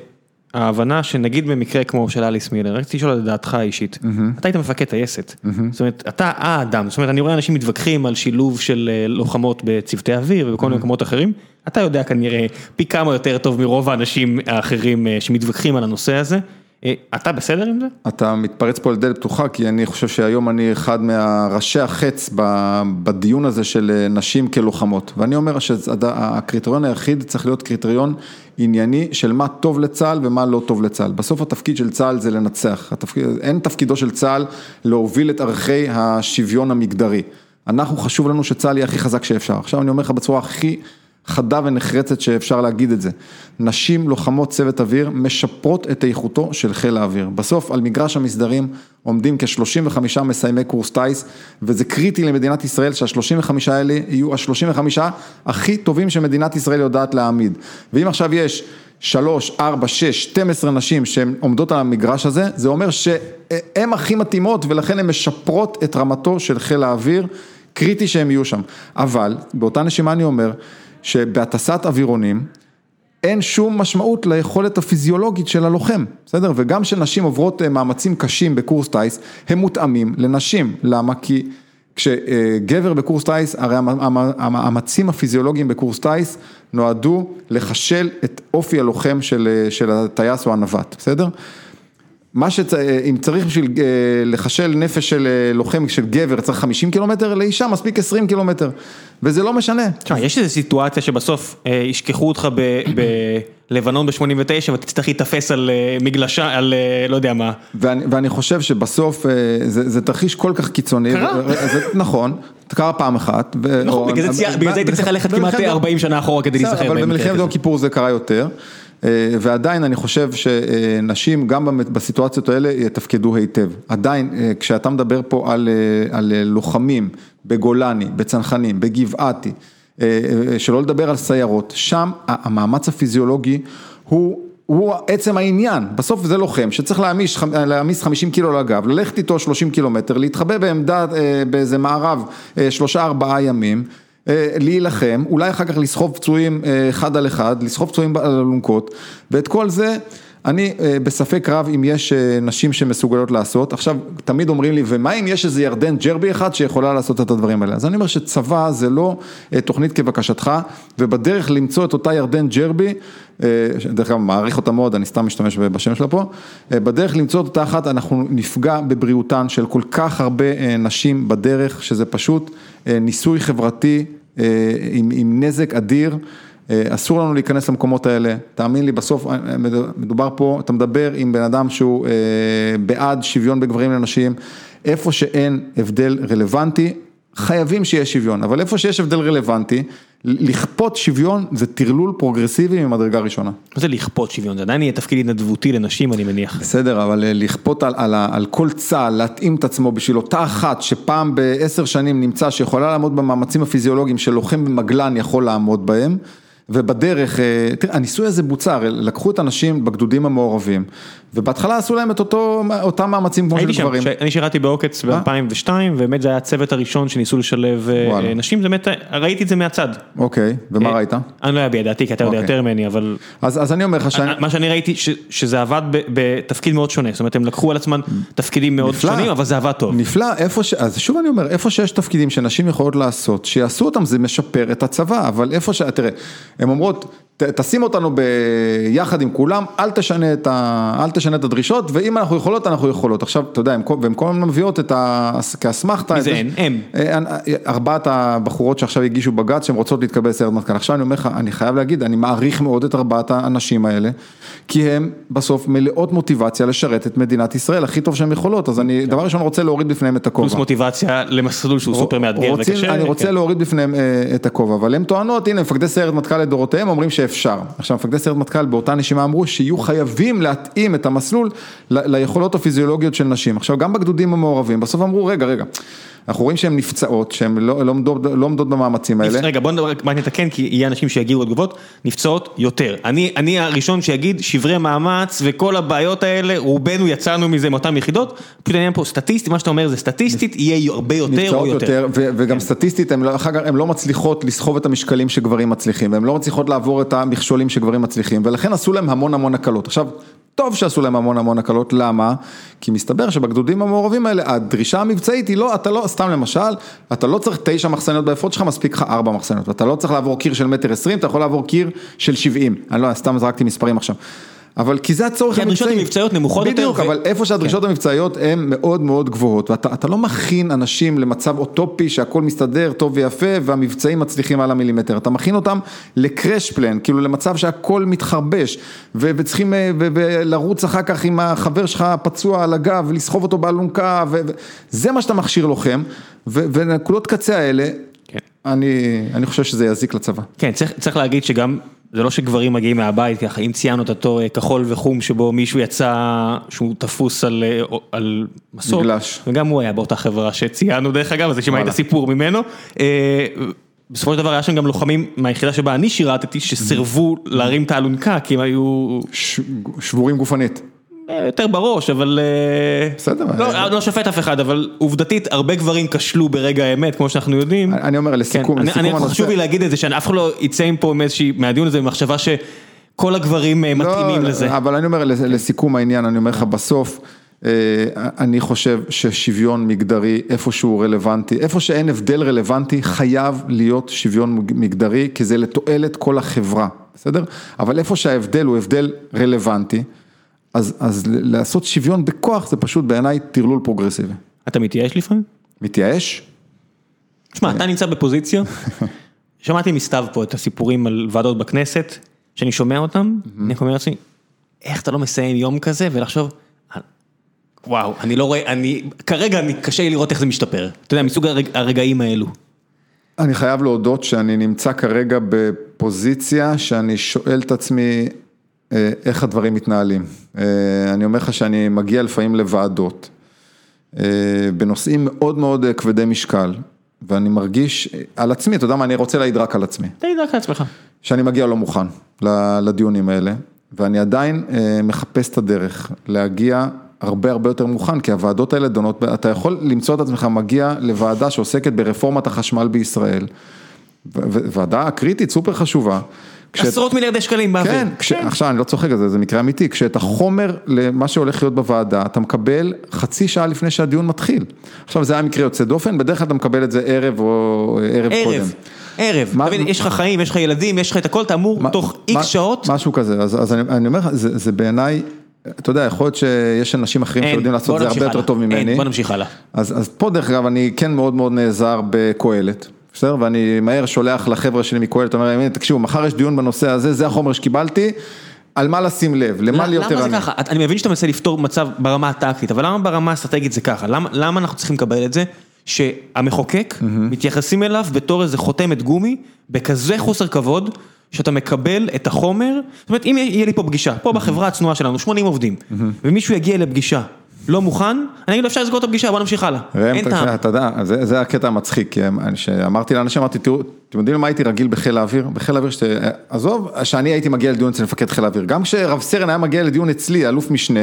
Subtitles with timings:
[0.54, 4.00] ההבנה שנגיד במקרה כמו של אליס מילר, רציתי לשאול על דעתך האישית,
[4.40, 5.36] אתה היית מפקד טייסת,
[5.72, 9.62] זאת אומרת, אתה האדם, זאת אומרת, אני רואה אנשים מתווכחים על שילוב של אה, לוחמות
[9.66, 11.34] בצוותי אוויר ובכל מיני מקומות אחרים,
[11.68, 12.46] אתה יודע כנראה
[12.76, 16.40] פי כמה יותר טוב מרוב האנשים האחרים אה, שמתווכחים על הנושא הזה,
[17.16, 17.88] אתה בסדר עם זה?
[18.08, 22.30] אתה מתפרץ פה לדלת פתוחה, כי אני חושב שהיום אני אחד מהראשי החץ
[23.04, 25.14] בדיון הזה של נשים כלוחמות.
[25.18, 28.14] ואני אומר שהקריטריון היחיד צריך להיות קריטריון
[28.58, 31.12] ענייני של מה טוב לצה"ל ומה לא טוב לצה"ל.
[31.12, 32.94] בסוף התפקיד של צה"ל זה לנצח.
[32.94, 34.46] התפקיד, אין תפקידו של צה"ל
[34.86, 37.22] להוביל את ערכי השוויון המגדרי.
[37.68, 39.60] אנחנו, חשוב לנו שצה"ל יהיה הכי חזק שאפשר.
[39.60, 40.80] עכשיו אני אומר לך בצורה הכי...
[41.26, 43.10] חדה ונחרצת שאפשר להגיד את זה.
[43.60, 47.30] נשים לוחמות צוות אוויר משפרות את איכותו של חיל האוויר.
[47.30, 48.68] בסוף על מגרש המסדרים
[49.04, 51.26] עומדים כ-35 מסיימי קורס טיס
[51.62, 55.02] וזה קריטי למדינת ישראל שה-35 האלה יהיו ה-35
[55.46, 57.58] הכי טובים שמדינת ישראל יודעת להעמיד.
[57.94, 58.64] ואם עכשיו יש
[59.00, 64.66] 3, 4, 6, 12 נשים שהן עומדות על המגרש הזה, זה אומר שהן הכי מתאימות
[64.70, 67.28] ולכן הן משפרות את רמתו של חיל האוויר,
[67.74, 68.62] קריטי שהן יהיו שם.
[68.96, 70.52] אבל באותה נשימה אני אומר
[71.02, 72.46] שבהטסת אווירונים
[73.24, 76.52] אין שום משמעות ליכולת הפיזיולוגית של הלוחם, בסדר?
[76.56, 81.16] וגם כשנשים עוברות אה, מאמצים קשים בקורס טיס, הם מותאמים לנשים, למה?
[81.16, 81.46] כי
[81.96, 83.76] כשגבר בקורס טיס, הרי
[84.38, 86.38] המאמצים הפיזיולוגיים בקורס טיס
[86.74, 91.28] נועדו לחשל את אופי הלוחם של, אה, של הטייס או הנווט, בסדר?
[92.34, 92.74] מה שצ...
[93.10, 93.84] אם צריך בשביל אה,
[94.26, 98.70] לחשל נפש של אה, לוחם של גבר צריך 50 קילומטר, לאישה מספיק 20 קילומטר,
[99.24, 99.92] וזה לא משנה.
[100.04, 102.48] תשמע, יש איזו סיטואציה שבסוף אה, ישכחו אותך
[103.72, 105.70] בלבנון ב-89 ואתה תצטרך להיתפס על
[106.02, 106.74] מגלשה, על
[107.10, 107.52] לא יודע מה.
[107.76, 109.26] ואני, ואני חושב שבסוף
[109.62, 111.14] זה, זה תרחיש כל כך קיצוני.
[111.14, 111.42] קרה.
[111.72, 112.36] זה, נכון,
[112.68, 113.56] קרה פעם אחת.
[113.86, 116.88] נכון, בגלל זה הייתי צריך ללכת כמעט 40 שנה אחורה כדי להיזכר.
[116.88, 118.48] אבל במלחמת יום כיפור זה קרה יותר.
[119.04, 123.70] אה, ועדיין אני חושב שנשים גם בסיטואציות האלה יתפקדו היטב.
[123.88, 127.10] עדיין אה, כשאתה מדבר פה על, אה, על לוחמים
[127.46, 129.52] בגולני, בצנחנים, בגבעתי,
[130.58, 133.62] שלא לדבר על סיירות, שם המאמץ הפיזיולוגי
[134.04, 139.40] הוא הוא עצם העניין, בסוף זה לוחם שצריך להעמיס, להעמיס 50 קילו לגב, ללכת איתו
[139.40, 141.06] 30 קילומטר, להתחבא בעמדה
[141.50, 142.24] באיזה מערב
[142.70, 143.84] שלושה ארבעה ימים
[144.60, 148.94] להילחם, אולי אחר כך לסחוב פצועים אה, אחד על אחד, לסחוב פצועים על אלונקות,
[149.32, 149.98] ואת כל זה
[150.46, 155.28] אני אה, בספק רב אם יש נשים שמסוגלות לעשות, עכשיו תמיד אומרים לי ומה אם
[155.28, 158.90] יש איזה ירדן ג'רבי אחד שיכולה לעשות את הדברים האלה, אז אני אומר שצבא זה
[158.90, 159.18] לא
[159.66, 160.52] תוכנית כבקשתך
[161.00, 162.94] ובדרך למצוא את אותה ירדן ג'רבי,
[163.86, 166.24] דרך אגב מעריך אותה מאוד, אני סתם משתמש בשם שלה פה,
[166.72, 172.06] בדרך למצוא את אותה אחת אנחנו נפגע בבריאותן של כל כך הרבה נשים בדרך שזה
[172.06, 172.52] פשוט
[172.86, 174.06] ניסוי חברתי
[174.40, 174.44] אה,
[174.92, 176.20] עם, עם נזק אדיר, אה,
[176.90, 179.38] אסור לנו להיכנס למקומות האלה, תאמין לי בסוף אה,
[179.98, 182.08] מדובר פה, אתה מדבר עם בן אדם שהוא
[182.86, 184.34] בעד שוויון בגברים לנשים,
[184.86, 186.94] איפה שאין הבדל רלוונטי,
[187.36, 189.84] חייבים שיהיה שוויון, אבל איפה שיש הבדל רלוונטי,
[190.26, 193.52] לכפות שוויון זה טרלול פרוגרסיבי ממדרגה ראשונה.
[193.76, 194.58] מה זה לכפות שוויון?
[194.58, 196.60] זה עדיין יהיה תפקיד התנדבותי לנשים אני מניח.
[196.60, 200.82] בסדר, אבל אה, לכפות על, על, על כל צה"ל, להתאים את עצמו בשביל אותה אחת
[200.82, 206.18] שפעם בעשר שנים נמצא שיכולה לעמוד במאמצים הפיזיולוגיים שלוחם במגלן יכול לעמוד בהם.
[206.70, 210.84] ובדרך, אה, תראה, הניסוי הזה בוצע, הרי לקחו את האנשים בגדודים המעורבים,
[211.34, 214.04] ובהתחלה עשו להם את אותו, אותם מאמצים כמו של גברים.
[214.22, 218.34] אני שירתי בעוקץ ב-2002, ובאמת זה היה הצוות הראשון שניסו לשלב אה, וואלה.
[218.34, 219.88] נשים, באמת, ראיתי את זה מהצד.
[220.18, 221.14] אוקיי, ומה אה, ראית?
[221.14, 222.56] אני לא יודע בידעתי, כי אתה יודע אוקיי.
[222.56, 223.18] יותר ממני, אבל...
[223.42, 224.32] אז, אז אני אומר לך שאני...
[224.40, 228.02] מה שאני ראיתי, ש, שזה עבד בתפקיד מאוד שונה, זאת אומרת, הם לקחו על עצמם
[228.36, 229.96] תפקידים מאוד נפלא, שונים, אבל זה עבד טוב.
[229.96, 230.74] נפלא, איפה ש...
[230.74, 234.84] אז שוב אני אומר, איפה שיש תפקידים שנשים יכולות לעשות, שיעשו אותם, זה משפר את
[234.84, 235.82] הצבא, אבל איפה ש...
[235.82, 236.10] תראה,
[236.62, 237.06] הן אומרות,
[237.56, 242.36] תשים אותנו ביחד עם כולם, אל תשנה את, ה, אל תשנה את הדרישות, ואם אנחנו
[242.36, 243.24] יכולות, אנחנו יכולות.
[243.24, 245.32] עכשיו, אתה יודע, והן כל הזמן מביאות את ה...
[245.60, 246.14] כאסמכתה.
[246.14, 246.50] מי זה הן?
[246.58, 246.78] הם.
[246.96, 247.18] אה,
[247.68, 250.76] ארבעת הבחורות שעכשיו הגישו בג"ץ, שהן רוצות להתקבל לסיירת מטכ"ל.
[250.76, 254.10] עכשיו אני אומר לך, אני חייב להגיד, אני מעריך מאוד את ארבעת האנשים האלה,
[254.68, 259.06] כי הן בסוף מלאות מוטיבציה לשרת את מדינת ישראל הכי טוב שהן יכולות, אז אני
[259.06, 260.48] דבר ראשון רוצה להוריד בפניהם את הכובע.
[260.48, 262.94] פלוס מוטיבציה למסלול שהוא סופר מאתגר וקשה.
[262.94, 263.34] אני רוצה כן.
[263.34, 264.00] להוריד בפניהם אה,
[264.36, 267.58] את הכובע, אבל הן טוענות, הנה, מפקדי סיירת מטכ"ל לדורותיהם אומרים שאפשר.
[267.78, 271.50] עכשיו מפקדי סיירת מטכ"ל באותה נשימה אמרו שיהיו חייבים להתאים את המסלול
[271.92, 273.58] ליכולות הפיזיולוגיות של נשים.
[273.58, 275.64] עכשיו גם בגדודים המעורבים, בסוף אמרו רגע רגע.
[276.28, 279.40] אנחנו רואים שהן נפצעות, שהן לא, לא, עומדות, לא עומדות במאמצים האלה.
[279.40, 282.96] רגע בוא נתקן כי יהיה אנשים שיגיעו לתגובות, נפצעות יותר.
[283.06, 288.76] אני, אני הראשון שיגיד שברי מאמץ וכל הבעיות האלה, רובנו יצאנו מזה מאותן יחידות, פשוט
[288.76, 291.92] העניין פה סטטיסטי, מה שאתה אומר זה סטטיסטית, יהיה הרבה יותר או יותר.
[291.92, 292.60] יותר וגם כן.
[292.60, 293.32] סטטיסטית, הן לא,
[293.74, 298.42] לא מצליחות לסחוב את המשקלים שגברים מצליחים, והן לא מצליחות לעבור את המכשולים שגברים מצליחים,
[298.46, 299.88] ולכן עשו להם המון המון הקלות.
[299.88, 300.08] עכשיו,
[300.56, 302.34] טוב שעשו להם המון המון הקלות, למה?
[302.82, 306.60] כי מסתבר שבגדודים המעורבים האלה, הדרישה המבצעית היא לא, אתה לא, סתם למשל,
[307.14, 310.40] אתה לא צריך תשע מחסניות באפוד שלך, מספיק לך ארבע מחסניות, אתה לא צריך לעבור
[310.40, 313.98] קיר של מטר עשרים, אתה יכול לעבור קיר של שבעים, אני לא, סתם זרקתי מספרים
[313.98, 314.16] עכשיו.
[314.78, 316.02] אבל כי זה הצורך כי הדרישות המבצעי.
[316.02, 320.18] המבצעיות נמוכות יותר בדיוק, אבל איפה שהדרישות המבצעיות הן מאוד מאוד גבוהות, ואתה אתה לא
[320.18, 325.80] מכין אנשים למצב אוטופי שהכל מסתדר טוב ויפה והמבצעים מצליחים על המילימטר, אתה מכין אותם
[326.16, 328.78] לקרש פלן, כאילו למצב שהכל מתחרבש,
[329.16, 329.92] וצריכים אה,
[330.44, 334.24] לרוץ אחר כך עם החבר שלך פצוע על הגב ולסחוב אותו באלונקה,
[334.90, 336.04] זה מה שאתה מכשיר לוחם,
[336.48, 337.90] ונקודות קצה האלה,
[338.28, 338.40] כן.
[338.66, 340.44] אני, אני חושב שזה יזיק לצבא.
[340.58, 341.78] כן, צריך, צריך להגיד שגם,
[342.14, 345.80] זה לא שגברים מגיעים מהבית ככה, אם ציינו את אותו אה, כחול וחום שבו מישהו
[345.80, 346.14] יצא
[346.70, 349.40] שהוא תפוס על, אה, על מסוק, מגלש.
[349.48, 351.90] וגם הוא היה באותה חברה שציינו דרך אגב, אז שמעתי את וואלה.
[351.90, 352.60] הסיפור ממנו.
[353.00, 353.46] אה,
[354.12, 358.40] בסופו של דבר היה שם גם לוחמים מהיחידה שבה אני שירתתי, שסירבו להרים את האלונקה,
[358.40, 359.60] כי הם היו ש-
[360.00, 360.82] שבורים גופנית.
[361.32, 362.40] אה, יותר בראש, אבל...
[362.42, 363.46] אה, בסדר.
[363.58, 367.94] לא, לא שופט אף אחד, אבל עובדתית הרבה גברים כשלו ברגע האמת, כמו שאנחנו יודעים.
[367.94, 369.26] אני אומר כן, לסיכום, אני- לסיכום אני הנושא.
[369.28, 373.36] חשוב לי להגיד את זה, שאף אחד לא יצא מפה איזושהי, מהדיון הזה, במחשבה שכל
[373.36, 374.78] הגברים אה, מתאימים לא, לזה.
[374.78, 377.20] אבל אני אומר, לס- לסיכום העניין, אני אומר לך בסוף,
[377.66, 377.70] אה,
[378.40, 384.72] אני חושב ששוויון מגדרי, איפה שהוא רלוונטי, איפה שאין הבדל רלוונטי, חייב להיות שוויון מג-
[384.76, 387.44] מגדרי, כי זה לתועלת כל החברה, בסדר?
[387.80, 390.04] אבל איפה שההבדל הוא הבדל רלוונטי,
[390.74, 394.34] אז, אז לעשות שוויון בכוח זה פשוט בעיניי טרלול פרוגרסיבי.
[394.68, 395.44] אתה מתייאש לפעמים?
[395.82, 396.42] מתייאש?
[397.54, 398.64] תשמע, אתה נמצא בפוזיציה,
[399.60, 402.16] שמעתי מסתיו פה את הסיפורים על ועדות בכנסת,
[402.56, 404.16] שאני שומע אותם, אני אומר לעצמי,
[404.84, 406.52] איך אתה לא מסיים יום כזה ולחשוב,
[406.96, 407.02] "אה,
[407.88, 410.90] וואו, אני לא רואה, אני, כרגע אני, קשה לי לראות איך זה משתפר.
[411.08, 412.48] אתה יודע, מסוג הרג, הרגעים האלו.
[413.40, 418.28] אני חייב להודות שאני נמצא כרגע בפוזיציה שאני שואל את עצמי
[419.26, 420.26] איך הדברים מתנהלים.
[420.58, 420.64] אה,
[421.14, 423.30] אני אומר לך שאני מגיע לפעמים לוועדות
[424.20, 424.24] אה,
[424.78, 426.74] בנושאים מאוד מאוד אה, כבדי משקל,
[427.28, 430.40] ואני מרגיש אה, על עצמי, אתה יודע מה, אני רוצה להעיד רק על עצמי, תגיד
[430.40, 430.84] רק לעצמך.
[431.22, 432.08] שאני מגיע לא מוכן
[432.82, 433.54] לדיונים האלה,
[433.94, 436.88] ואני עדיין אה, מחפש את הדרך להגיע
[437.22, 441.50] הרבה הרבה יותר מוכן, כי הוועדות האלה דונות, אתה יכול למצוא את עצמך מגיע לוועדה
[441.50, 443.48] שעוסקת ברפורמת החשמל בישראל,
[444.46, 446.22] ועדה קריטית, סופר חשובה.
[446.74, 447.92] כשאת- עשרות מיליארדי שקלים באוויר.
[447.92, 448.32] כן, כש...
[448.32, 452.22] עכשיו אני לא צוחק על זה, זה מקרה אמיתי, כשאת החומר למה שהולך להיות בוועדה,
[452.26, 454.66] אתה מקבל חצי שעה לפני שהדיון מתחיל.
[455.06, 458.32] עכשיו זה היה מקרה יוצא דופן, בדרך כלל אתה מקבל את זה ערב או ערב,
[458.44, 458.58] קודם.
[458.58, 458.74] ערב,
[459.18, 461.54] ערב, מה- אתה מבין, יש לך חיים, יש לך ילדים, יש לך את הכל, אתה
[461.54, 465.22] אמור תוך איקס שעות, משהו כזה, אז, אז אני, אני אומר לך, זה, זה בעיניי,
[465.68, 468.48] אתה יודע, יכול להיות שיש אנשים אחרים אין, שיודעים לעשות את זה הרבה יותר הלאה.
[468.48, 468.76] טוב ממני.
[468.76, 469.48] אין, בוא נמשיך הלאה.
[469.74, 473.36] אז, אז פה דרך אגב אני כן מאוד מאוד נעזר בקהלת, בסדר?
[473.40, 477.14] ואני מהר שולח לחבר'ה שלי מקהלת, אומר להם, "הנה, תקשיבו, מחר יש דיון בנושא הזה,
[477.14, 478.12] זה החומר שקיבלתי,
[478.76, 480.30] על מה לשים לב, למה להיות למה זה.
[480.30, 480.52] ככה?
[480.70, 484.08] אני מבין שאתה מנסה לפתור מצב ברמה הטקטית, אבל למה ברמה האסטרטגית זה ככה?
[484.08, 485.44] למה, למה אנחנו צריכים לקבל את זה
[485.86, 489.36] שהמחוקק מתייחסים אליו בתור איזה חותמת גומי,
[489.70, 490.98] בכזה חוסר כבוד,
[491.32, 495.20] שאתה מקבל את החומר, זאת אומרת אם יהיה לי פה פגישה, פה בחברה הצנועה שלנו,
[495.20, 495.76] 80 עובדים,
[496.24, 497.22] ומישהו יגיע לפגישה,
[497.68, 498.06] לא מוכן,
[498.48, 500.54] אני אגיד לו אפשר לסגור את הפגישה, בוא נמשיך הלאה, אין אתה- טעם.
[500.56, 502.16] אתה יודע, זה, הקטע המצחיק,
[502.56, 503.80] שאמרתי לאנשים, אמרתי, תראו,
[504.12, 505.48] אתם יודעים למה הייתי רגיל בחיל האוויר?
[505.54, 506.04] בחיל האוויר, שת...
[506.50, 510.10] עזוב, שאני הייתי מגיע לדיון אצל מפקד חיל האוויר, גם כשרב סרן היה מגיע לדיון
[510.10, 511.00] אצלי, אלוף משנה,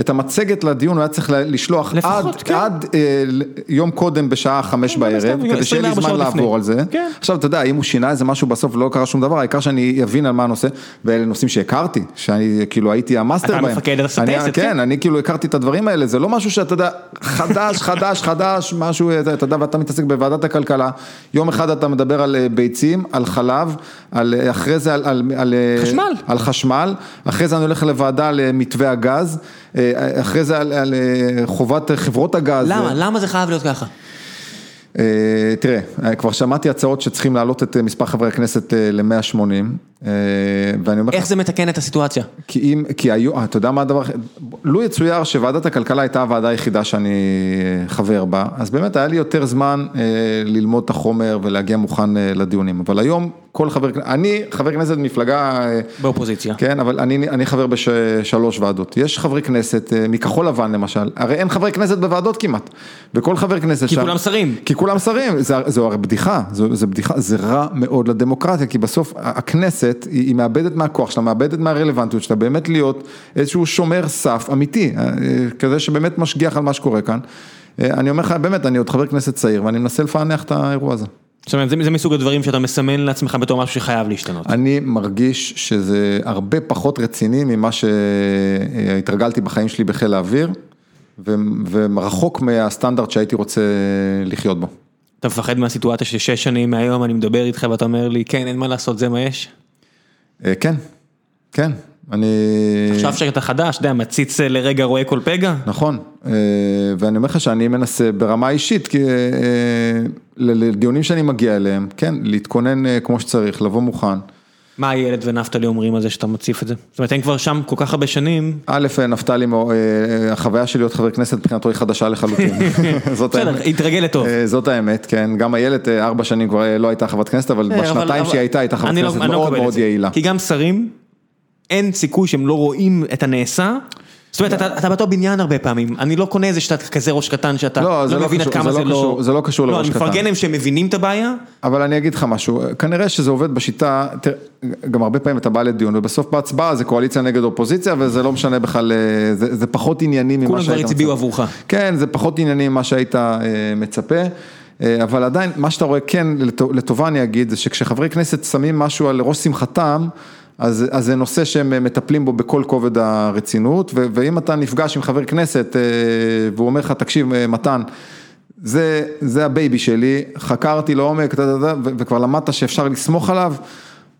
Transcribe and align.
את 0.00 0.10
המצגת 0.10 0.64
לדיון 0.64 0.96
הוא 0.96 1.02
היה 1.02 1.08
צריך 1.08 1.30
לשלוח 1.34 1.94
לפחות, 1.94 2.34
עד, 2.36 2.42
כן. 2.42 2.54
עד 2.54 2.84
אה, 2.94 3.24
יום 3.68 3.90
קודם 3.90 4.28
בשעה 4.28 4.62
חמש 4.62 4.94
כן, 4.94 5.00
בערב, 5.00 5.40
כדי 5.52 5.64
שיהיה 5.64 5.82
לי 5.82 5.88
24 5.88 5.92
זמן 5.92 6.02
שעות 6.02 6.20
לפני. 6.20 6.40
לעבור 6.40 6.54
על 6.54 6.62
זה. 6.62 6.82
כן. 6.90 7.08
עכשיו, 7.18 7.36
אתה 7.36 7.46
יודע, 7.46 7.62
אם 7.62 7.76
הוא 7.76 7.84
שינה 7.84 8.10
איזה 8.10 8.24
משהו 8.24 8.46
בסוף 8.46 8.74
ולא 8.76 8.90
קרה 8.92 9.06
שום 9.06 9.20
דבר, 9.20 9.38
העיקר 9.38 9.60
שאני 9.60 10.00
אבין 10.02 10.26
על 10.26 10.32
מה 10.32 10.44
הנושא, 10.44 10.68
ואלה 11.04 11.24
נושאים 11.24 11.48
שהכרתי, 11.48 12.04
שאני 12.14 12.64
כאילו 12.70 12.92
הייתי 12.92 13.18
המאסטר 13.18 13.52
אתה 13.54 13.62
בהם. 13.62 13.72
מפקד 13.72 14.00
הסטסת, 14.00 14.28
אני- 14.28 14.52
כן. 14.52 14.80
אני 14.80 14.98
כאילו 14.98 15.18
הכרתי 15.18 15.46
את 15.46 15.54
הדברים 15.54 15.88
האלה, 15.88 16.06
זה 16.06 16.18
לא 16.18 16.28
משהו 16.28 16.50
שאתה 16.50 16.72
יודע, 16.74 16.90
חדש, 17.20 17.76
חדש, 17.82 18.22
חדש, 18.22 18.74
משהו, 18.78 19.10
אתה 19.20 19.34
אתה 19.34 19.44
יודע, 19.44 19.56
ואתה 19.60 19.78
מתעסק 19.78 20.02
בוועדת 20.04 20.44
הכלכלה, 20.44 20.90
יום 21.34 21.48
אחד 21.48 21.70
אתה 21.70 21.88
מדבר 21.88 22.22
על 22.22 22.36
אה, 22.36 22.45
ביצים, 22.48 23.04
על 23.12 23.26
חלב, 23.26 23.76
על, 24.10 24.34
אחרי 24.50 24.78
זה 24.78 24.94
על, 24.94 25.04
על, 25.04 25.22
על, 25.36 25.54
חשמל. 25.82 26.12
על 26.26 26.38
חשמל, 26.38 26.94
אחרי 27.24 27.48
זה 27.48 27.56
אני 27.56 27.64
הולך 27.64 27.82
לוועדה 27.82 28.30
למתווה 28.30 28.90
הגז, 28.90 29.38
אה, 29.76 30.20
אחרי 30.20 30.44
זה 30.44 30.58
על, 30.58 30.72
על 30.72 30.94
אה, 30.94 31.46
חובת 31.46 31.90
חברות 31.94 32.34
הגז. 32.34 32.66
למה? 32.68 32.92
למה 32.94 33.20
זה 33.20 33.26
חייב 33.26 33.48
להיות 33.48 33.62
ככה? 33.62 33.86
אה, 34.98 35.54
תראה, 35.60 35.80
אה, 36.04 36.14
כבר 36.14 36.32
שמעתי 36.32 36.70
הצעות 36.70 37.00
שצריכים 37.00 37.34
להעלות 37.34 37.62
את 37.62 37.76
מספר 37.76 38.06
חברי 38.06 38.28
הכנסת 38.28 38.72
ל-180, 38.76 39.95
ואני 40.02 41.00
אומר 41.00 41.10
לך, 41.10 41.14
איך 41.14 41.26
זה 41.26 41.36
מתקן 41.36 41.68
את 41.68 41.78
הסיטואציה? 41.78 42.24
כי 42.48 42.60
אם, 42.60 42.84
כי 42.96 43.12
היו, 43.12 43.44
אתה 43.44 43.56
יודע 43.56 43.70
מה 43.70 43.82
הדבר, 43.82 44.02
לו 44.64 44.82
יצויר 44.82 45.24
שוועדת 45.24 45.66
הכלכלה 45.66 46.02
הייתה 46.02 46.22
הוועדה 46.22 46.48
היחידה 46.48 46.84
שאני 46.84 47.14
חבר 47.88 48.24
בה, 48.24 48.46
אז 48.56 48.70
באמת 48.70 48.96
היה 48.96 49.06
לי 49.06 49.16
יותר 49.16 49.46
זמן 49.46 49.86
אה, 49.94 50.00
ללמוד 50.44 50.84
את 50.84 50.90
החומר 50.90 51.38
ולהגיע 51.42 51.76
מוכן 51.76 52.16
אה, 52.16 52.32
לדיונים, 52.34 52.80
אבל 52.80 52.98
היום 52.98 53.30
כל 53.56 53.70
חבר, 53.70 53.90
אני 54.04 54.42
חבר 54.50 54.72
כנסת 54.72 54.96
במפלגה, 54.96 55.60
אה, 55.64 55.80
באופוזיציה. 56.02 56.54
כן, 56.54 56.80
אבל 56.80 57.00
אני, 57.00 57.28
אני 57.28 57.46
חבר 57.46 57.66
בשלוש 57.66 58.58
ועדות, 58.58 58.96
יש 58.96 59.18
חברי 59.18 59.42
כנסת 59.42 59.92
אה, 59.92 60.08
מכחול 60.08 60.48
לבן 60.48 60.72
למשל, 60.72 61.10
הרי 61.16 61.34
אין 61.34 61.48
חברי 61.48 61.72
כנסת 61.72 61.98
בוועדות 61.98 62.36
כמעט, 62.36 62.70
וכל 63.14 63.36
חבר 63.36 63.60
כנסת 63.60 63.86
כי 63.88 63.94
שם, 63.94 64.00
כולם 64.00 64.18
שרים. 64.18 64.54
כי 64.64 64.74
כולם 64.74 64.98
שרים, 64.98 65.40
זה, 65.40 65.54
זו 65.66 65.86
הרי 65.86 65.96
בדיחה, 65.96 66.42
זו, 66.52 66.74
זו 66.74 66.86
בדיחה, 66.86 67.20
זה 67.20 67.36
רע 67.36 67.66
מאוד 67.72 68.08
לדמוקרטיה, 68.08 68.66
כי 68.66 68.78
בסוף 68.78 69.12
הכנסת 69.16 69.85
היא, 70.10 70.26
היא 70.26 70.34
מאבדת 70.34 70.76
מהכוח 70.76 71.10
שלה, 71.10 71.22
מאבדת 71.22 71.58
מהרלוונטיות 71.58 72.22
שלה, 72.22 72.36
באמת 72.36 72.68
להיות 72.68 73.08
איזשהו 73.36 73.66
שומר 73.66 74.08
סף 74.08 74.48
אמיתי, 74.52 74.92
אה, 74.96 75.10
כזה 75.58 75.78
שבאמת 75.78 76.18
משגיח 76.18 76.56
על 76.56 76.62
מה 76.62 76.72
שקורה 76.72 77.02
כאן. 77.02 77.18
אה, 77.80 77.94
אני 77.94 78.10
אומר 78.10 78.22
לך, 78.22 78.32
באמת, 78.32 78.66
אני 78.66 78.78
עוד 78.78 78.90
חבר 78.90 79.06
כנסת 79.06 79.34
צעיר 79.34 79.64
ואני 79.64 79.78
מנסה 79.78 80.02
לפענח 80.02 80.42
את 80.42 80.50
האירוע 80.50 80.94
הזה. 80.94 81.06
זאת 81.46 81.54
אומרת, 81.54 81.70
זה, 81.70 81.76
זה 81.82 81.90
מסוג 81.90 82.12
הדברים 82.12 82.42
שאתה 82.42 82.58
מסמן 82.58 83.00
לעצמך 83.00 83.36
בתור 83.40 83.62
משהו 83.62 83.74
שחייב 83.74 84.08
להשתנות. 84.08 84.46
אני 84.46 84.80
מרגיש 84.80 85.52
שזה 85.56 86.20
הרבה 86.24 86.60
פחות 86.60 86.98
רציני 86.98 87.44
ממה 87.44 87.70
שהתרגלתי 87.72 89.40
בחיים 89.40 89.68
שלי 89.68 89.84
בחיל 89.84 90.14
האוויר, 90.14 90.50
ו- 91.26 91.34
ורחוק 91.70 92.40
מהסטנדרט 92.40 93.10
שהייתי 93.10 93.36
רוצה 93.36 93.60
לחיות 94.24 94.60
בו. 94.60 94.66
אתה 95.20 95.28
מפחד 95.28 95.58
מהסיטואציה 95.58 96.06
ששש 96.06 96.42
שנים 96.42 96.70
מהיום 96.70 97.04
אני 97.04 97.12
מדבר 97.12 97.44
איתך 97.44 97.66
ואתה 97.70 97.84
אומר 97.84 98.08
לי, 98.08 98.24
כן, 98.24 98.46
אין 98.46 98.58
מה 98.58 98.68
לעשות, 98.68 98.98
זה 98.98 99.08
מה 99.08 99.20
יש? 99.20 99.48
אה, 100.44 100.54
כן, 100.54 100.74
כן, 101.52 101.72
אני... 102.12 102.26
עכשיו 102.94 103.12
שאתה 103.12 103.40
חדש, 103.40 103.76
אתה 103.76 103.84
יודע, 103.84 103.92
מציץ 103.92 104.40
לרגע 104.40 104.84
רואה 104.84 105.04
כל 105.04 105.20
פגע? 105.24 105.54
נכון, 105.66 105.98
ואני 106.98 107.16
אומר 107.16 107.28
לך 107.28 107.40
שאני 107.40 107.68
מנסה 107.68 108.12
ברמה 108.12 108.50
אישית, 108.50 108.88
כי 108.88 108.98
לדיונים 110.36 111.02
שאני 111.02 111.22
מגיע 111.22 111.56
אליהם, 111.56 111.88
כן, 111.96 112.14
להתכונן 112.22 113.00
כמו 113.00 113.20
שצריך, 113.20 113.62
לבוא 113.62 113.82
מוכן. 113.82 114.18
מה 114.78 114.92
איילת 114.92 115.20
ונפתלי 115.24 115.66
אומרים 115.66 115.94
על 115.94 116.02
זה 116.02 116.10
שאתה 116.10 116.26
מציף 116.26 116.62
את 116.62 116.68
זה? 116.68 116.74
זאת 116.90 116.98
אומרת, 116.98 117.12
הם 117.12 117.20
כבר 117.20 117.36
שם 117.36 117.60
כל 117.66 117.76
כך 117.78 117.92
הרבה 117.92 118.06
שנים. 118.06 118.58
א', 118.66 118.86
נפתלי, 119.08 119.46
החוויה 120.32 120.66
של 120.66 120.78
להיות 120.78 120.94
חבר 120.94 121.10
כנסת 121.10 121.38
מבחינתו 121.38 121.68
היא 121.68 121.76
חדשה 121.76 122.08
לחלוטין. 122.08 122.54
בסדר, 123.12 123.54
התרגל 123.70 123.98
לטוב. 123.98 124.26
זאת 124.44 124.68
האמת, 124.68 125.06
כן, 125.06 125.30
גם 125.36 125.54
איילת 125.54 125.88
ארבע 125.88 126.24
שנים 126.24 126.48
כבר 126.48 126.78
לא 126.78 126.88
הייתה 126.88 127.08
חברת 127.08 127.28
כנסת, 127.28 127.50
אבל 127.50 127.72
בשנתיים 127.80 128.24
שהיא 128.24 128.40
הייתה, 128.40 128.58
הייתה 128.58 128.76
חברת 128.76 128.94
כנסת 128.94 129.16
מאוד 129.16 129.52
מאוד 129.52 129.78
יעילה. 129.78 130.10
כי 130.10 130.20
גם 130.20 130.38
שרים, 130.38 130.88
אין 131.70 131.92
סיכוי 131.92 132.28
שהם 132.28 132.46
לא 132.46 132.54
רואים 132.54 133.04
את 133.12 133.22
הנעשה. 133.22 133.76
זאת 134.36 134.52
אומרת, 134.52 134.78
אתה 134.78 134.88
באותו 134.88 135.06
בניין 135.06 135.40
הרבה 135.40 135.58
פעמים, 135.58 135.96
אני 135.98 136.16
לא 136.16 136.24
קונה 136.24 136.46
איזה 136.46 136.60
שאתה 136.60 136.76
כזה 136.76 137.10
ראש 137.10 137.28
קטן 137.28 137.58
שאתה 137.58 137.80
לא 137.80 138.20
מבין 138.26 138.40
עד 138.40 138.48
כמה 138.48 138.72
זה 138.72 138.84
לא... 138.84 139.18
זה 139.20 139.32
לא 139.32 139.40
קשור 139.44 139.66
לראש 139.66 139.90
קטן. 139.90 139.98
אני 139.98 140.06
מפרגן 140.06 140.24
להם 140.24 140.34
שהם 140.34 140.52
מבינים 140.52 140.86
את 140.86 140.94
הבעיה. 140.94 141.34
אבל 141.64 141.82
אני 141.82 141.96
אגיד 141.96 142.14
לך 142.14 142.24
משהו, 142.24 142.62
כנראה 142.78 143.08
שזה 143.08 143.30
עובד 143.30 143.54
בשיטה, 143.54 144.06
גם 144.90 145.02
הרבה 145.02 145.18
פעמים 145.18 145.38
אתה 145.38 145.48
בא 145.50 145.62
לדיון 145.62 145.96
ובסוף 145.96 146.26
בהצבעה 146.30 146.74
זה 146.74 146.84
קואליציה 146.84 147.22
נגד 147.22 147.42
אופוזיציה 147.42 147.94
וזה 147.98 148.22
לא 148.22 148.32
משנה 148.32 148.58
בכלל, 148.58 148.92
זה 149.34 149.66
פחות 149.66 150.02
עניינים 150.02 150.40
ממה 150.40 150.48
שהיית 150.48 150.60
מצפה. 150.60 150.72
כולם 150.72 150.82
כבר 150.82 150.90
הצביעו 150.90 151.12
עבורך. 151.12 151.40
כן, 151.68 151.94
זה 151.96 152.06
פחות 152.06 152.38
עניינים 152.38 152.72
ממה 152.72 152.84
שהיית 152.84 153.14
מצפה. 153.76 154.22
אבל 155.02 155.24
עדיין, 155.24 155.50
מה 155.56 155.70
שאתה 155.70 155.84
רואה 155.84 156.00
כן, 156.00 156.26
לטובה 156.74 157.08
אני 157.08 157.22
אגיד, 157.22 157.50
זה 157.50 157.56
שכשחברי 157.56 158.10
כנסת 158.10 158.44
שמים 158.44 158.78
משהו 158.78 159.08
על 159.08 159.20
ראש 159.20 159.38
שמחתם, 159.38 160.08
אז 160.58 160.90
זה 160.98 161.14
נושא 161.16 161.44
שהם 161.44 161.84
מטפלים 161.84 162.24
בו 162.24 162.32
בכל 162.32 162.62
כובד 162.66 162.98
הרצינות, 162.98 163.92
ואם 163.94 164.38
אתה 164.38 164.56
נפגש 164.56 164.96
עם 164.96 165.02
חבר 165.02 165.24
כנסת 165.24 165.76
והוא 166.56 166.66
אומר 166.66 166.80
לך, 166.80 166.92
תקשיב, 166.92 167.26
מתן, 167.48 167.82
זה, 168.62 169.06
זה 169.20 169.44
הבייבי 169.44 169.78
שלי, 169.78 170.24
חקרתי 170.38 170.94
לעומק, 170.94 171.34
וכבר 171.98 172.18
למדת 172.18 172.52
שאפשר 172.52 172.88
לסמוך 172.88 173.30
עליו, 173.30 173.54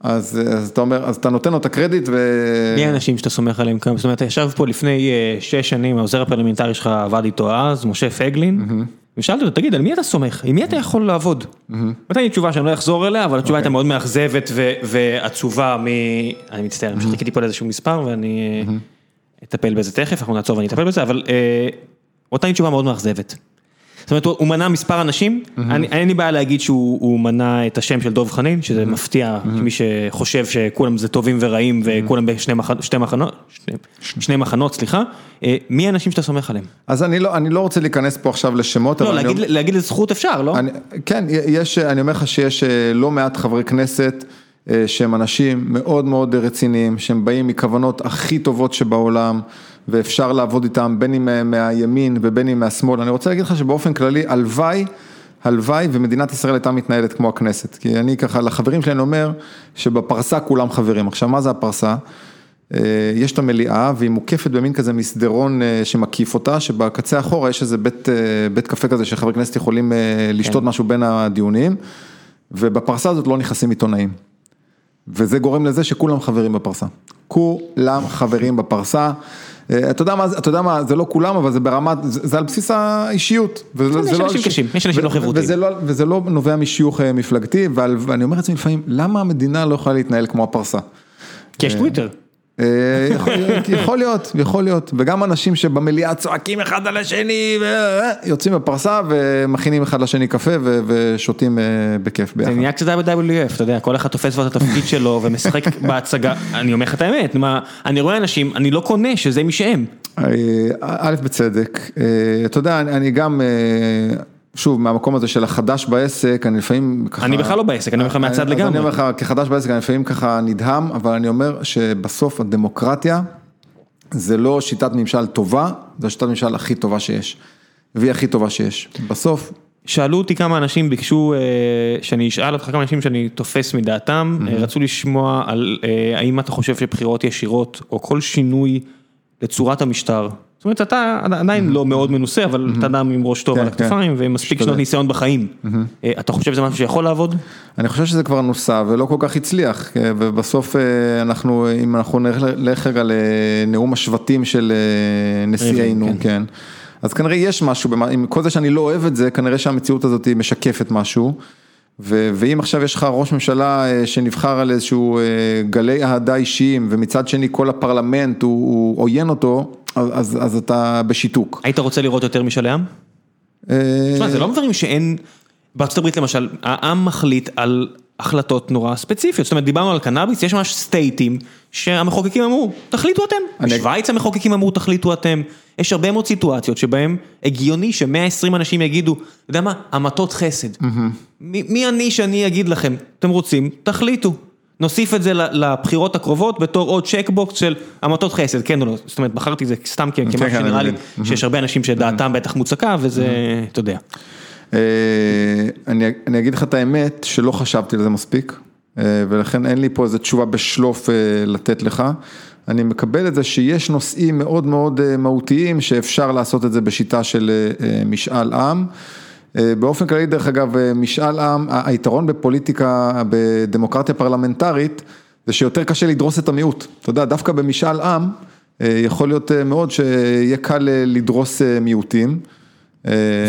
אז, 0.00 0.40
אז 0.52 0.68
אתה 0.68 0.80
אומר, 0.80 1.04
אז 1.04 1.16
אתה 1.16 1.30
נותן 1.30 1.52
לו 1.52 1.58
את 1.58 1.66
הקרדיט 1.66 2.08
ו... 2.08 2.16
מי 2.76 2.84
האנשים 2.84 3.18
שאתה 3.18 3.30
סומך 3.30 3.60
עליהם 3.60 3.78
כאן? 3.78 3.96
זאת 3.96 4.04
אומרת, 4.04 4.16
אתה 4.16 4.24
ישב 4.24 4.48
פה 4.56 4.66
לפני 4.66 5.10
שש 5.40 5.68
שנים, 5.68 5.98
העוזר 5.98 6.22
הפרלמנטרי 6.22 6.74
שלך 6.74 6.86
עבד 6.86 7.24
איתו 7.24 7.54
אז, 7.54 7.84
משה 7.84 8.10
פייגלין. 8.10 8.84
ושאלתי 9.18 9.44
אותו, 9.44 9.54
תגיד, 9.54 9.74
על 9.74 9.82
מי 9.82 9.92
אתה 9.92 10.02
סומך? 10.02 10.44
עם 10.44 10.54
מי 10.54 10.64
אתה 10.64 10.76
יכול 10.76 11.06
לעבוד? 11.06 11.44
נתן 12.10 12.20
לי 12.20 12.28
תשובה 12.30 12.52
שאני 12.52 12.66
לא 12.66 12.72
אחזור 12.72 13.06
אליה, 13.08 13.24
אבל 13.24 13.38
התשובה 13.38 13.58
הייתה 13.58 13.70
מאוד 13.70 13.86
מאכזבת 13.86 14.50
ועצובה 14.82 15.76
מ... 15.80 15.86
אני 16.50 16.62
מצטער, 16.62 16.96
פשוט 16.98 17.10
חיכיתי 17.10 17.30
פה 17.30 17.40
לאיזשהו 17.40 17.66
מספר 17.66 18.02
ואני 18.06 18.64
אטפל 19.44 19.74
בזה 19.74 19.92
תכף, 19.92 20.20
אנחנו 20.20 20.34
נעצור 20.34 20.56
ואני 20.56 20.68
אטפל 20.68 20.84
בזה, 20.84 21.02
אבל 21.02 21.22
נתן 22.34 22.48
לי 22.48 22.54
תשובה 22.54 22.70
מאוד 22.70 22.84
מאכזבת. 22.84 23.34
זאת 24.06 24.10
אומרת, 24.10 24.24
הוא 24.24 24.48
מנה 24.48 24.68
מספר 24.68 25.00
אנשים, 25.00 25.42
אין 25.70 26.08
לי 26.08 26.14
בעיה 26.14 26.30
להגיד 26.30 26.60
שהוא 26.60 27.20
מנה 27.20 27.66
את 27.66 27.78
השם 27.78 28.00
של 28.00 28.12
דוב 28.12 28.30
חנין, 28.30 28.62
שזה 28.62 28.84
מפתיע, 28.84 29.38
מי 29.44 29.70
שחושב 29.70 30.46
שכולם 30.46 30.98
זה 30.98 31.08
טובים 31.08 31.38
ורעים 31.40 31.82
וכולם 31.84 32.26
בשני 32.26 32.54
מחנות, 34.38 34.74
סליחה, 34.74 35.02
מי 35.70 35.86
האנשים 35.86 36.12
שאתה 36.12 36.22
סומך 36.22 36.50
עליהם? 36.50 36.64
אז 36.86 37.02
אני 37.02 37.50
לא 37.50 37.60
רוצה 37.60 37.80
להיכנס 37.80 38.16
פה 38.16 38.30
עכשיו 38.30 38.56
לשמות, 38.56 39.00
לא, 39.00 39.14
להגיד 39.48 39.74
לזכות 39.74 40.10
אפשר, 40.10 40.42
לא? 40.42 40.54
כן, 41.06 41.24
אני 41.86 42.00
אומר 42.00 42.12
לך 42.12 42.26
שיש 42.28 42.64
לא 42.94 43.10
מעט 43.10 43.36
חברי 43.36 43.64
כנסת 43.64 44.24
שהם 44.86 45.14
אנשים 45.14 45.64
מאוד 45.68 46.04
מאוד 46.04 46.34
רציניים, 46.34 46.98
שהם 46.98 47.24
באים 47.24 47.46
מכוונות 47.46 48.06
הכי 48.06 48.38
טובות 48.38 48.72
שבעולם. 48.72 49.40
ואפשר 49.88 50.32
לעבוד 50.32 50.64
איתם 50.64 50.96
בין 50.98 51.14
אם 51.14 51.50
מהימין 51.50 52.18
ובין 52.20 52.48
אם 52.48 52.60
מהשמאל, 52.60 53.00
אני 53.00 53.10
רוצה 53.10 53.30
להגיד 53.30 53.44
לך 53.44 53.56
שבאופן 53.56 53.92
כללי, 53.92 54.24
הלוואי, 54.26 54.84
הלוואי 55.44 55.88
ומדינת 55.92 56.32
ישראל 56.32 56.54
הייתה 56.54 56.70
מתנהלת 56.70 57.12
כמו 57.12 57.28
הכנסת, 57.28 57.76
כי 57.76 57.96
אני 57.96 58.16
ככה 58.16 58.40
לחברים 58.40 58.82
שלי 58.82 58.92
אני 58.92 59.00
אומר 59.00 59.32
שבפרסה 59.74 60.40
כולם 60.40 60.70
חברים, 60.70 61.08
עכשיו 61.08 61.28
מה 61.28 61.40
זה 61.40 61.50
הפרסה? 61.50 61.96
יש 63.14 63.32
את 63.32 63.38
המליאה 63.38 63.92
והיא 63.96 64.10
מוקפת 64.10 64.50
במין 64.50 64.72
כזה 64.72 64.92
מסדרון 64.92 65.60
שמקיף 65.84 66.34
אותה, 66.34 66.60
שבקצה 66.60 67.18
אחורה 67.18 67.50
יש 67.50 67.62
איזה 67.62 67.78
בית, 67.78 68.08
בית 68.54 68.66
קפה 68.66 68.88
כזה 68.88 69.04
שחברי 69.04 69.34
כנסת 69.34 69.56
יכולים 69.56 69.92
לשתות 70.34 70.62
משהו 70.62 70.84
בין 70.84 71.02
הדיונים, 71.02 71.76
ובפרסה 72.52 73.10
הזאת 73.10 73.26
לא 73.26 73.36
נכנסים 73.36 73.70
עיתונאים. 73.70 74.10
וזה 75.08 75.38
גורם 75.38 75.66
לזה 75.66 75.84
שכולם 75.84 76.20
חברים 76.20 76.52
בפרסה, 76.52 76.86
כולם 77.28 78.06
חברים 78.08 78.56
בפרסה. 78.56 79.10
אתה 79.70 80.02
יודע 80.02 80.14
מה, 80.14 80.26
אתה 80.38 80.48
יודע 80.48 80.62
מה, 80.62 80.84
זה 80.84 80.96
לא 80.96 81.06
כולם, 81.10 81.36
אבל 81.36 81.52
זה 81.52 81.60
ברמה, 81.60 81.94
זה 82.02 82.38
על 82.38 82.44
בסיס 82.44 82.70
האישיות. 82.70 83.62
יש 84.10 84.20
אנשים 84.20 84.42
קשים, 84.42 84.66
יש 84.74 84.86
אנשים 84.86 85.04
לא 85.04 85.08
חברותיים. 85.08 85.60
וזה 85.82 86.04
לא 86.04 86.22
נובע 86.26 86.56
משיוך 86.56 87.00
מפלגתי, 87.00 87.68
ואני 87.74 88.24
אומר 88.24 88.36
לעצמי 88.36 88.54
לפעמים, 88.54 88.82
למה 88.86 89.20
המדינה 89.20 89.64
לא 89.64 89.74
יכולה 89.74 89.94
להתנהל 89.94 90.26
כמו 90.26 90.44
הפרסה? 90.44 90.78
כי 91.58 91.66
יש 91.66 91.74
טוויטר. 91.74 92.08
יכול 93.68 93.98
להיות, 93.98 94.32
יכול 94.34 94.64
להיות, 94.64 94.90
וגם 94.98 95.24
אנשים 95.24 95.56
שבמליאה 95.56 96.14
צועקים 96.14 96.60
אחד 96.60 96.86
על 96.86 96.96
השני, 96.96 97.58
יוצאים 98.24 98.54
בפרסה 98.54 99.00
ומכינים 99.08 99.82
אחד 99.82 100.02
לשני 100.02 100.28
קפה 100.28 100.50
ושותים 100.86 101.58
בכיף 102.02 102.36
ביחד. 102.36 102.50
זה 102.50 102.58
נהיה 102.58 102.72
קצת 102.72 102.86
WWF, 102.86 103.54
אתה 103.54 103.62
יודע, 103.62 103.80
כל 103.80 103.96
אחד 103.96 104.08
תופס 104.08 104.38
את 104.38 104.56
התפקיד 104.56 104.84
שלו 104.84 105.20
ומשחק 105.22 105.76
בהצגה, 105.88 106.34
אני 106.54 106.72
אומר 106.72 106.86
לך 106.86 106.94
את 106.94 107.02
האמת, 107.02 107.36
אני 107.86 108.00
רואה 108.00 108.16
אנשים, 108.16 108.56
אני 108.56 108.70
לא 108.70 108.80
קונה 108.80 109.16
שזה 109.16 109.42
מי 109.42 109.52
שהם. 109.52 109.84
א', 110.80 111.14
בצדק, 111.22 111.80
אתה 112.46 112.58
יודע, 112.58 112.80
אני 112.80 113.10
גם... 113.10 113.40
שוב, 114.56 114.80
מהמקום 114.80 115.14
הזה 115.14 115.28
של 115.28 115.44
החדש 115.44 115.86
בעסק, 115.86 116.46
אני 116.46 116.58
לפעמים 116.58 117.06
ככה... 117.10 117.26
אני 117.26 117.36
בכלל 117.36 117.56
לא 117.56 117.62
בעסק, 117.62 117.94
אני 117.94 118.02
אומר 118.02 118.10
לך 118.10 118.16
מהצד 118.16 118.48
לגמרי. 118.50 118.68
אני 118.68 118.78
אומר 118.78 118.90
לך, 118.90 119.02
כחדש 119.16 119.48
בעסק, 119.48 119.70
אני 119.70 119.78
לפעמים 119.78 120.04
ככה 120.04 120.40
נדהם, 120.40 120.92
אבל 120.92 121.12
אני 121.12 121.28
אומר 121.28 121.62
שבסוף 121.62 122.40
הדמוקרטיה 122.40 123.22
זה 124.10 124.36
לא 124.36 124.60
שיטת 124.60 124.92
ממשל 124.92 125.26
טובה, 125.26 125.70
זה 125.98 126.10
שיטת 126.10 126.22
ממשל 126.22 126.54
הכי 126.54 126.74
טובה 126.74 127.00
שיש, 127.00 127.36
והיא 127.94 128.10
הכי 128.10 128.26
טובה 128.26 128.50
שיש. 128.50 128.88
בסוף... 129.08 129.52
שאלו 129.86 130.18
אותי 130.18 130.34
כמה 130.34 130.58
אנשים, 130.58 130.90
ביקשו 130.90 131.34
שאני 132.02 132.28
אשאל 132.28 132.52
אותך 132.52 132.64
כמה 132.64 132.82
אנשים 132.82 133.02
שאני 133.02 133.28
תופס 133.28 133.74
מדעתם, 133.74 134.38
רצו 134.58 134.80
לשמוע 134.80 135.44
על 135.46 135.78
האם 136.16 136.40
אתה 136.40 136.52
חושב 136.52 136.76
שבחירות 136.76 137.24
ישירות, 137.24 137.82
או 137.90 138.02
כל 138.02 138.20
שינוי 138.20 138.80
לצורת 139.42 139.82
המשטר. 139.82 140.28
אומרת, 140.66 140.80
אתה 140.80 141.20
עדיין 141.22 141.70
לא 141.70 141.86
מאוד 141.86 142.10
מנוסה, 142.10 142.44
אבל 142.44 142.72
אתה 142.78 142.86
אדם 142.86 143.10
עם 143.10 143.26
ראש 143.26 143.42
טוב 143.42 143.58
על 143.58 143.66
הכתפיים 143.66 144.14
ומספיק 144.18 144.62
שנות 144.62 144.76
ניסיון 144.76 145.08
בחיים. 145.08 145.46
אתה 146.20 146.32
חושב 146.32 146.52
שזה 146.52 146.62
משהו 146.62 146.76
שיכול 146.76 147.04
לעבוד? 147.04 147.34
אני 147.78 147.88
חושב 147.88 148.04
שזה 148.04 148.22
כבר 148.22 148.40
נוסה 148.40 148.82
ולא 148.88 149.04
כל 149.04 149.16
כך 149.18 149.36
הצליח, 149.36 149.90
ובסוף 149.96 150.76
אנחנו, 151.22 151.66
אם 151.82 151.96
אנחנו 151.96 152.18
נלך 152.18 152.86
רגע 152.86 153.02
לנאום 153.04 153.92
השבטים 153.92 154.44
של 154.44 154.72
נשיאנו, 155.46 156.12
כן. 156.20 156.42
אז 157.02 157.12
כנראה 157.12 157.36
יש 157.36 157.62
משהו, 157.62 157.90
עם 158.10 158.26
כל 158.26 158.42
זה 158.42 158.50
שאני 158.50 158.70
לא 158.70 158.80
אוהב 158.80 159.06
את 159.06 159.16
זה, 159.16 159.30
כנראה 159.30 159.58
שהמציאות 159.58 160.04
הזאת 160.04 160.28
משקפת 160.36 160.90
משהו. 160.90 161.34
ואם 161.98 162.60
עכשיו 162.60 162.82
יש 162.82 162.94
לך 162.94 163.06
ראש 163.10 163.32
ממשלה 163.32 163.86
שנבחר 164.04 164.58
על 164.60 164.70
איזשהו 164.70 165.20
גלי 165.70 166.04
אהדה 166.04 166.34
אישיים, 166.34 166.86
ומצד 166.90 167.28
שני 167.28 167.48
כל 167.50 167.68
הפרלמנט 167.68 168.42
הוא 168.42 169.02
עוין 169.02 169.28
אותו, 169.28 169.72
אז 169.96 170.38
אז 170.40 170.56
אתה 170.56 171.02
בשיתוק. 171.06 171.60
היית 171.64 171.78
רוצה 171.78 172.02
לראות 172.02 172.22
יותר 172.22 172.42
משאל 172.42 172.66
עם? 172.66 172.84
תשמע, 174.14 174.28
זה 174.28 174.38
לא 174.38 174.52
דברים 174.52 174.72
שאין, 174.72 175.16
בארצות 175.74 175.98
הברית 175.98 176.16
למשל, 176.16 176.48
העם 176.62 177.04
מחליט 177.04 177.50
על 177.56 177.88
החלטות 178.20 178.70
נורא 178.70 178.96
ספציפיות, 178.96 179.44
זאת 179.44 179.52
אומרת 179.52 179.64
דיברנו 179.64 179.90
על 179.90 179.98
קנאביס, 179.98 180.42
יש 180.42 180.54
ממש 180.54 180.74
סטייטים 180.74 181.38
שהמחוקקים 181.70 182.42
אמרו, 182.42 182.72
תחליטו 182.88 183.24
אתם, 183.24 183.36
בשוויץ 183.60 184.10
המחוקקים 184.10 184.52
אמרו 184.52 184.70
תחליטו 184.70 185.12
אתם, 185.12 185.42
יש 185.78 185.92
הרבה 185.92 186.12
מאוד 186.12 186.26
סיטואציות 186.26 186.78
שבהם 186.78 187.16
הגיוני 187.44 187.92
ש-120 187.92 188.56
אנשים 188.56 188.82
יגידו, 188.82 189.12
אתה 189.12 189.50
יודע 189.50 189.60
מה, 189.60 189.72
המתות 189.92 190.32
חסד, 190.32 190.68
מי 191.40 191.88
אני 191.88 192.10
שאני 192.10 192.46
אגיד 192.46 192.68
לכם, 192.68 192.94
אתם 193.18 193.30
רוצים, 193.30 193.70
תחליטו. 193.82 194.34
נוסיף 194.80 195.14
את 195.14 195.22
זה 195.22 195.32
לבחירות 195.34 196.16
הקרובות 196.16 196.58
בתור 196.58 196.88
עוד 196.88 197.06
צ'קבוקס 197.06 197.54
של 197.54 197.74
המתות 198.02 198.32
חסד, 198.32 198.62
כן 198.62 198.80
או 198.80 198.86
לא, 198.86 198.96
זאת 199.06 199.18
אומרת 199.18 199.34
בחרתי 199.34 199.64
את 199.64 199.68
זה 199.68 199.74
סתם 199.86 200.10
כמשהו 200.14 200.50
שנראה 200.50 200.82
לי 200.82 200.92
שיש 201.24 201.44
הרבה 201.44 201.58
אנשים 201.58 201.84
שדעתם 201.84 202.32
בטח 202.32 202.56
מוצקה 202.56 202.96
וזה, 203.00 203.26
אתה 203.72 203.80
יודע. 203.80 203.98
אני 206.26 206.38
אגיד 206.38 206.54
לך 206.54 206.62
את 206.62 206.74
האמת 206.74 207.24
שלא 207.24 207.52
חשבתי 207.52 207.96
על 207.96 208.02
זה 208.02 208.08
מספיק 208.08 208.52
ולכן 208.96 209.66
אין 209.66 209.78
לי 209.78 209.88
פה 209.88 210.04
איזה 210.04 210.18
תשובה 210.18 210.44
בשלוף 210.44 211.08
לתת 211.46 211.82
לך. 211.82 212.02
אני 212.68 212.82
מקבל 212.82 213.26
את 213.26 213.34
זה 213.34 213.42
שיש 213.42 213.90
נושאים 213.90 214.38
מאוד 214.38 214.66
מאוד 214.66 215.16
מהותיים 215.16 215.80
שאפשר 215.80 216.32
לעשות 216.32 216.64
את 216.64 216.72
זה 216.72 216.80
בשיטה 216.80 217.24
של 217.24 217.50
משאל 218.06 218.52
עם. 218.52 218.86
באופן 219.78 220.06
כללי 220.06 220.26
דרך 220.26 220.46
אגב 220.46 220.76
משאל 220.94 221.38
עם, 221.38 221.66
היתרון 221.70 222.26
בפוליטיקה, 222.26 223.22
בדמוקרטיה 223.28 224.14
פרלמנטרית, 224.14 225.02
זה 225.46 225.52
שיותר 225.52 225.84
קשה 225.84 226.06
לדרוס 226.06 226.38
את 226.38 226.48
המיעוט. 226.48 226.86
אתה 227.00 227.10
יודע, 227.10 227.24
דווקא 227.24 227.52
במשאל 227.52 228.00
עם, 228.00 228.22
יכול 228.80 229.28
להיות 229.28 229.52
מאוד 229.52 229.90
שיהיה 229.90 230.56
קל 230.56 230.88
לדרוס 231.06 231.62
מיעוטים. 231.80 232.40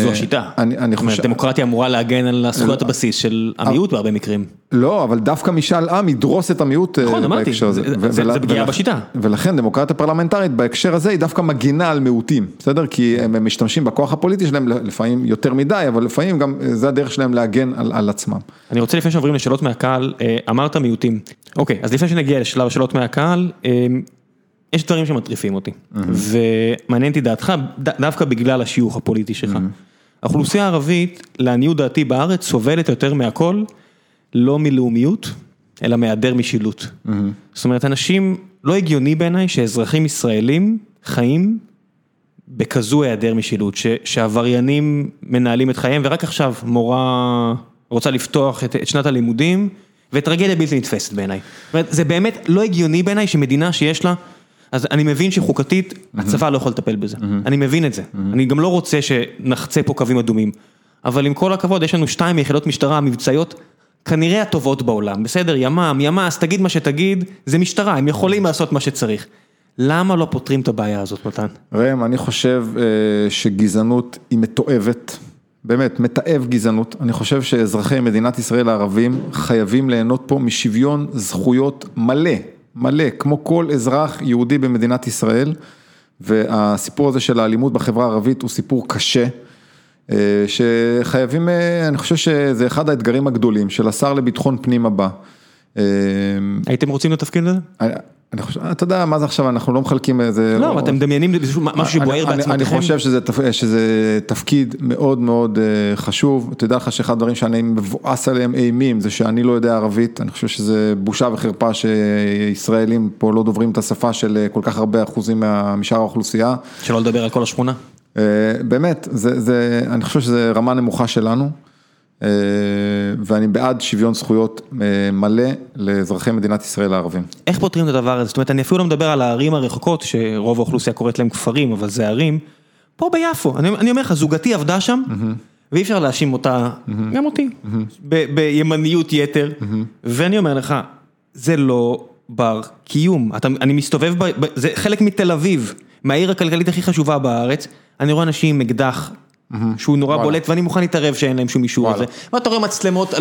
זו 0.02 0.10
השיטה, 0.10 0.42
אני, 0.58 0.78
אני 0.78 0.96
חושב... 0.96 1.22
דמוקרטיה 1.22 1.64
אמורה 1.64 1.88
להגן 1.88 2.26
על 2.26 2.46
הזכויות 2.46 2.82
הבסיס 2.82 3.16
של 3.16 3.52
המיעוט 3.58 3.92
בהרבה 3.92 4.10
מקרים. 4.10 4.44
לא, 4.72 5.04
אבל 5.04 5.18
דווקא 5.18 5.50
משאל 5.50 5.88
עם 5.88 6.08
ידרוס 6.08 6.50
את 6.50 6.60
המיעוט 6.60 6.98
נכון, 6.98 7.24
אמרתי, 7.24 7.52
זה 8.08 8.40
פגיעה 8.42 8.64
בשיטה. 8.64 8.98
ולכן 9.14 9.56
דמוקרטיה 9.56 9.96
פרלמנטרית 9.96 10.52
בהקשר 10.52 10.94
הזה 10.94 11.10
היא 11.10 11.18
דווקא 11.18 11.42
מגינה 11.42 11.90
על 11.90 12.00
מיעוטים, 12.00 12.46
בסדר? 12.58 12.86
כי 12.86 13.16
הם 13.20 13.44
משתמשים 13.44 13.84
בכוח 13.84 14.12
הפוליטי 14.12 14.46
שלהם 14.46 14.68
לפעמים 14.68 15.24
יותר 15.24 15.54
מדי, 15.54 15.84
אבל 15.88 16.04
לפעמים 16.04 16.38
גם 16.38 16.54
זה 16.60 16.88
הדרך 16.88 17.12
שלהם 17.12 17.34
להגן 17.34 17.72
על, 17.76 17.92
על 17.92 18.08
עצמם. 18.08 18.38
אני 18.72 18.80
רוצה 18.80 18.96
לפני 18.98 19.10
שעוברים 19.10 19.34
לשאלות 19.34 19.62
מהקהל, 19.62 20.14
אמרת 20.50 20.76
מיעוטים. 20.76 21.20
אוקיי, 21.56 21.78
אז 21.82 21.94
לפני 21.94 22.08
שנגיע 22.08 22.40
לשלב 22.40 22.66
השאלות 22.66 22.94
מהקהל, 22.94 23.50
יש 24.72 24.86
דברים 24.86 25.06
שמטריפים 25.06 25.54
אותי, 25.54 25.70
ומעניין 25.92 27.12
אותי 27.12 27.20
דעתך 27.20 27.52
דווקא 27.78 28.24
בגלל 28.24 28.62
השיוך 28.62 28.96
הפוליטי 28.96 29.34
שלך. 29.34 29.58
האוכלוסייה 30.22 30.64
הערבית, 30.64 31.22
לעניות 31.38 31.76
דעתי 31.76 32.04
בארץ, 32.04 32.46
סובלת 32.46 32.88
יותר 32.88 33.14
מהכל, 33.14 33.62
לא 34.34 34.58
מלאומיות, 34.58 35.30
אלא 35.82 35.96
מהיעדר 35.96 36.34
משילות. 36.34 36.90
זאת 37.54 37.64
אומרת, 37.64 37.84
אנשים, 37.84 38.36
לא 38.64 38.74
הגיוני 38.74 39.14
בעיניי 39.14 39.48
שאזרחים 39.48 40.04
ישראלים 40.04 40.78
חיים 41.04 41.58
בכזו 42.48 43.02
היעדר 43.02 43.34
משילות, 43.34 43.74
שעבריינים 44.04 45.10
מנהלים 45.22 45.70
את 45.70 45.76
חייהם, 45.76 46.02
ורק 46.04 46.24
עכשיו 46.24 46.54
מורה 46.62 47.54
רוצה 47.90 48.10
לפתוח 48.10 48.64
את 48.64 48.76
שנת 48.86 49.06
הלימודים, 49.06 49.68
וטרגדיה 50.12 50.56
בלתי 50.56 50.78
נתפסת 50.78 51.12
בעיניי. 51.12 51.40
זאת 51.66 51.74
אומרת, 51.74 51.86
זה 51.90 52.04
באמת 52.04 52.46
לא 52.48 52.62
הגיוני 52.62 53.02
בעיניי 53.02 53.26
שמדינה 53.26 53.72
שיש 53.72 54.04
לה... 54.04 54.14
אז 54.72 54.86
אני 54.90 55.02
מבין 55.02 55.30
שחוקתית 55.30 55.94
הצבא 56.18 56.50
לא 56.50 56.56
יכול 56.56 56.72
לטפל 56.72 56.96
בזה, 56.96 57.16
אני 57.46 57.56
מבין 57.56 57.86
את 57.86 57.94
זה, 57.94 58.02
אני 58.32 58.44
גם 58.44 58.60
לא 58.60 58.68
רוצה 58.68 59.02
שנחצה 59.02 59.82
פה 59.82 59.94
קווים 59.94 60.18
אדומים, 60.18 60.52
אבל 61.04 61.26
עם 61.26 61.34
כל 61.34 61.52
הכבוד 61.52 61.82
יש 61.82 61.94
לנו 61.94 62.08
שתיים 62.08 62.36
מיחידות 62.36 62.66
משטרה 62.66 63.00
מבצעיות 63.00 63.54
כנראה 64.04 64.42
הטובות 64.42 64.82
בעולם, 64.82 65.22
בסדר, 65.22 65.56
ימ"מ, 65.56 65.98
ימ"ס, 66.00 66.38
תגיד 66.38 66.60
מה 66.60 66.68
שתגיד, 66.68 67.24
זה 67.46 67.58
משטרה, 67.58 67.96
הם 67.96 68.08
יכולים 68.08 68.44
לעשות 68.44 68.72
מה 68.72 68.80
שצריך. 68.80 69.26
למה 69.78 70.16
לא 70.16 70.28
פותרים 70.30 70.60
את 70.60 70.68
הבעיה 70.68 71.00
הזאת, 71.00 71.26
מתן? 71.26 71.46
ראם, 71.72 72.04
אני 72.04 72.16
חושב 72.16 72.66
שגזענות 73.28 74.18
היא 74.30 74.38
מתועבת, 74.38 75.18
באמת, 75.64 76.00
מתעב 76.00 76.46
גזענות, 76.48 76.96
אני 77.00 77.12
חושב 77.12 77.42
שאזרחי 77.42 78.00
מדינת 78.00 78.38
ישראל 78.38 78.68
הערבים 78.68 79.20
חייבים 79.32 79.90
ליהנות 79.90 80.22
פה 80.26 80.38
משוויון 80.38 81.06
זכויות 81.12 81.88
מלא. 81.96 82.30
מלא, 82.74 83.04
כמו 83.18 83.44
כל 83.44 83.68
אזרח 83.72 84.22
יהודי 84.22 84.58
במדינת 84.58 85.06
ישראל, 85.06 85.54
והסיפור 86.20 87.08
הזה 87.08 87.20
של 87.20 87.40
האלימות 87.40 87.72
בחברה 87.72 88.04
הערבית 88.04 88.42
הוא 88.42 88.50
סיפור 88.50 88.88
קשה, 88.88 89.26
שחייבים, 90.46 91.48
אני 91.88 91.98
חושב 91.98 92.16
שזה 92.16 92.66
אחד 92.66 92.90
האתגרים 92.90 93.26
הגדולים 93.26 93.70
של 93.70 93.88
השר 93.88 94.14
לביטחון 94.14 94.56
פנים 94.62 94.86
הבא. 94.86 95.08
הייתם 96.66 96.88
רוצים 96.88 97.12
לתפקיד 97.12 97.44
לזה? 97.44 97.58
אני 98.32 98.42
חושב, 98.42 98.60
אתה 98.60 98.84
יודע 98.84 99.04
מה 99.04 99.18
זה 99.18 99.24
עכשיו, 99.24 99.48
אנחנו 99.48 99.72
לא 99.72 99.80
מחלקים 99.80 100.20
איזה... 100.20 100.56
לא, 100.60 100.70
אבל 100.70 100.78
אתם 100.78 100.94
מדמיינים 100.94 101.32
משהו 101.74 102.00
שבוער 102.00 102.26
בעצמכם. 102.26 102.52
אני 102.52 102.64
חושב 102.64 102.98
שזה 103.50 104.18
תפקיד 104.26 104.74
מאוד 104.80 105.18
מאוד 105.18 105.58
חשוב, 105.94 106.54
תדע 106.56 106.76
לך 106.76 106.92
שאחד 106.92 107.12
הדברים 107.12 107.34
שאני 107.34 107.62
מבואס 107.62 108.28
עליהם 108.28 108.54
אימים, 108.54 109.00
זה 109.00 109.10
שאני 109.10 109.42
לא 109.42 109.52
יודע 109.52 109.76
ערבית, 109.76 110.20
אני 110.20 110.30
חושב 110.30 110.48
שזה 110.48 110.94
בושה 110.98 111.28
וחרפה 111.32 111.70
שישראלים 111.74 113.10
פה 113.18 113.32
לא 113.32 113.42
דוברים 113.42 113.70
את 113.70 113.78
השפה 113.78 114.12
של 114.12 114.46
כל 114.52 114.60
כך 114.62 114.78
הרבה 114.78 115.02
אחוזים 115.02 115.42
משאר 115.76 115.98
האוכלוסייה. 115.98 116.56
שלא 116.82 117.00
לדבר 117.00 117.24
על 117.24 117.30
כל 117.30 117.42
השכונה. 117.42 117.72
באמת, 118.68 119.08
אני 119.86 120.04
חושב 120.04 120.20
שזה 120.20 120.52
רמה 120.54 120.74
נמוכה 120.74 121.06
שלנו. 121.06 121.50
ואני 123.24 123.48
בעד 123.48 123.80
שוויון 123.80 124.14
זכויות 124.14 124.72
מלא 125.12 125.48
לאזרחי 125.76 126.30
מדינת 126.30 126.62
ישראל 126.62 126.94
הערבים. 126.94 127.22
איך 127.46 127.58
פותרים 127.58 127.84
את 127.84 127.94
הדבר 127.94 128.18
הזה? 128.18 128.28
זאת 128.28 128.36
אומרת, 128.36 128.50
אני 128.50 128.62
אפילו 128.62 128.78
לא 128.78 128.84
מדבר 128.84 129.08
על 129.08 129.22
הערים 129.22 129.54
הרחוקות, 129.54 130.02
שרוב 130.02 130.58
האוכלוסייה 130.58 130.94
קוראת 130.94 131.18
להם 131.18 131.28
כפרים, 131.28 131.72
אבל 131.72 131.88
זה 131.88 132.08
ערים. 132.08 132.38
פה 132.96 133.10
ביפו, 133.12 133.58
אני 133.58 133.90
אומר 133.90 134.02
לך, 134.02 134.12
זוגתי 134.12 134.54
עבדה 134.54 134.80
שם, 134.80 135.02
ואי 135.72 135.82
אפשר 135.82 135.98
להאשים 135.98 136.32
אותה, 136.32 136.70
גם 137.12 137.24
אותי, 137.24 137.50
בימניות 138.34 139.12
יתר, 139.12 139.50
ואני 140.04 140.38
אומר 140.38 140.54
לך, 140.54 140.74
זה 141.34 141.56
לא 141.56 142.08
בר 142.28 142.60
קיום. 142.84 143.30
אני 143.44 143.72
מסתובב, 143.72 144.14
זה 144.54 144.70
חלק 144.74 145.00
מתל 145.00 145.32
אביב, 145.32 145.74
מהעיר 146.04 146.30
הכלכלית 146.30 146.68
הכי 146.68 146.82
חשובה 146.82 147.18
בארץ, 147.18 147.68
אני 148.00 148.12
רואה 148.12 148.24
אנשים 148.24 148.54
עם 148.56 148.60
אקדח. 148.60 149.10
שהוא 149.76 149.98
נורא 149.98 150.16
בולט 150.16 150.48
ואני 150.48 150.60
מוכן 150.60 150.80
להתערב 150.80 151.14
שאין 151.14 151.36
להם 151.36 151.48
שום 151.48 151.62
אישור 151.62 151.90
על 151.90 151.98
זה. 151.98 152.04
ואתה 152.32 152.48
רואה 152.48 152.60
מצלמות 152.60 153.14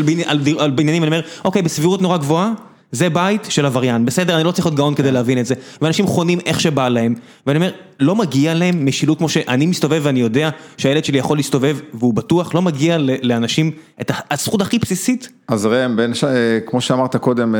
על 0.58 0.72
בניינים 0.72 1.04
ואני 1.04 1.16
אומר, 1.16 1.22
אוקיי, 1.46 1.62
בסבירות 1.62 2.02
נורא 2.02 2.18
גבוהה, 2.18 2.52
זה 2.92 3.10
בית 3.10 3.46
של 3.50 3.66
עבריין, 3.66 4.06
בסדר, 4.06 4.36
אני 4.36 4.44
לא 4.44 4.52
צריך 4.52 4.66
להיות 4.66 4.76
גאון 4.78 4.96
כדי 4.96 5.12
להבין 5.12 5.40
את 5.40 5.46
זה. 5.46 5.56
ואנשים 5.82 6.08
חונים 6.08 6.40
איך 6.46 6.60
שבא 6.60 6.90
להם, 6.90 7.16
ואני 7.48 7.58
אומר, 7.58 7.72
לא 8.00 8.16
מגיע 8.16 8.54
להם 8.54 8.86
משילות 8.86 9.18
כמו 9.18 9.30
שאני 9.30 9.66
מסתובב 9.66 10.02
ואני 10.04 10.20
יודע 10.20 10.50
שהילד 10.78 11.06
שלי 11.06 11.18
יכול 11.18 11.38
להסתובב 11.38 11.78
והוא 11.94 12.14
בטוח, 12.14 12.56
לא 12.56 12.62
מגיע 12.62 12.98
לאנשים 13.22 13.72
את 14.02 14.12
הזכות 14.32 14.62
הכי 14.62 14.80
בסיסית. 14.80 15.30
אז 15.48 15.66
ראם, 15.66 16.00
כמו 16.66 16.82
שאמרת 16.82 17.16
קודם, 17.16 17.56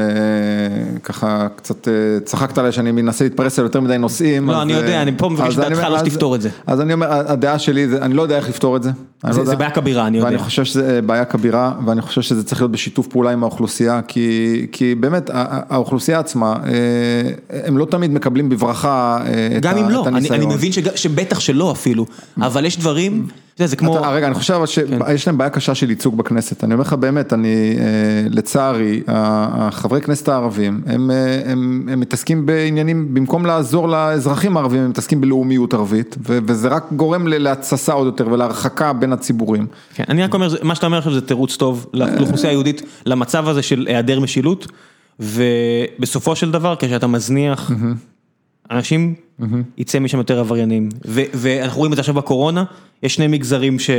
ככה 1.04 1.48
קצת 1.56 1.88
צחקת 2.24 2.58
עליי 2.58 2.72
שאני 2.72 2.92
מנסה 2.92 3.24
להתפרס 3.24 3.60
על 3.60 3.66
יותר 3.66 3.82
מדי 3.82 3.98
נושאים. 3.98 4.50
לא, 4.50 4.62
אני 4.62 4.74
יודע, 4.74 5.02
אני 5.02 5.12
פה 5.18 5.30
מבקש 5.30 5.56
דעתך 5.56 5.88
לא 5.90 6.00
שתפתור 6.00 6.36
את 6.36 6.42
זה. 6.42 6.50
אז 6.68 6.82
אני 6.82 6.94
אומר, 6.94 7.08
הדעה 7.12 7.60
שלי, 7.60 7.88
אני 8.02 8.14
לא 8.14 8.22
יודע 8.22 8.38
איך 8.38 8.50
לפתור 8.50 8.78
את 8.78 8.84
זה. 8.84 8.92
זה 9.32 9.56
בעיה 9.56 9.72
כבירה, 9.72 10.08
אני 10.08 10.18
יודע. 10.18 10.30
ואני 10.30 10.38
חושב 10.38 10.64
שזה 10.64 11.02
בעיה 11.02 11.26
כבירה, 11.26 11.74
ואני 11.86 12.02
חושב 12.02 12.22
שזה 12.22 12.44
צריך 12.44 12.62
להיות 12.62 12.72
בשיתוף 12.72 13.08
פעולה 13.08 13.32
עם 13.32 13.44
האוכלוסייה, 13.44 14.02
כי 14.72 14.96
באמת, 15.00 15.30
האוכלוסייה 15.34 16.20
עצמה, 16.20 16.56
הם 17.66 17.78
לא 17.78 17.86
תמיד 17.86 18.12
מקבלים 18.12 18.50
בברכה 18.50 19.20
את 19.58 19.62
גם 19.62 19.78
אם 19.78 19.90
לא, 19.90 20.08
אני 20.08 20.27
מבין 20.32 20.72
שבטח 20.96 21.40
שלא 21.40 21.72
אפילו, 21.72 22.06
אבל 22.38 22.66
יש 22.66 22.78
דברים, 22.78 23.28
זה 23.58 23.76
כמו... 23.76 23.94
רגע, 23.94 24.28
אני 24.28 24.36
חושב 24.36 24.60
שיש 24.66 25.28
להם 25.28 25.38
בעיה 25.38 25.50
קשה 25.50 25.76
של 25.76 25.90
ייצוג 25.90 26.18
בכנסת, 26.18 26.64
אני 26.64 26.74
אומר 26.74 26.84
לך 26.84 26.94
באמת, 26.94 27.34
אני, 27.34 27.76
לצערי, 28.30 29.02
החברי 29.08 30.02
כנסת 30.02 30.30
הערבים, 30.30 30.82
הם 30.86 32.00
מתעסקים 32.00 32.46
בעניינים, 32.46 33.14
במקום 33.14 33.46
לעזור 33.46 33.88
לאזרחים 33.90 34.58
הערבים, 34.58 34.82
הם 34.82 34.90
מתעסקים 34.90 35.22
בלאומיות 35.22 35.74
ערבית, 35.74 36.16
וזה 36.22 36.68
רק 36.68 36.86
גורם 36.92 37.28
להתססה 37.28 37.94
עוד 37.94 38.06
יותר 38.06 38.28
ולהרחקה 38.32 38.94
בין 38.94 39.14
הציבורים. 39.14 39.68
כן, 39.94 40.04
אני 40.10 40.24
רק 40.24 40.34
אומר, 40.34 40.56
מה 40.64 40.76
שאתה 40.76 40.86
אומר 40.86 40.98
עכשיו 40.98 41.14
זה 41.14 41.22
תירוץ 41.22 41.56
טוב 41.56 41.86
לאוכלוסייה 41.94 42.52
היהודית, 42.52 42.82
למצב 43.06 43.48
הזה 43.48 43.62
של 43.62 43.86
היעדר 43.90 44.20
משילות, 44.20 44.68
ובסופו 45.20 46.36
של 46.36 46.52
דבר, 46.52 46.76
כשאתה 46.80 47.08
מזניח 47.08 47.72
אנשים, 48.72 49.14
יצא 49.78 50.00
משם 50.00 50.18
יותר 50.18 50.40
עבריינים, 50.40 50.90
ואנחנו 51.34 51.78
רואים 51.78 51.94
את 51.94 51.96
זה 51.96 52.02
עכשיו 52.02 52.16
בקורונה, 52.16 52.64
יש 53.04 53.16
שני 53.16 53.28
מגזרים 53.28 53.80
ש... 53.80 53.90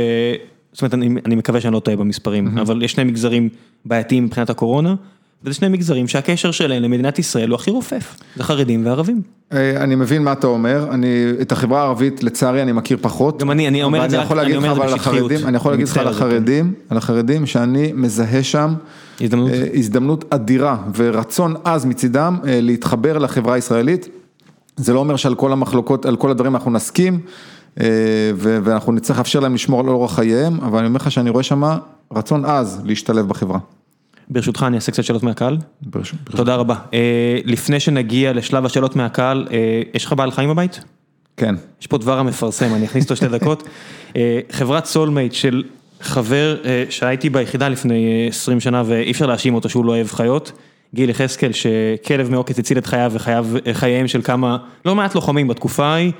זאת 0.73 0.81
אומרת, 0.81 0.93
אני 1.25 1.35
מקווה 1.35 1.61
שאני 1.61 1.73
לא 1.73 1.79
טועה 1.79 1.97
במספרים, 1.97 2.57
אבל 2.57 2.83
יש 2.83 2.91
שני 2.91 3.03
מגזרים 3.03 3.49
בעייתיים 3.85 4.25
מבחינת 4.25 4.49
הקורונה, 4.49 4.95
וזה 5.43 5.55
שני 5.55 5.67
מגזרים 5.67 6.07
שהקשר 6.07 6.51
שלהם 6.51 6.83
למדינת 6.83 7.19
ישראל 7.19 7.49
הוא 7.49 7.55
הכי 7.55 7.71
רופף, 7.71 8.15
זה 8.35 8.43
חרדים 8.43 8.85
וערבים. 8.85 9.21
אני 9.51 9.95
מבין 9.95 10.23
מה 10.23 10.31
אתה 10.31 10.47
אומר, 10.47 10.87
אני, 10.91 11.07
את 11.41 11.51
החברה 11.51 11.81
הערבית 11.81 12.23
לצערי 12.23 12.61
אני 12.61 12.71
מכיר 12.71 12.97
פחות. 13.01 13.39
גם 13.39 13.51
אני, 13.51 13.67
אני 13.67 13.83
אומר 13.83 14.05
את 14.05 14.09
זה, 14.09 14.21
אני 14.21 14.55
אומר 14.55 14.71
את 14.71 14.89
זה 14.89 14.95
בשטחיות. 14.95 15.31
אני 15.31 15.57
יכול 15.57 15.71
להגיד 15.71 15.87
לך 15.87 15.97
על 15.97 16.07
החרדים, 16.07 16.73
על 16.89 16.97
החרדים 16.97 17.45
שאני 17.45 17.91
מזהה 17.95 18.43
שם 18.43 18.73
הזדמנות, 19.21 19.51
הזדמנות 19.73 20.25
אדירה 20.29 20.77
ורצון 20.95 21.55
עז 21.63 21.85
מצידם 21.85 22.37
להתחבר 22.43 23.17
לחברה 23.17 23.53
הישראלית. 23.53 24.07
זה 24.79 24.93
לא 24.93 24.99
אומר 24.99 25.15
שעל 25.15 25.35
כל 25.35 25.51
המחלוקות, 25.51 26.05
על 26.05 26.15
כל 26.15 26.31
הדברים 26.31 26.55
אנחנו 26.55 26.71
נסכים, 26.71 27.19
ואנחנו 28.35 28.91
נצטרך 28.91 29.17
לאפשר 29.17 29.39
להם 29.39 29.53
לשמור 29.53 29.79
על 29.79 29.87
אורח 29.87 30.15
חייהם, 30.15 30.59
אבל 30.61 30.79
אני 30.79 30.87
אומר 30.87 30.97
לך 30.97 31.11
שאני 31.11 31.29
רואה 31.29 31.43
שם 31.43 31.63
רצון 32.13 32.45
עז 32.45 32.81
להשתלב 32.85 33.27
בחברה. 33.27 33.59
ברשותך 34.29 34.63
אני 34.67 34.75
אעשה 34.75 34.91
קצת 34.91 35.03
שאלות 35.03 35.23
מהקהל. 35.23 35.57
ברשות. 35.81 36.19
תודה 36.23 36.55
רבה. 36.55 36.75
לפני 37.45 37.79
שנגיע 37.79 38.33
לשלב 38.33 38.65
השאלות 38.65 38.95
מהקהל, 38.95 39.47
יש 39.93 40.05
לך 40.05 40.13
בעל 40.13 40.31
חיים 40.31 40.49
בבית? 40.49 40.83
כן. 41.37 41.55
יש 41.81 41.87
פה 41.87 41.97
דבר 41.97 42.19
המפרסם, 42.19 42.75
אני 42.75 42.85
אכניס 42.85 43.03
אותו 43.03 43.15
שתי 43.15 43.27
דקות. 43.27 43.63
חברת 44.51 44.85
סולמייט 44.85 45.33
של 45.33 45.63
חבר 46.01 46.57
שהייתי 46.89 47.29
ביחידה 47.29 47.69
לפני 47.69 48.27
20 48.29 48.59
שנה 48.59 48.83
ואי 48.85 49.11
אפשר 49.11 49.25
להאשים 49.25 49.55
אותו 49.55 49.69
שהוא 49.69 49.85
לא 49.85 49.91
אוהב 49.91 50.07
חיות. 50.07 50.51
גיל 50.93 51.09
יחזקאל 51.09 51.51
שכלב 51.51 52.31
מעוקץ 52.31 52.59
הציל 52.59 52.77
את 52.77 52.85
חייו 52.85 53.13
וחייהם 53.65 54.07
של 54.07 54.21
כמה, 54.21 54.57
לא 54.85 54.95
מעט 54.95 55.15
לוחמים 55.15 55.47
בתקופה 55.47 55.85
ההיא, 55.85 56.11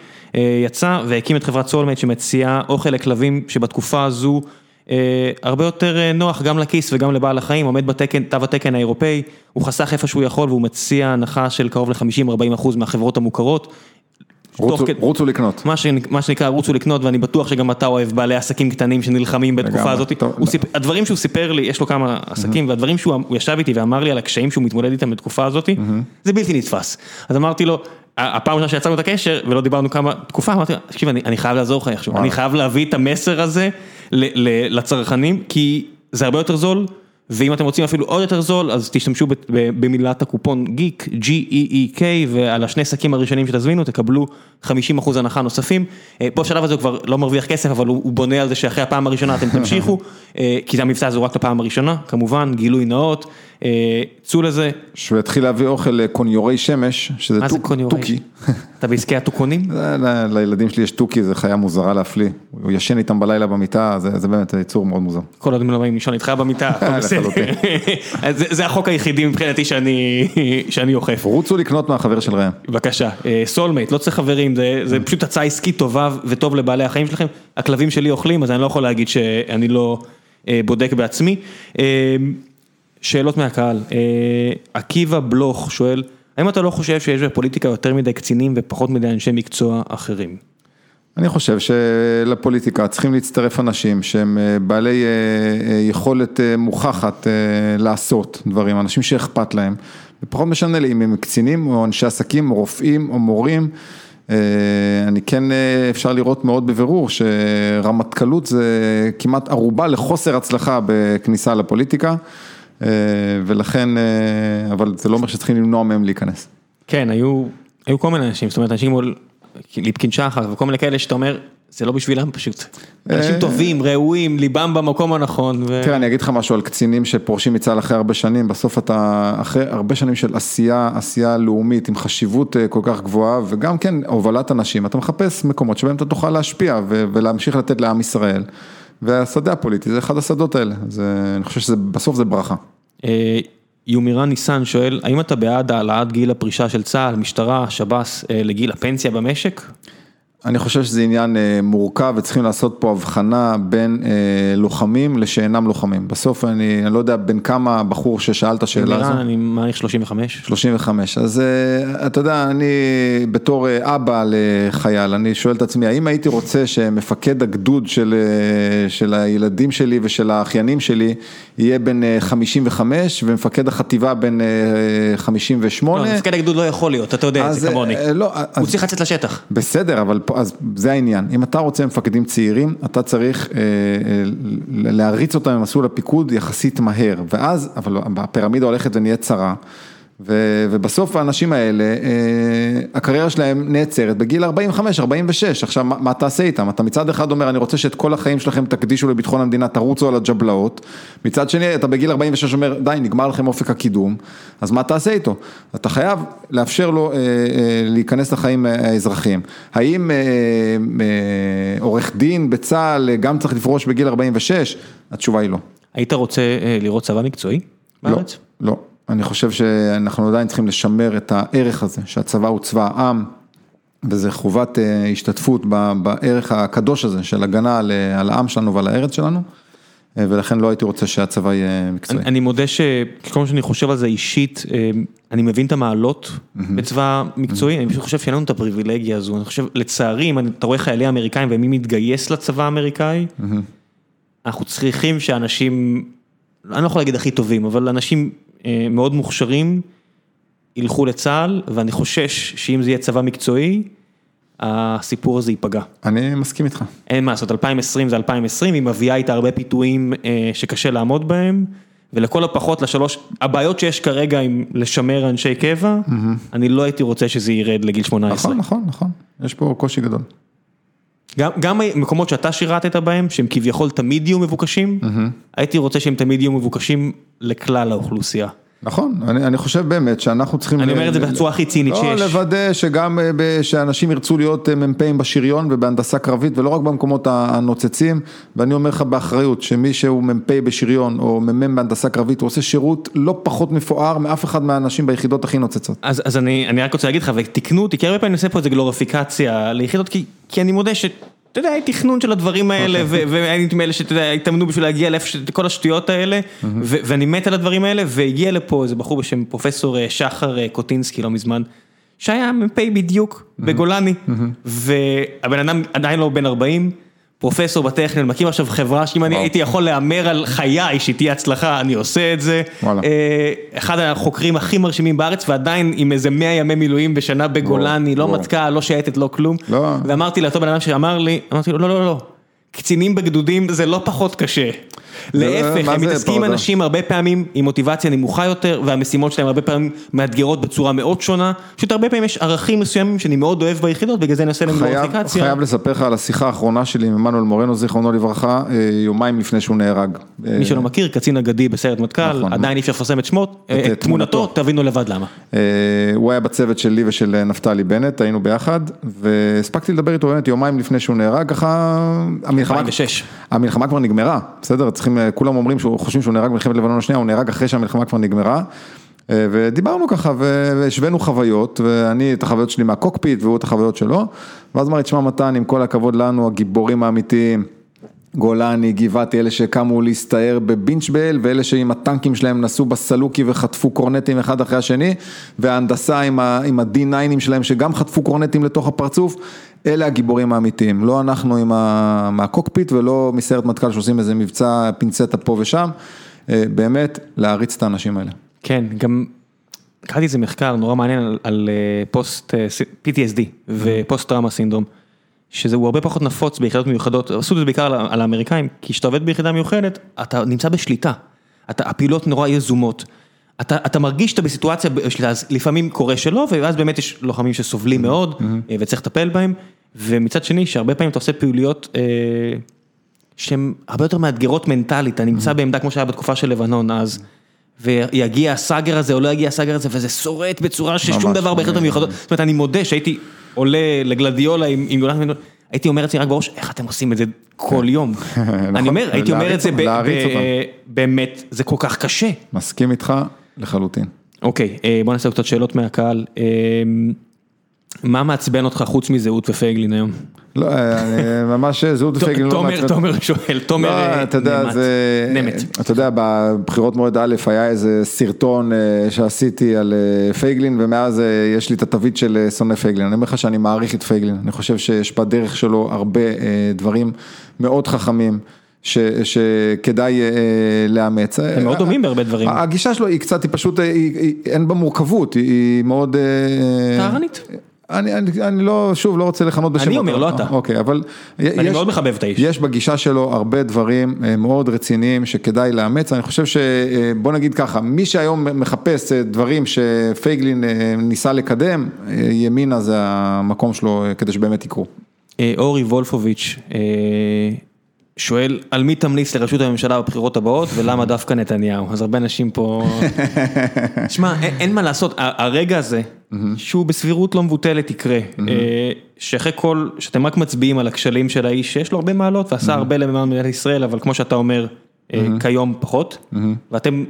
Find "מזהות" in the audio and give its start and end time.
449.10-449.50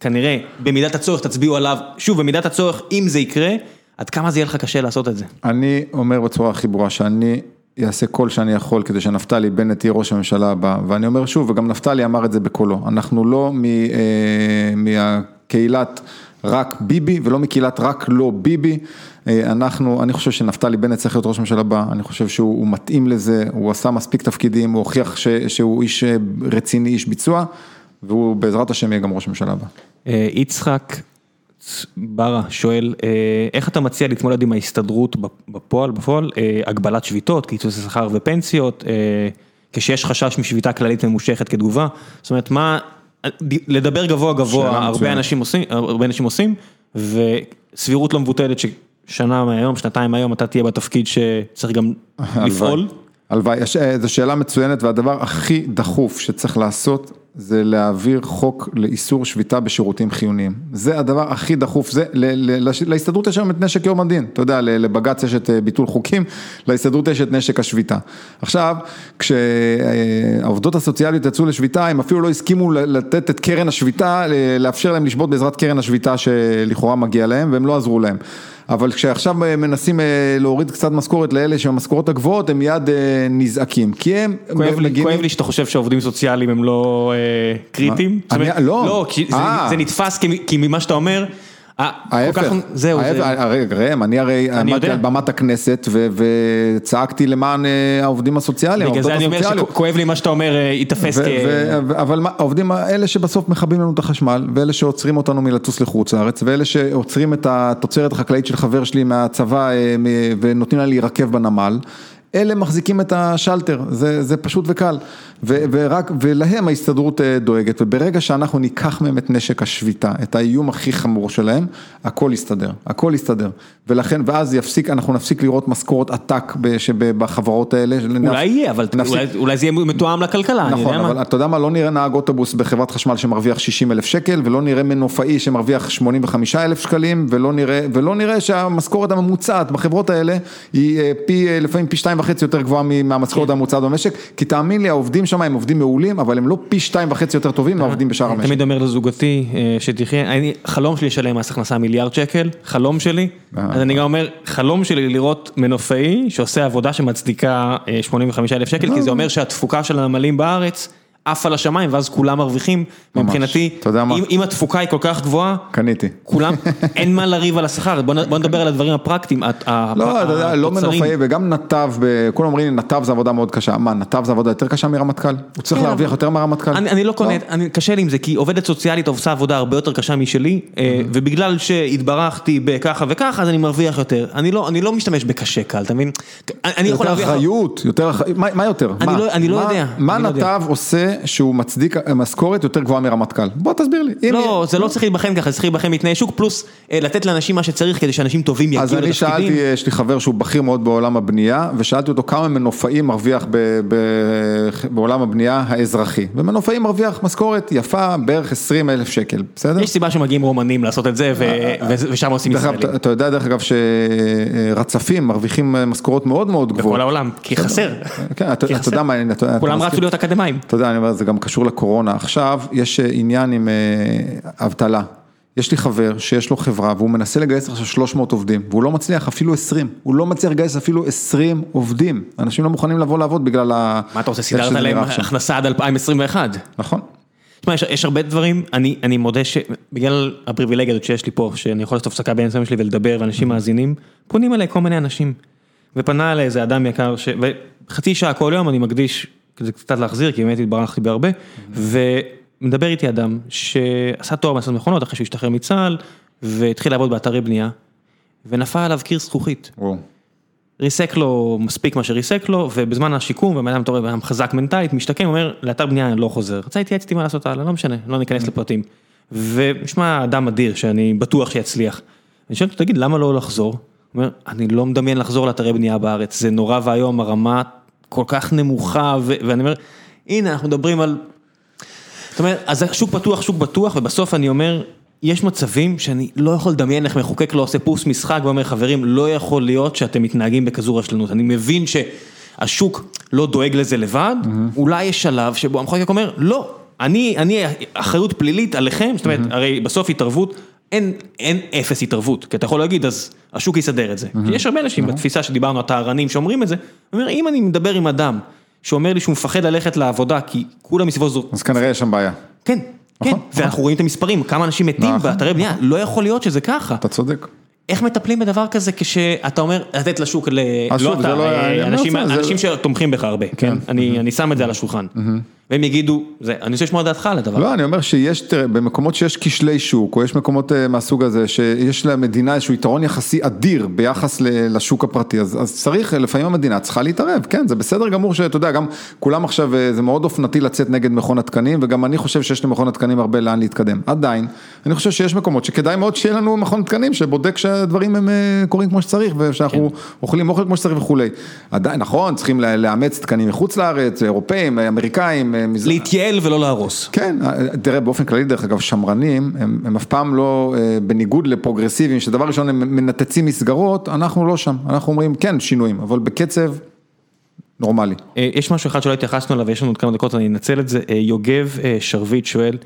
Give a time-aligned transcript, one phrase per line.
[0.00, 3.54] כנראה במידת הצורך תצביעו עליו, שוב, במידת הצורך, אם זה יקרה,
[3.96, 5.24] עד כמה זה יהיה לך קשה לעשות את זה?
[5.44, 7.40] אני אומר בצורה הכי ברורה שאני...
[7.76, 11.68] יעשה כל שאני יכול כדי שנפתלי בנט יהיה ראש הממשלה הבא, ואני אומר שוב, וגם
[11.68, 13.52] נפתלי אמר את זה בקולו, אנחנו לא
[14.76, 16.00] מהקהילת
[16.44, 18.78] רק ביבי ולא מקהילת רק לא ביבי,
[19.26, 23.44] אנחנו, אני חושב שנפתלי בנט צריך להיות ראש הממשלה הבא, אני חושב שהוא מתאים לזה,
[23.52, 25.16] הוא עשה מספיק תפקידים, הוא הוכיח
[25.48, 26.04] שהוא איש
[26.52, 27.44] רציני, איש ביצוע,
[28.02, 29.66] והוא בעזרת השם יהיה גם ראש הממשלה הבא.
[30.32, 30.96] יצחק
[31.96, 32.94] ברה שואל,
[33.54, 35.16] איך אתה מציע להתמודד עם ההסתדרות
[35.48, 36.30] בפועל, בפועל,
[36.66, 38.84] הגבלת שביתות, קיצוץ שכר ופנסיות,
[39.72, 41.86] כשיש חשש משביתה כללית ממושכת כתגובה,
[42.22, 42.78] זאת אומרת, מה,
[43.68, 46.54] לדבר גבוה גבוה, הרבה אנשים עושים, הרבה אנשים עושים,
[46.94, 51.92] וסבירות לא מבוטלת ששנה מהיום, שנתיים מהיום, אתה תהיה בתפקיד שצריך גם
[52.44, 52.88] לפעול.
[53.30, 53.58] הלוואי,
[54.00, 60.52] זו שאלה מצוינת והדבר הכי דחוף שצריך לעשות זה להעביר חוק לאיסור שביתה בשירותים חיוניים.
[60.72, 62.04] זה הדבר הכי דחוף, זה,
[62.86, 66.24] להסתדרות יש היום את נשק יום הדין, אתה יודע, לבג"ץ יש את ביטול חוקים,
[66.66, 67.98] להסתדרות יש את נשק השביתה.
[68.42, 68.76] עכשיו,
[69.18, 74.26] כשהעובדות הסוציאליות יצאו לשביתה, הם אפילו לא הסכימו לתת את קרן השביתה,
[74.58, 78.16] לאפשר להם לשבות בעזרת קרן השביתה שלכאורה מגיע להם, והם לא עזרו להם.
[78.68, 80.04] אבל כשעכשיו אה, מנסים אה,
[80.40, 82.94] להוריד קצת משכורת לאלה שהמשכורות הגבוהות, הם מיד אה,
[83.30, 87.12] נזעקים, כי הם כואב לי, מגינים- כואב לי שאתה חושב שעובדים סוציאליים הם לא
[87.72, 88.20] קריטיים.
[88.60, 88.84] לא.
[88.86, 89.36] לא, כי זה-.
[89.68, 91.24] זה נתפס כי- ממה שאתה אומר,
[91.78, 94.90] ההפך, כך- זהו, ההפך, זה- הרי ראם, אני הרי עמדתי.
[94.90, 97.70] על במת הכנסת וצעקתי למען אה,
[98.02, 99.40] העובדים הסוציאליים, בגלל זה אני אומר.
[99.42, 101.22] שכואב לי מה שאתה אומר, אה, ייתפס כ...
[101.96, 106.64] אבל העובדים האלה שבסוף מכבים לנו את החשמל, ואלה שעוצרים אותנו מלטוס לחוץ לארץ, ואלה
[106.64, 109.96] שעוצרים את התוצרת החקלאית של חבר שלי מהצבא אה,
[110.40, 111.78] ונותנים לה להירקב בנמל,
[112.34, 114.98] אלה מחזיקים את השלטר, זה, זה פשוט וקל,
[115.46, 120.68] ו- ורק, ולהם ההסתדרות אה, דואגת, וברגע שאנחנו ניקח מהם את נשק השביתה, את האיום
[120.68, 121.66] הכי חמור שלהם,
[122.04, 123.50] הכל יסתדר, הכל יסתדר,
[123.88, 126.52] ולכן, ואז יפסיק, אנחנו נפסיק לראות משכורות עתק
[127.18, 127.96] בחברות האלה,
[128.28, 131.22] אולי יהיה, אבל נפסיק- אולי- אולי זה יהיה מתואם לכלכלה, אני נכון, יודע אבל מה.
[131.22, 134.82] אתה יודע מה, לא נראה נהג אוטובוס בחברת חשמל שמרוויח 60 אלף שקל, ולא נראה
[134.82, 140.36] מנופאי שמרוויח 85 אלף שקלים, ולא נראה, ולא נראה שהמשכורת הממוצעת בחברות האלה
[140.72, 143.06] היא אה, פי, אה, לפעמים פי שתיים וחצי יותר גבוהה כן.
[143.06, 146.80] מהמשכורת הממוצעת במשק, כי תאמין לי, העובדים שם הם עובדים מעולים, אבל הם לא פי
[146.80, 148.46] שתיים וחצי יותר טובים מהעובדים בשאר המשק.
[148.46, 153.28] תמיד אומר לזוגתי אה, שתחיה, אני, חלום שלי לשלם מס הכנסה מיליארד שקל, חלום שלי,
[153.58, 153.66] אה.
[153.70, 158.94] אז אני גם אומר, חלום שלי לראות מנופאי שעושה עבודה שמצדיקה אה, 85 אלף שקל.
[158.94, 160.88] כי זה אומר שהתפוקה של הנמלים בארץ
[161.24, 162.84] עף על השמיים ואז כולם מרוויחים,
[163.16, 164.14] מבחינתי, אתה יודע מה?
[164.14, 166.08] אם, אם התפוקה היא כל כך גבוהה, קניתי.
[166.22, 166.54] כולם,
[166.96, 170.32] אין מה לריב על השכר, בוא, בוא נדבר על הדברים הפרקטיים, ה- ה- לא, אתה
[170.32, 170.90] יודע, לא התוצרים.
[170.90, 171.92] מנופאי וגם נתב,
[172.34, 175.28] כולם אומרים נתב זה עבודה מאוד קשה, מה נתב זה עבודה יותר קשה מרמטכ"ל?
[175.56, 176.70] הוא צריך כן, להרוויח יותר מהרמטכ"ל?
[176.70, 179.76] אני, אני לא קונה, אני, קשה לי עם זה, כי עובדת סוציאלית עושה עבודה הרבה
[179.76, 184.26] יותר קשה משלי, אה, ובגלל שהתברכתי בככה וככה, אז אני מרוויח יותר.
[184.34, 186.10] אני לא, אני לא משתמש בקשה קל, אתה מבין?
[186.64, 187.28] אני, יכול יותר להרוויח...
[187.28, 188.92] אחריות, יותר אחריות, מה מה יותר?
[189.00, 189.48] אני?
[189.48, 190.28] לא- לא מה- יודע, מה לא.
[190.30, 193.48] נתב עושה שהוא מצדיק משכורת יותר גבוהה מרמטכ"ל?
[193.54, 194.30] בוא תסביר לי.
[194.32, 197.56] לא, זה לא צריך להיבחן ככה, זה צריך להיבחן מתנאי שוק, פלוס אה, לתת לאנשים
[197.56, 199.08] מה שצריך כדי שאנשים טובים יגיעו אז לתפקידים.
[199.08, 203.46] אני שאלתי, יש לי חבר שהוא בכיר מאוד בעולם הבנייה, ושאלתי אותו כמה מנופאי מרוויח
[203.50, 203.94] ב- ב-
[204.90, 206.26] בעולם הבנייה האזרחי.
[206.34, 209.82] ומנופאי מרוויח משכורת יפה, בערך 20 אלף שקל, בסדר?
[209.82, 211.44] יש סיבה שמגיעים רומנים לעשות את זה, ו-
[211.88, 212.78] ושם עושים ישראלים.
[212.80, 213.58] אתה- אתה יודע דרך אגב
[214.74, 216.86] שרצפים מרוויחים משכורות מאוד מאוד גבוהות.
[216.92, 217.88] בכל העולם, כי חסר.
[218.36, 218.90] כן, אתה כי אתה חסר.
[218.90, 219.82] יודע מה, אתה- אתה כולם?
[219.82, 220.58] רצו להיות אקדמאים.
[220.66, 222.12] אתה יודע, אני אומר, זה גם קשור לקורונה.
[222.14, 225.02] עכשיו, יש אה, עניין עם אה, אבטלה.
[225.56, 229.28] יש לי חבר שיש לו חברה והוא מנסה לגייס עכשיו 300 עובדים, והוא לא מצליח
[229.28, 232.24] אפילו 20, הוא לא מצליח לגייס אפילו 20 עובדים.
[232.38, 234.00] אנשים לא מוכנים לבוא לעבוד בגלל ה...
[234.14, 234.98] מה אתה רוצה, סידרת להם.
[234.98, 236.50] הכנסה עד 2021?
[236.78, 237.00] נכון.
[237.60, 241.82] תשמע, יש, יש הרבה דברים, אני, אני מודה שבגלל הפריבילגיה הזאת שיש לי פה, שאני
[241.82, 243.94] יכול לעשות הפסקה באמצע שלי ולדבר ואנשים מאזינים,
[244.28, 245.32] פונים אליי כל מיני אנשים.
[245.96, 247.28] ופנה אליי איזה אדם יקר, ש...
[247.88, 249.26] וחצי שעה כל יום אני מקדיש,
[249.56, 251.28] כדי קצת להחזיר, כי באמת התברכתי בהרבה,
[251.70, 255.96] ומדבר איתי אדם שעשה תואר בהנדסת מכונות אחרי שהוא השתחרר מצה"ל,
[256.42, 257.70] והתחיל לעבוד באתרי בנייה,
[258.46, 259.70] ונפל עליו קיר זכוכית.
[260.80, 264.54] ריסק לו מספיק מה שריסק לו, ובזמן השיקום, ובן אדם אתה רואה, בן אדם חזק
[264.54, 266.58] מנטלית, משתקם, אומר, לאתר בנייה אני לא חוזר.
[266.58, 268.82] רצה להתייעץ איתי מה לעשות הלאה, לא משנה, לא ניכנס לפרטים.
[269.32, 272.00] ונשמע אדם אדיר, שאני בטוח שיצליח.
[272.50, 273.72] אני שואל אותו, תגיד, למה לא לחזור?
[273.72, 273.78] הוא
[274.14, 277.62] אומר, אני לא מדמיין לחזור לאתרי בנייה בארץ, זה נורא ואיום, הרמה
[278.14, 279.74] כל כך נמוכה, ו- ואני אומר,
[280.28, 281.16] הנה, אנחנו מדברים על...
[282.30, 284.82] זאת אומרת, אז השוק פתוח, שוק בטוח, ובסוף אני אומר,
[285.22, 289.30] יש מצבים שאני לא יכול לדמיין איך מחוקק לא עושה פוס משחק ואומר, חברים, לא
[289.30, 291.30] יכול להיות שאתם מתנהגים בכזו רשלנות.
[291.30, 294.36] אני מבין שהשוק לא דואג לזה לבד,
[294.76, 297.64] אולי יש שלב שבו המחוקק אומר, לא, אני, אני,
[297.94, 300.54] אחריות פלילית עליכם, זאת אומרת, הרי בסוף התערבות,
[300.94, 304.28] אין, אין אפס התערבות, כי אתה יכול להגיד, אז השוק יסדר את זה.
[304.46, 306.76] כי יש הרבה אנשים בתפיסה שדיברנו, הטהרנים שאומרים את זה,
[307.12, 308.38] אומר, אם אני מדבר עם אדם
[308.82, 311.48] שאומר לי שהוא מפחד ללכת לעבודה, כי כולם מסביבו זו...
[311.52, 312.32] אז כנראה יש שם בעיה.
[312.64, 312.78] כן,
[313.24, 316.42] כן, נכון, ואנחנו רואים את המספרים, כמה אנשים מתים נכון, באתרי בנייה, לא יכול להיות
[316.42, 316.94] שזה ככה.
[316.94, 317.46] אתה צודק.
[317.88, 320.60] איך מטפלים בדבר כזה כשאתה אומר לתת לשוק, לא
[321.20, 324.52] אתה, לא- אה, אומר אנשים לך, זה- אנשים שתומכים בך הרבה, כן, אני אני שם
[324.52, 325.06] את זה על השולחן.
[325.70, 327.58] והם יגידו, זה, אני רוצה לשמוע את דעתך על הדבר.
[327.58, 331.48] לא, אני אומר שיש, תראה, במקומות שיש כשלי שוק, או יש מקומות אה, מהסוג הזה,
[331.48, 337.02] שיש למדינה איזשהו יתרון יחסי אדיר ביחס לשוק הפרטי, אז, אז צריך, לפעמים המדינה צריכה
[337.02, 338.86] להתערב, כן, זה בסדר גמור שאתה יודע, גם
[339.20, 342.88] כולם עכשיו, אה, זה מאוד אופנתי לצאת נגד מכון התקנים, וגם אני חושב שיש למכון
[342.88, 344.00] התקנים הרבה לאן להתקדם.
[344.06, 344.46] עדיין,
[344.86, 348.34] אני חושב שיש מקומות שכדאי מאוד שיהיה לנו מכון תקנים, שבודק שהדברים הם אה,
[348.68, 349.90] קורים כמו שצריך, ושאנחנו
[350.22, 351.28] אוכלים אוכל כמו שצריך וכולי.
[351.70, 357.08] עדיין, נכון, צריכים לאמץ תקנים מחוץ לארץ, אירופאים, אמריקאים, אה, מזרח- להתייעל ולא להרוס.
[357.12, 357.36] כן,
[357.82, 362.44] תראה באופן כללי דרך אגב שמרנים הם, הם אף פעם לא אה, בניגוד לפרוגרסיביים שדבר
[362.46, 366.72] ראשון הם מנתצים מסגרות, אנחנו לא שם, אנחנו אומרים כן שינויים, אבל בקצב
[367.80, 368.14] נורמלי.
[368.36, 370.88] אה, יש משהו אחד שלא התייחסנו אליו ויש לנו עוד כמה דקות, אני אנצל את
[370.88, 371.00] זה.
[371.10, 372.76] אה, יוגב אה, שרביט שואל,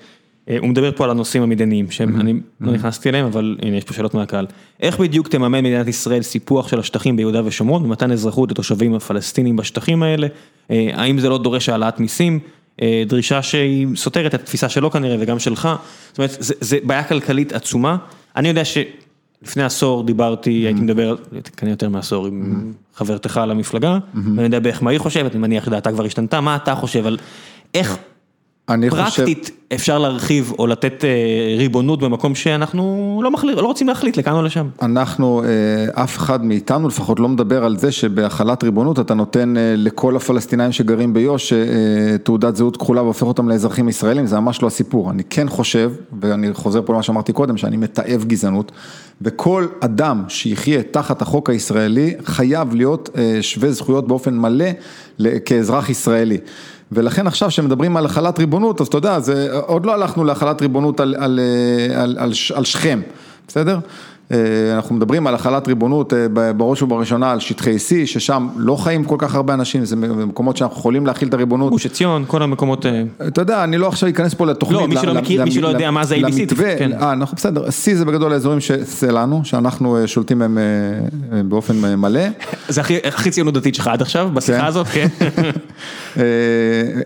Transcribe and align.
הוא 0.58 0.68
מדבר 0.68 0.92
פה 0.96 1.04
על 1.04 1.10
הנושאים 1.10 1.42
המדיניים, 1.42 1.90
שאני 1.90 2.40
לא 2.60 2.72
נכנסתי 2.72 3.08
אליהם, 3.08 3.26
אבל 3.26 3.56
הנה 3.62 3.76
יש 3.76 3.84
פה 3.84 3.94
שאלות 3.94 4.14
מהקהל. 4.14 4.46
איך 4.80 5.00
בדיוק 5.00 5.28
תממן 5.28 5.64
מדינת 5.64 5.88
ישראל 5.88 6.22
סיפוח 6.22 6.68
של 6.68 6.78
השטחים 6.78 7.16
ביהודה 7.16 7.40
ושומרון 7.44 7.84
ומתן 7.84 8.12
אזרחות 8.12 8.50
לתושבים 8.50 8.94
הפלסטינים 8.94 9.56
בשטחים 9.56 10.02
האלה? 10.02 10.26
האם 10.70 11.18
זה 11.18 11.28
לא 11.28 11.38
דורש 11.38 11.68
העלאת 11.68 12.00
מיסים? 12.00 12.38
דרישה 13.06 13.42
שהיא 13.42 13.86
סותרת 13.96 14.34
את 14.34 14.40
התפיסה 14.40 14.68
שלו 14.68 14.90
כנראה 14.90 15.16
וגם 15.20 15.38
שלך, 15.38 15.68
זאת 16.08 16.18
אומרת, 16.18 16.36
זה 16.40 16.78
בעיה 16.82 17.04
כלכלית 17.04 17.52
עצומה. 17.52 17.96
אני 18.36 18.48
יודע 18.48 18.62
שלפני 18.64 19.62
עשור 19.62 20.04
דיברתי, 20.04 20.50
הייתי 20.50 20.80
מדבר, 20.80 21.16
כנראה 21.56 21.72
יותר 21.72 21.88
מעשור, 21.88 22.26
עם 22.26 22.72
חברתך 22.94 23.40
למפלגה, 23.48 23.98
ואני 24.14 24.42
יודע 24.42 24.58
בערך 24.58 24.82
מה 24.82 24.90
היא 24.90 24.98
חושבת, 24.98 25.32
אני 25.32 25.40
מניח 25.40 25.64
שדעתה 25.64 25.92
כבר 25.92 26.04
השתנתה, 26.04 26.40
מה 26.40 26.56
אתה 26.56 26.74
חושב 26.74 27.06
על 27.06 27.18
איך 27.74 27.96
פרקטית 28.90 29.50
אפשר 29.74 29.98
להרחיב 29.98 30.52
או 30.58 30.66
לתת 30.66 31.04
ריבונות 31.58 32.00
במקום 32.00 32.34
שאנחנו 32.34 33.22
לא 33.44 33.66
רוצים 33.66 33.88
להחליט 33.88 34.16
לכאן 34.16 34.32
או 34.32 34.42
לשם. 34.42 34.66
אנחנו, 34.82 35.42
אף 35.92 36.16
אחד 36.16 36.44
מאיתנו 36.44 36.88
לפחות 36.88 37.20
לא 37.20 37.28
מדבר 37.28 37.64
על 37.64 37.76
זה 37.76 37.92
שבהחלת 37.92 38.64
ריבונות 38.64 39.00
אתה 39.00 39.14
נותן 39.14 39.54
לכל 39.58 40.16
הפלסטינאים 40.16 40.72
שגרים 40.72 41.14
ביו"ש 41.14 41.52
תעודת 42.22 42.56
זהות 42.56 42.76
כחולה 42.76 43.02
והופך 43.02 43.22
אותם 43.22 43.48
לאזרחים 43.48 43.88
ישראלים, 43.88 44.26
זה 44.26 44.40
ממש 44.40 44.62
לא 44.62 44.66
הסיפור. 44.66 45.10
אני 45.10 45.22
כן 45.30 45.48
חושב, 45.48 45.92
ואני 46.20 46.54
חוזר 46.54 46.82
פה 46.82 46.92
למה 46.92 47.02
שאמרתי 47.02 47.32
קודם, 47.32 47.56
שאני 47.56 47.76
מתעב 47.76 48.24
גזענות, 48.24 48.72
וכל 49.22 49.66
אדם 49.80 50.24
שיחיה 50.28 50.82
תחת 50.82 51.22
החוק 51.22 51.50
הישראלי 51.50 52.14
חייב 52.24 52.74
להיות 52.74 53.10
שווה 53.40 53.72
זכויות 53.72 54.08
באופן 54.08 54.34
מלא 54.38 54.66
כאזרח 55.44 55.90
ישראלי. 55.90 56.38
ולכן 56.92 57.26
עכשיו 57.26 57.50
שמדברים 57.50 57.96
על 57.96 58.06
החלת 58.06 58.38
ריבונות, 58.38 58.80
אז 58.80 58.86
אתה 58.86 58.98
יודע, 58.98 59.20
זה, 59.20 59.52
עוד 59.52 59.86
לא 59.86 59.94
הלכנו 59.94 60.24
להחלת 60.24 60.62
ריבונות 60.62 61.00
על, 61.00 61.14
על, 61.18 61.40
על, 61.94 62.16
על, 62.18 62.32
על 62.54 62.64
שכם, 62.64 63.00
בסדר? 63.48 63.78
אנחנו 64.76 64.94
מדברים 64.94 65.26
על 65.26 65.34
החלת 65.34 65.68
ריבונות 65.68 66.12
בראש 66.56 66.82
ובראשונה 66.82 67.30
על 67.30 67.40
שטחי 67.40 67.76
C, 67.76 68.06
ששם 68.06 68.48
לא 68.56 68.76
חיים 68.76 69.04
כל 69.04 69.16
כך 69.18 69.34
הרבה 69.34 69.54
אנשים, 69.54 69.84
זה 69.84 69.96
מקומות 69.96 70.56
שאנחנו 70.56 70.76
יכולים 70.78 71.06
להכיל 71.06 71.28
את 71.28 71.34
הריבונות. 71.34 71.70
גוש 71.70 71.86
עציון, 71.86 72.24
כל 72.26 72.42
המקומות. 72.42 72.86
אתה 73.26 73.40
יודע, 73.40 73.64
אני 73.64 73.78
לא 73.78 73.88
עכשיו 73.88 74.08
אכנס 74.08 74.34
פה 74.34 74.46
לתוכנית. 74.46 74.80
לא, 74.80 74.88
מי 74.88 74.96
שלא 74.96 75.14
מכיר, 75.14 75.44
מי 75.44 75.50
שלא 75.50 75.68
יודע 75.68 75.90
מה 75.90 76.04
זה 76.04 76.16
ABC. 76.16 76.54
כן. 76.54 76.92
אנחנו 76.92 77.36
בסדר, 77.36 77.66
C 77.66 77.94
זה 77.94 78.04
בגדול 78.04 78.32
האזורים 78.32 78.58
שלנו, 78.98 79.40
שאנחנו 79.44 79.98
שולטים 80.06 80.38
בהם 80.38 80.58
באופן 81.48 81.94
מלא. 81.96 82.22
זה 82.68 82.80
הכי 83.04 83.30
ציונות 83.30 83.54
דתית 83.54 83.74
שלך 83.74 83.86
עד 83.86 84.02
עכשיו, 84.02 84.30
בשיחה 84.34 84.66
הזאת, 84.66 84.86
כן. 84.86 85.06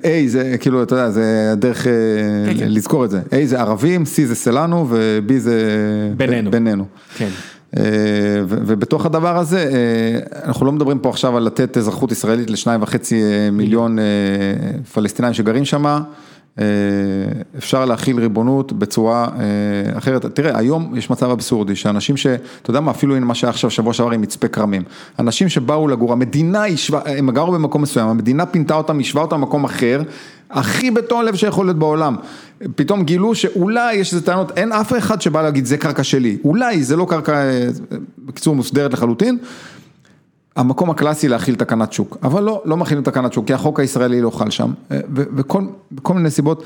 A 0.03 0.27
זה 0.27 0.57
כאילו, 0.61 0.83
אתה 0.83 0.95
יודע, 0.95 1.11
זה 1.11 1.49
הדרך 1.53 1.87
לזכור 2.67 3.05
את 3.05 3.11
זה. 3.11 3.21
A 3.31 3.37
זה 3.45 3.61
ערבים, 3.61 4.03
C 4.03 4.27
זה 4.27 4.35
שלנו 4.35 4.87
ו-B 4.89 5.33
זה 5.39 5.61
בינינו. 6.51 6.85
כן. 7.17 7.29
ובתוך 8.49 9.07
הדבר 9.07 9.39
הזה, 9.39 9.71
אנחנו 10.45 10.67
לא 10.67 10.73
מדברים 10.73 10.99
פה 10.99 11.09
עכשיו 11.09 11.37
על 11.37 11.43
לתת 11.43 11.77
אזרחות 11.77 12.13
ישראלית 12.13 12.51
לשניים 12.51 12.83
וחצי 12.83 13.23
מיליון 13.53 13.99
פלסטינאים 14.93 15.35
שגרים 15.35 15.65
שם, 15.65 16.03
אפשר 17.59 17.85
להכיל 17.85 18.21
ריבונות 18.21 18.73
בצורה 18.73 19.29
אחרת, 19.95 20.27
תראה 20.27 20.59
היום 20.59 20.93
יש 20.97 21.11
מצב 21.11 21.31
אבסורדי 21.31 21.77
שאנשים 21.77 22.17
ש... 22.17 22.27
אתה 22.63 22.71
יודע 22.71 22.81
מה, 22.81 22.91
אפילו 22.91 23.17
הנה 23.17 23.27
מה 23.27 23.35
שהיה 23.35 23.51
עכשיו 23.51 23.71
שבוע 23.71 23.93
שעבר 23.93 24.11
עם 24.11 24.21
מצפה 24.21 24.49
כרמים, 24.49 24.83
אנשים 25.19 25.49
שבאו 25.49 25.89
לגור, 25.89 26.13
המדינה 26.13 26.69
ישבה, 26.69 27.01
הם 27.07 27.31
גרו 27.31 27.53
במקום 27.53 27.83
מסוים, 27.83 28.09
המדינה 28.09 28.47
פינתה 28.47 28.75
אותם, 28.75 29.01
ישבה 29.01 29.21
אותם 29.21 29.41
במקום 29.41 29.65
אחר, 29.65 30.03
הכי 30.53 30.91
בתום 30.91 31.23
לב 31.23 31.35
שיכול 31.35 31.67
להיות 31.67 31.79
בעולם, 31.79 32.17
פתאום 32.77 33.05
גילו 33.05 33.35
שאולי 33.35 33.95
יש 33.95 34.13
איזה 34.15 34.27
טענות, 34.27 34.51
אין 34.59 34.73
אף 34.73 34.93
אחד 34.99 35.23
שבא 35.23 35.43
להגיד 35.43 35.67
זה 35.67 35.77
קרקע 35.77 36.05
שלי, 36.05 36.39
אולי 36.45 36.83
זה 36.83 36.97
לא 36.97 37.07
קרקע, 37.09 37.43
בקיצור 38.19 38.57
מוסדרת 38.57 38.93
לחלוטין, 38.93 39.39
המקום 40.57 40.91
הקלאסי 40.91 41.29
להכיל 41.29 41.55
תקנת 41.55 41.93
שוק, 41.93 42.17
אבל 42.23 42.43
לא, 42.43 42.63
לא 42.65 42.77
מכילים 42.77 43.05
תקנת 43.05 43.33
שוק, 43.33 43.47
כי 43.47 43.55
החוק 43.55 43.81
הישראלי 43.81 44.21
לא 44.21 44.31
חל 44.31 44.51
שם, 44.51 44.73
וכל 45.97 46.15
מיני 46.15 46.31
סיבות, 46.31 46.65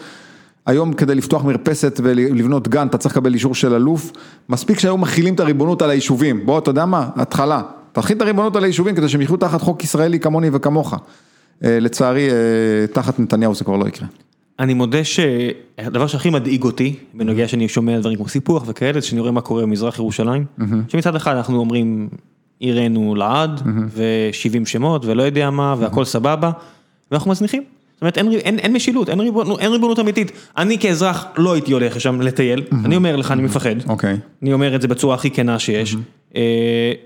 היום 0.67 0.93
כדי 0.93 1.15
לפתוח 1.15 1.45
מרפסת 1.45 2.01
ולבנות 2.03 2.69
גן, 2.69 2.87
אתה 2.87 2.99
צריך 2.99 3.17
לקבל 3.17 3.35
אישור 3.35 3.55
של 3.55 3.75
אלוף, 3.75 4.13
מספיק 4.49 4.79
שהיום 4.79 5.01
מכילים 5.01 5.35
את 5.35 5.41
הריבונות 5.41 5.83
על 5.83 5.91
היישובים, 5.91 6.47
בוא, 6.47 6.59
אתה 6.59 6.71
יודע 6.71 6.87
מה, 6.87 7.09
התחלה, 7.17 7.63
תכיל 7.93 8.17
את 8.17 8.23
הריבונות 8.23 8.57
על 8.57 8.65
היישובים 8.65 8.95
כדי 8.95 9.09
שהם 9.09 9.21
יחיו 9.21 9.37
תחת 9.37 9.61
חוק 9.61 9.85
ישראלי 9.85 10.21
כמוני 10.21 10.49
וכמוך, 10.53 10.95
לצערי, 11.63 12.29
תחת 12.93 13.21
נתניהו 13.21 13.55
זה 13.55 13.65
כבר 13.65 13.77
לא 13.77 13.89
יקרה. 13.89 14.09
אני 14.59 14.75
מודה 14.75 15.05
שהדבר 15.05 16.07
שהכי 16.07 16.31
מדאיג 16.31 16.63
אותי, 16.63 16.95
בנוגע 17.15 17.49
שאני 17.49 17.69
שומע 17.69 17.99
דברים 18.01 18.17
כמו 18.17 18.29
סיפוח 18.29 18.65
וכאלה, 18.67 19.01
זה 19.01 19.07
שאני 19.07 19.21
רואה 19.21 19.33
מה 19.33 19.41
קורה 19.41 19.63
במזרח 19.63 19.99
ירושלים, 19.99 20.45
שמצד 20.89 21.17
אחד 21.17 21.37
אנחנו 21.37 21.59
אומרים, 21.59 22.09
עירנו 22.61 23.15
לעד, 23.15 23.61
ו-70 23.91 24.67
שמות, 24.67 25.05
ולא 25.05 25.23
יודע 25.23 25.51
מה, 25.51 25.75
והכל 25.79 26.05
סבבה, 26.05 26.51
ואנחנו 27.11 27.31
מזניחים. 27.31 27.63
זאת 27.95 28.03
אומרת, 28.03 28.19
אין 28.19 28.73
משילות, 28.73 29.09
אין 29.09 29.73
ריבונות 29.73 29.99
אמיתית. 29.99 30.33
אני 30.57 30.79
כאזרח 30.79 31.27
לא 31.37 31.53
הייתי 31.53 31.73
הולך 31.73 31.97
לשם 31.97 32.21
לטייל, 32.21 32.63
אני 32.85 32.97
אומר 32.97 33.17
לך, 33.17 33.33
אני 33.33 33.43
מפחד. 33.43 33.75
אני 34.43 34.53
אומר 34.53 34.77
את 34.77 34.83
זה 34.83 34.89
בצורה 34.89 35.15
הכי 35.15 35.31
כנה 35.31 35.59
שיש. 35.59 35.97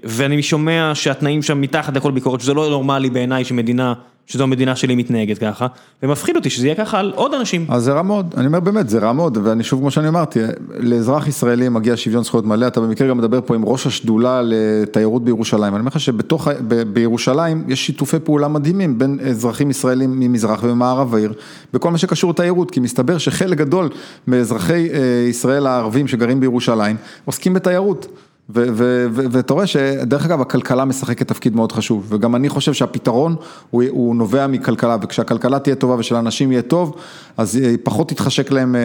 ואני 0.04 0.42
שומע 0.42 0.92
שהתנאים 0.94 1.42
שם 1.42 1.60
מתחת 1.60 1.96
לכל 1.96 2.10
ביקורת, 2.10 2.40
שזה 2.40 2.54
לא 2.54 2.70
נורמלי 2.70 3.10
בעיניי 3.10 3.44
שמדינה, 3.44 3.94
שזו 4.30 4.42
המדינה 4.42 4.76
שלי 4.76 4.94
מתנהגת 4.94 5.38
ככה, 5.38 5.66
ומפחיד 6.02 6.36
אותי 6.36 6.50
שזה 6.50 6.66
יהיה 6.66 6.74
ככה 6.74 6.98
על 6.98 7.12
עוד 7.14 7.34
אנשים. 7.34 7.66
אז 7.68 7.84
זה 7.84 7.92
רע 7.92 8.02
מאוד, 8.02 8.34
אני 8.36 8.46
אומר 8.46 8.60
באמת, 8.60 8.88
זה 8.88 8.98
רע 8.98 9.12
מאוד, 9.12 9.38
ואני 9.42 9.64
שוב 9.64 9.80
כמו 9.80 9.90
שאני 9.90 10.08
אמרתי, 10.08 10.40
לאזרח 10.78 11.28
ישראלי 11.28 11.68
מגיע 11.68 11.96
שוויון 11.96 12.24
זכויות 12.24 12.46
מלא, 12.46 12.66
אתה 12.66 12.80
במקרה 12.80 13.08
גם 13.08 13.18
מדבר 13.18 13.40
פה 13.46 13.54
עם 13.54 13.64
ראש 13.64 13.86
השדולה 13.86 14.42
לתיירות 14.44 15.24
בירושלים, 15.24 15.74
אני 15.74 15.80
אומר 15.80 15.88
לך 15.88 16.00
שבתוך, 16.00 16.48
בירושלים 16.92 17.64
יש 17.68 17.86
שיתופי 17.86 18.18
פעולה 18.18 18.48
מדהימים 18.48 18.98
בין 18.98 19.18
אזרחים 19.30 19.70
ישראלים 19.70 20.20
ממזרח 20.20 20.60
ומערב 20.62 21.14
העיר, 21.14 21.32
בכל 21.72 21.90
מה 21.90 21.98
שקשור 21.98 22.30
לתיירות, 22.30 22.70
כי 22.70 22.80
מסתבר 22.80 23.18
שחלק 23.18 23.58
גדול 23.58 23.88
מאזרחי 24.26 24.88
ישראל 25.28 25.66
הערבים 25.66 26.08
שגרים 26.08 26.40
בירושלים, 26.40 26.96
עוסקים 27.24 27.54
בתיירות. 27.54 28.06
ואתה 28.52 29.54
רואה 29.54 29.66
שדרך 29.66 30.24
אגב 30.24 30.40
הכלכלה 30.40 30.84
משחקת 30.84 31.28
תפקיד 31.28 31.56
מאוד 31.56 31.72
חשוב 31.72 32.06
וגם 32.08 32.36
אני 32.36 32.48
חושב 32.48 32.72
שהפתרון 32.72 33.36
הוא 33.70 34.16
נובע 34.16 34.46
מכלכלה 34.46 34.96
וכשהכלכלה 35.02 35.58
תהיה 35.58 35.76
טובה 35.76 35.94
ושלאנשים 35.94 36.52
יהיה 36.52 36.62
טוב 36.62 36.96
אז 37.36 37.58
פחות 37.82 38.12
יתחשק 38.12 38.50
להם 38.50 38.76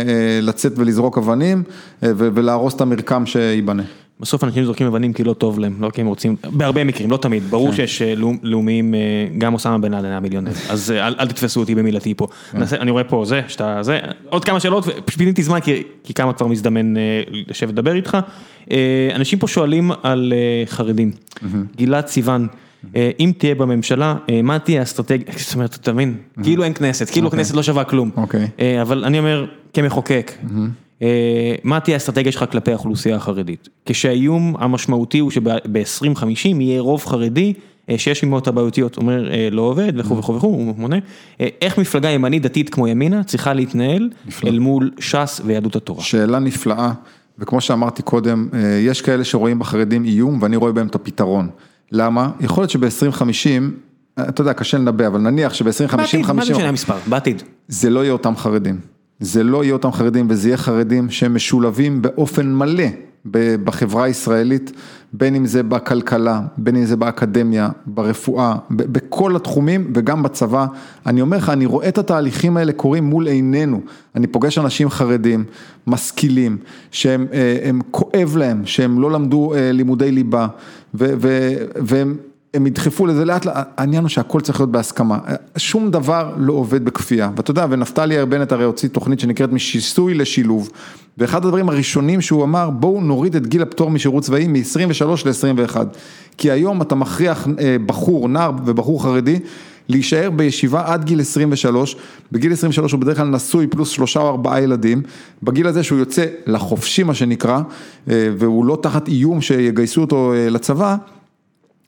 לצאת 0.41 0.73
ולזרוק 0.75 1.17
אבנים 1.17 1.63
ולהרוס 2.01 2.75
את 2.75 2.81
המרקם 2.81 3.25
שייבנה. 3.25 3.83
בסוף 4.19 4.43
אנשים 4.43 4.65
זורקים 4.65 4.87
אבנים 4.87 5.13
כי 5.13 5.23
לא 5.23 5.33
טוב 5.33 5.59
להם, 5.59 5.75
לא 5.79 5.89
כי 5.89 6.01
הם 6.01 6.07
רוצים, 6.07 6.35
בהרבה 6.43 6.83
מקרים, 6.83 7.11
לא 7.11 7.17
תמיד, 7.17 7.43
ברור 7.43 7.73
שיש 7.73 8.01
לאומיים, 8.43 8.93
גם 9.37 9.53
אוסמה 9.53 9.77
בן 9.77 9.91
לאדן 9.91 10.05
היה 10.05 10.19
מיליונר, 10.19 10.51
אז 10.69 10.91
אל 10.91 11.27
תתפסו 11.27 11.59
אותי 11.59 11.75
במילתי 11.75 12.13
פה, 12.13 12.27
אני 12.55 12.91
רואה 12.91 13.03
פה 13.03 13.25
זה, 13.25 13.41
שאתה 13.47 13.83
זה, 13.83 13.99
עוד 14.29 14.45
כמה 14.45 14.59
שאלות, 14.59 14.85
פיניתי 15.17 15.43
זמן 15.43 15.59
כי 16.03 16.13
כמה 16.15 16.33
כבר 16.33 16.47
מזדמן 16.47 16.93
לשבת 17.47 17.69
לדבר 17.69 17.95
איתך, 17.95 18.17
אנשים 19.15 19.39
פה 19.39 19.47
שואלים 19.47 19.91
על 20.03 20.33
חרדים, 20.65 21.11
גלעד 21.77 22.07
סיוון, 22.07 22.47
אם 22.95 23.31
תהיה 23.37 23.55
בממשלה, 23.55 24.15
מה 24.43 24.59
תהיה 24.59 24.79
האסטרטגיה, 24.79 25.25
זאת 25.45 25.53
אומרת, 25.53 25.75
אתה 25.75 25.93
מבין, 25.93 26.15
כאילו 26.43 26.63
אין 26.63 26.73
כנסת, 26.73 27.09
כאילו 27.09 27.27
הכנסת 27.27 27.55
לא 27.55 27.63
שווה 27.63 27.83
כלום, 27.83 28.11
אבל 28.81 29.05
אני 29.05 29.19
אומר, 29.19 29.45
כמחוקק, 29.73 30.31
מה 31.63 31.79
תהיה 31.79 31.95
האסטרטגיה 31.95 32.31
שלך 32.31 32.45
כלפי 32.51 32.71
האוכלוסייה 32.71 33.15
החרדית? 33.15 33.69
כשהאיום 33.85 34.55
המשמעותי 34.59 35.19
הוא 35.19 35.31
שב-2050 35.31 36.27
יהיה 36.45 36.81
רוב 36.81 37.05
חרדי 37.05 37.53
שיש 37.97 38.23
עמו 38.23 38.39
את 38.39 38.47
הבעיותיות, 38.47 38.97
אומר 38.97 39.29
לא 39.51 39.61
עובד 39.61 39.93
וכו' 39.95 40.17
וכו' 40.17 40.35
וכו', 40.35 40.47
הוא 40.47 40.75
מונה, 40.77 40.97
איך 41.39 41.77
מפלגה 41.77 42.09
ימנית 42.09 42.41
דתית 42.41 42.69
כמו 42.69 42.87
ימינה 42.87 43.23
צריכה 43.23 43.53
להתנהל 43.53 44.09
אל 44.45 44.59
מול 44.59 44.91
ש"ס 44.99 45.41
ויהדות 45.45 45.75
התורה? 45.75 46.03
שאלה 46.03 46.39
נפלאה, 46.39 46.91
וכמו 47.39 47.61
שאמרתי 47.61 48.01
קודם, 48.01 48.49
יש 48.81 49.01
כאלה 49.01 49.23
שרואים 49.23 49.59
בחרדים 49.59 50.05
איום 50.05 50.41
ואני 50.41 50.55
רואה 50.55 50.71
בהם 50.71 50.87
את 50.87 50.95
הפתרון. 50.95 51.49
למה? 51.91 52.31
יכול 52.41 52.61
להיות 52.61 52.71
שב-2050, 52.71 54.21
אתה 54.21 54.41
יודע, 54.41 54.53
קשה 54.53 54.77
לנבא, 54.77 55.07
אבל 55.07 55.19
נניח 55.19 55.53
שב-2050, 55.53 55.97
בעתיד, 55.97 56.31
מה 56.33 56.45
זה 56.45 56.53
משנה 56.53 56.69
המספר? 56.69 56.97
בעתיד. 57.07 57.43
זה 57.67 57.89
לא 57.89 57.99
יהיה 57.99 58.13
אותם 58.13 58.35
חרדים. 58.35 58.94
זה 59.19 59.43
לא 59.43 59.63
יהיה 59.63 59.73
אותם 59.73 59.91
חרדים 59.91 60.27
וזה 60.29 60.49
יהיה 60.49 60.57
חרדים 60.57 61.09
שהם 61.09 61.35
משולבים 61.35 62.01
באופן 62.01 62.53
מלא 62.53 62.83
בחברה 63.63 64.03
הישראלית, 64.03 64.71
בין 65.13 65.35
אם 65.35 65.45
זה 65.45 65.63
בכלכלה, 65.63 66.41
בין 66.57 66.75
אם 66.75 66.85
זה 66.85 66.95
באקדמיה, 66.95 67.69
ברפואה, 67.85 68.55
בכל 68.71 69.35
התחומים 69.35 69.91
וגם 69.95 70.23
בצבא. 70.23 70.65
אני 71.05 71.21
אומר 71.21 71.37
לך, 71.37 71.49
אני 71.49 71.65
רואה 71.65 71.87
את 71.87 71.97
התהליכים 71.97 72.57
האלה 72.57 72.71
קורים 72.71 73.03
מול 73.03 73.27
עינינו. 73.27 73.81
אני 74.15 74.27
פוגש 74.27 74.57
אנשים 74.57 74.89
חרדים, 74.89 75.43
משכילים, 75.87 76.57
שהם 76.91 77.79
כואב 77.91 78.35
להם, 78.37 78.65
שהם 78.65 78.99
לא 78.99 79.11
למדו 79.11 79.53
לימודי 79.73 80.11
ליבה, 80.11 80.47
והם 80.93 82.17
הם 82.55 82.67
ידחפו 82.67 83.05
לזה 83.05 83.25
לאט 83.25 83.45
לאט, 83.45 83.67
העניין 83.77 84.03
הוא 84.03 84.09
שהכל 84.09 84.41
צריך 84.41 84.59
להיות 84.59 84.71
בהסכמה, 84.71 85.19
שום 85.57 85.91
דבר 85.91 86.33
לא 86.37 86.53
עובד 86.53 86.85
בכפייה, 86.85 87.29
ואתה 87.35 87.51
יודע, 87.51 87.65
ונפתלי 87.69 88.25
בנט 88.25 88.51
הרי 88.51 88.63
הוציא 88.63 88.89
תוכנית 88.89 89.19
שנקראת 89.19 89.51
משיסוי 89.51 90.13
לשילוב, 90.13 90.69
ואחד 91.17 91.45
הדברים 91.45 91.69
הראשונים 91.69 92.21
שהוא 92.21 92.43
אמר, 92.43 92.69
בואו 92.69 93.01
נוריד 93.01 93.35
את 93.35 93.47
גיל 93.47 93.61
הפטור 93.61 93.91
משירות 93.91 94.23
צבאי 94.23 94.47
מ-23 94.47 95.05
ל-21, 95.25 95.77
כי 96.37 96.51
היום 96.51 96.81
אתה 96.81 96.95
מכריח 96.95 97.47
אה, 97.59 97.75
בחור, 97.85 98.29
נער 98.29 98.51
ובחור 98.65 99.03
חרדי, 99.03 99.39
להישאר 99.89 100.29
בישיבה 100.29 100.83
עד 100.85 101.03
גיל 101.03 101.19
23, 101.19 101.95
בגיל 102.31 102.53
23 102.53 102.91
הוא 102.91 103.01
בדרך 103.01 103.17
כלל 103.17 103.27
נשוי 103.27 103.67
פלוס 103.67 103.89
שלושה 103.89 104.19
או 104.19 104.29
ארבעה 104.29 104.61
ילדים, 104.61 105.01
בגיל 105.43 105.67
הזה 105.67 105.83
שהוא 105.83 105.99
יוצא 105.99 106.25
לחופשי 106.47 107.03
מה 107.03 107.13
שנקרא, 107.13 107.59
אה, 108.09 108.29
והוא 108.37 108.65
לא 108.65 108.77
תחת 108.81 109.07
איום 109.07 109.41
שיגייסו 109.41 110.01
אותו 110.01 110.33
אה, 110.33 110.49
לצבא, 110.49 110.95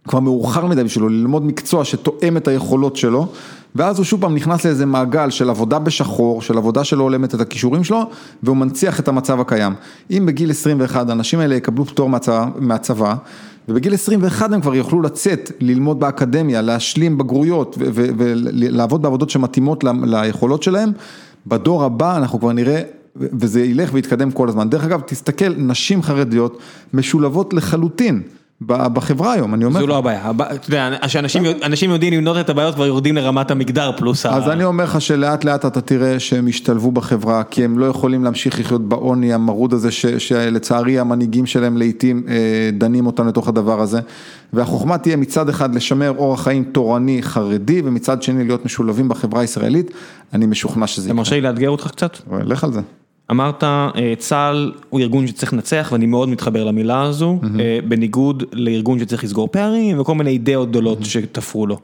כבר 0.08 0.20
מאוחר 0.20 0.66
מדי 0.66 0.84
בשבילו 0.84 1.10
ללמוד 1.10 1.46
מקצוע 1.46 1.86
שתואם 1.86 2.38
את 2.38 2.48
היכולות 2.48 2.96
שלו, 2.96 3.28
ואז 3.76 3.98
הוא 3.98 4.06
שוב 4.06 4.22
פעם 4.22 4.36
נכנס 4.36 4.66
לאיזה 4.66 4.86
מעגל 4.86 5.30
של 5.30 5.50
עבודה 5.50 5.80
בשחור, 5.80 6.42
של 6.42 6.58
עבודה 6.58 6.84
שלא 6.84 7.04
הולמת 7.04 7.36
את 7.36 7.42
הכישורים 7.42 7.84
שלו, 7.84 8.04
והוא 8.44 8.58
מנציח 8.58 9.00
את 9.00 9.08
המצב 9.08 9.40
הקיים. 9.40 9.74
אם 10.12 10.26
בגיל 10.26 10.52
21 10.52 11.10
האנשים 11.10 11.40
האלה 11.40 11.56
יקבלו 11.56 11.86
פטור 11.86 12.10
מהצבא, 12.10 12.46
מהצבא 12.60 13.16
ובגיל 13.70 13.94
21 13.94 14.54
הם 14.54 14.62
כבר 14.62 14.76
יוכלו 14.76 15.02
לצאת, 15.02 15.52
ללמוד 15.60 16.00
באקדמיה, 16.00 16.62
להשלים 16.62 17.18
בגרויות 17.18 17.76
ולעבוד 17.80 19.02
בעבודות 19.02 19.30
שמתאימות 19.30 19.84
ליכולות 20.04 20.64
שלהם, 20.64 20.92
בדור 21.48 21.84
הבא 21.84 22.18
אנחנו 22.18 22.40
כבר 22.40 22.52
נראה, 22.52 22.82
וזה 23.16 23.62
ילך 23.62 23.90
ויתקדם 23.94 24.32
כל 24.32 24.50
הזמן. 24.50 24.70
דרך 24.70 24.84
אגב, 24.84 25.02
תסתכל, 25.02 25.54
נשים 25.58 26.04
חרדיות 26.04 26.58
משולבות 26.94 27.54
לחלוטין. 27.54 28.22
בחברה 28.62 29.34
היום, 29.34 29.54
אני 29.54 29.66
אומר. 29.66 29.80
זו 29.80 29.88
לא 29.88 29.98
הבעיה, 29.98 30.32
אתה 30.32 30.68
יודע, 30.68 30.90
שאנשים 31.08 31.92
יודעים 31.92 32.14
למנות 32.14 32.38
את 32.38 32.50
הבעיות 32.50 32.76
כבר 32.76 32.86
יורדים 32.86 33.16
לרמת 33.16 33.52
המגדר 33.52 33.92
פלוס 33.98 34.26
ה... 34.26 34.36
אז 34.36 34.50
אני 34.50 34.64
אומר 34.64 34.84
לך 34.84 35.02
שלאט 35.02 35.44
לאט 35.44 35.66
אתה 35.66 35.82
תראה 35.82 36.20
שהם 36.20 36.48
ישתלבו 36.48 36.92
בחברה, 36.92 37.44
כי 37.44 37.66
הם 37.66 37.80
לא 37.80 37.86
יכולים 37.86 38.24
להמשיך 38.24 38.60
לחיות 38.60 38.90
בעוני 38.90 39.34
המרוד 39.34 39.74
הזה, 39.74 39.92
שלצערי 40.18 41.00
המנהיגים 41.00 41.46
שלהם 41.46 41.78
לעיתים 41.78 42.24
דנים 42.74 43.06
אותם 43.06 43.28
לתוך 43.28 43.48
הדבר 43.48 43.82
הזה, 43.82 44.00
והחוכמה 44.54 44.98
תהיה 44.98 45.16
מצד 45.16 45.50
אחד 45.50 45.76
לשמר 45.76 46.14
אורח 46.18 46.44
חיים 46.44 46.64
תורני 46.64 47.24
חרדי, 47.24 47.82
ומצד 47.86 48.24
שני 48.24 48.44
להיות 48.44 48.66
משולבים 48.66 49.10
בחברה 49.10 49.42
הישראלית, 49.42 49.92
אני 50.34 50.46
משוכנע 50.46 50.88
שזה 50.88 51.02
יקרה. 51.02 51.12
אתה 51.12 51.18
מרשה 51.18 51.36
לי 51.36 51.42
לאתגר 51.42 51.70
אותך 51.70 51.88
קצת? 51.88 52.18
לך 52.46 52.64
על 52.64 52.74
זה. 52.74 52.82
אמרת, 53.32 53.64
צה"ל 54.18 54.72
הוא 54.90 55.00
ארגון 55.00 55.28
שצריך 55.28 55.54
לנצח 55.54 55.90
ואני 55.92 56.06
מאוד 56.06 56.30
מתחבר 56.30 56.64
למילה 56.64 57.02
הזו, 57.02 57.40
בניגוד 57.88 58.44
לארגון 58.54 59.00
שצריך 59.00 59.24
לסגור 59.24 59.48
פערים 59.52 60.00
וכל 60.00 60.16
מיני 60.16 60.30
אידאות 60.30 60.70
גדולות 60.70 61.06
שתפרו 61.06 61.68
לו. 61.68 61.80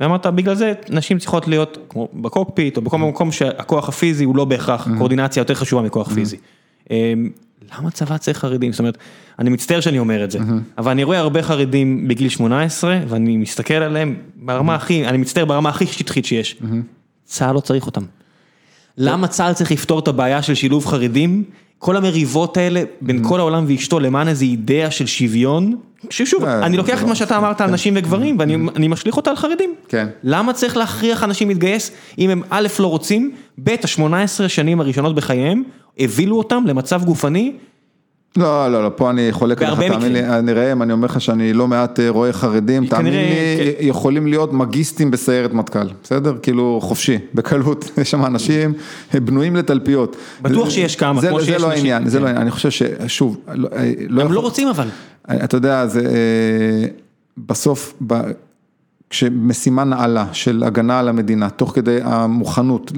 ואמרת, 0.00 0.26
בגלל 0.26 0.54
זה 0.54 0.72
נשים 0.90 1.18
צריכות 1.18 1.48
להיות 1.48 1.78
כמו 1.88 2.08
בקוקפיט 2.14 2.76
או 2.76 2.82
בכל 2.82 2.98
מקום 2.98 3.32
שהכוח 3.32 3.88
הפיזי 3.88 4.24
הוא 4.24 4.36
לא 4.36 4.44
בהכרח 4.44 4.88
קואורדינציה 4.98 5.40
יותר 5.40 5.54
חשובה 5.54 5.82
מכוח 5.82 6.12
פיזי. 6.12 6.36
למה 7.78 7.90
צבא 7.92 8.18
צריך 8.18 8.38
חרדים? 8.38 8.72
זאת 8.72 8.78
אומרת, 8.78 8.98
אני 9.38 9.50
מצטער 9.50 9.80
שאני 9.80 9.98
אומר 9.98 10.24
את 10.24 10.30
זה, 10.30 10.38
אבל 10.78 10.90
אני 10.90 11.04
רואה 11.04 11.18
הרבה 11.18 11.42
חרדים 11.42 12.08
בגיל 12.08 12.28
18 12.28 13.00
ואני 13.08 13.36
מסתכל 13.36 13.74
עליהם 13.74 14.14
ברמה 14.36 14.74
הכי, 14.74 15.06
אני 15.06 15.18
מצטער 15.18 15.44
ברמה 15.44 15.68
הכי 15.68 15.86
שטחית 15.86 16.24
שיש. 16.24 16.56
צה"ל 17.24 17.54
לא 17.54 17.60
צריך 17.60 17.86
אותם. 17.86 18.02
למה 18.98 19.28
צה"ל 19.28 19.52
צריך 19.52 19.72
לפתור 19.72 19.98
את 19.98 20.08
הבעיה 20.08 20.42
של 20.42 20.54
שילוב 20.54 20.86
חרדים? 20.86 21.44
כל 21.78 21.96
המריבות 21.96 22.56
האלה 22.56 22.82
בין 23.00 23.24
כל 23.28 23.40
העולם 23.40 23.64
ואשתו 23.68 24.00
למען 24.00 24.28
איזו 24.28 24.44
אידאה 24.44 24.90
של 24.90 25.06
שוויון, 25.06 25.76
ששוב, 26.10 26.44
אני 26.44 26.76
לוקח 26.76 27.02
את 27.02 27.08
מה 27.08 27.14
שאתה 27.14 27.36
אמרת 27.36 27.60
על 27.60 27.70
נשים 27.70 27.94
וגברים 27.96 28.36
ואני 28.38 28.88
משליך 28.88 29.16
אותה 29.16 29.30
על 29.30 29.36
חרדים. 29.36 29.74
למה 30.22 30.52
צריך 30.52 30.76
להכריח 30.76 31.22
אנשים 31.22 31.48
להתגייס? 31.48 31.90
אם 32.18 32.30
הם 32.30 32.42
א' 32.50 32.66
לא 32.78 32.86
רוצים, 32.86 33.32
ב' 33.58 33.70
ה-18 33.70 34.48
שנים 34.48 34.80
הראשונות 34.80 35.14
בחייהם, 35.14 35.62
הבילו 35.98 36.38
אותם 36.38 36.64
למצב 36.66 37.04
גופני 37.04 37.52
לא, 38.36 38.72
לא, 38.72 38.84
לא, 38.84 38.90
פה 38.96 39.10
אני 39.10 39.32
חולק 39.32 39.62
עליך, 39.62 39.92
תאמין 39.92 40.12
לי, 40.12 40.24
אני 40.28 40.52
ראם, 40.52 40.82
אני 40.82 40.92
אומר 40.92 41.06
לך 41.06 41.20
שאני 41.20 41.52
לא 41.52 41.68
מעט 41.68 42.00
רואה 42.08 42.32
חרדים, 42.32 42.86
תאמין 42.86 43.12
לי, 43.12 43.74
יכולים 43.80 44.26
להיות 44.26 44.52
מגיסטים 44.52 45.10
בסיירת 45.10 45.52
מטכ"ל, 45.52 45.86
בסדר? 46.02 46.36
כאילו 46.42 46.78
חופשי, 46.82 47.18
בקלות, 47.34 47.90
יש 48.00 48.10
שם 48.10 48.24
אנשים 48.24 48.72
בנויים 49.14 49.56
לתלפיות. 49.56 50.16
בטוח 50.42 50.70
שיש 50.70 50.96
כמה, 50.96 51.22
כמו 51.28 51.40
שיש 51.40 51.48
נשים. 51.48 51.58
זה 51.60 51.66
לא 51.66 51.70
העניין, 51.72 52.08
זה 52.08 52.20
לא 52.20 52.26
העניין, 52.26 52.42
אני 52.42 52.50
חושב 52.50 52.70
ששוב, 52.70 53.36
הם 54.20 54.32
לא 54.32 54.40
רוצים 54.40 54.68
אבל. 54.68 54.88
אתה 55.44 55.56
יודע, 55.56 55.86
זה 55.86 56.02
בסוף, 57.38 57.94
כשמשימה 59.10 59.84
נעלה 59.84 60.26
של 60.32 60.62
הגנה 60.66 60.98
על 60.98 61.08
המדינה, 61.08 61.50
תוך 61.50 61.74
כדי 61.74 61.98
המוכנות 62.02 62.92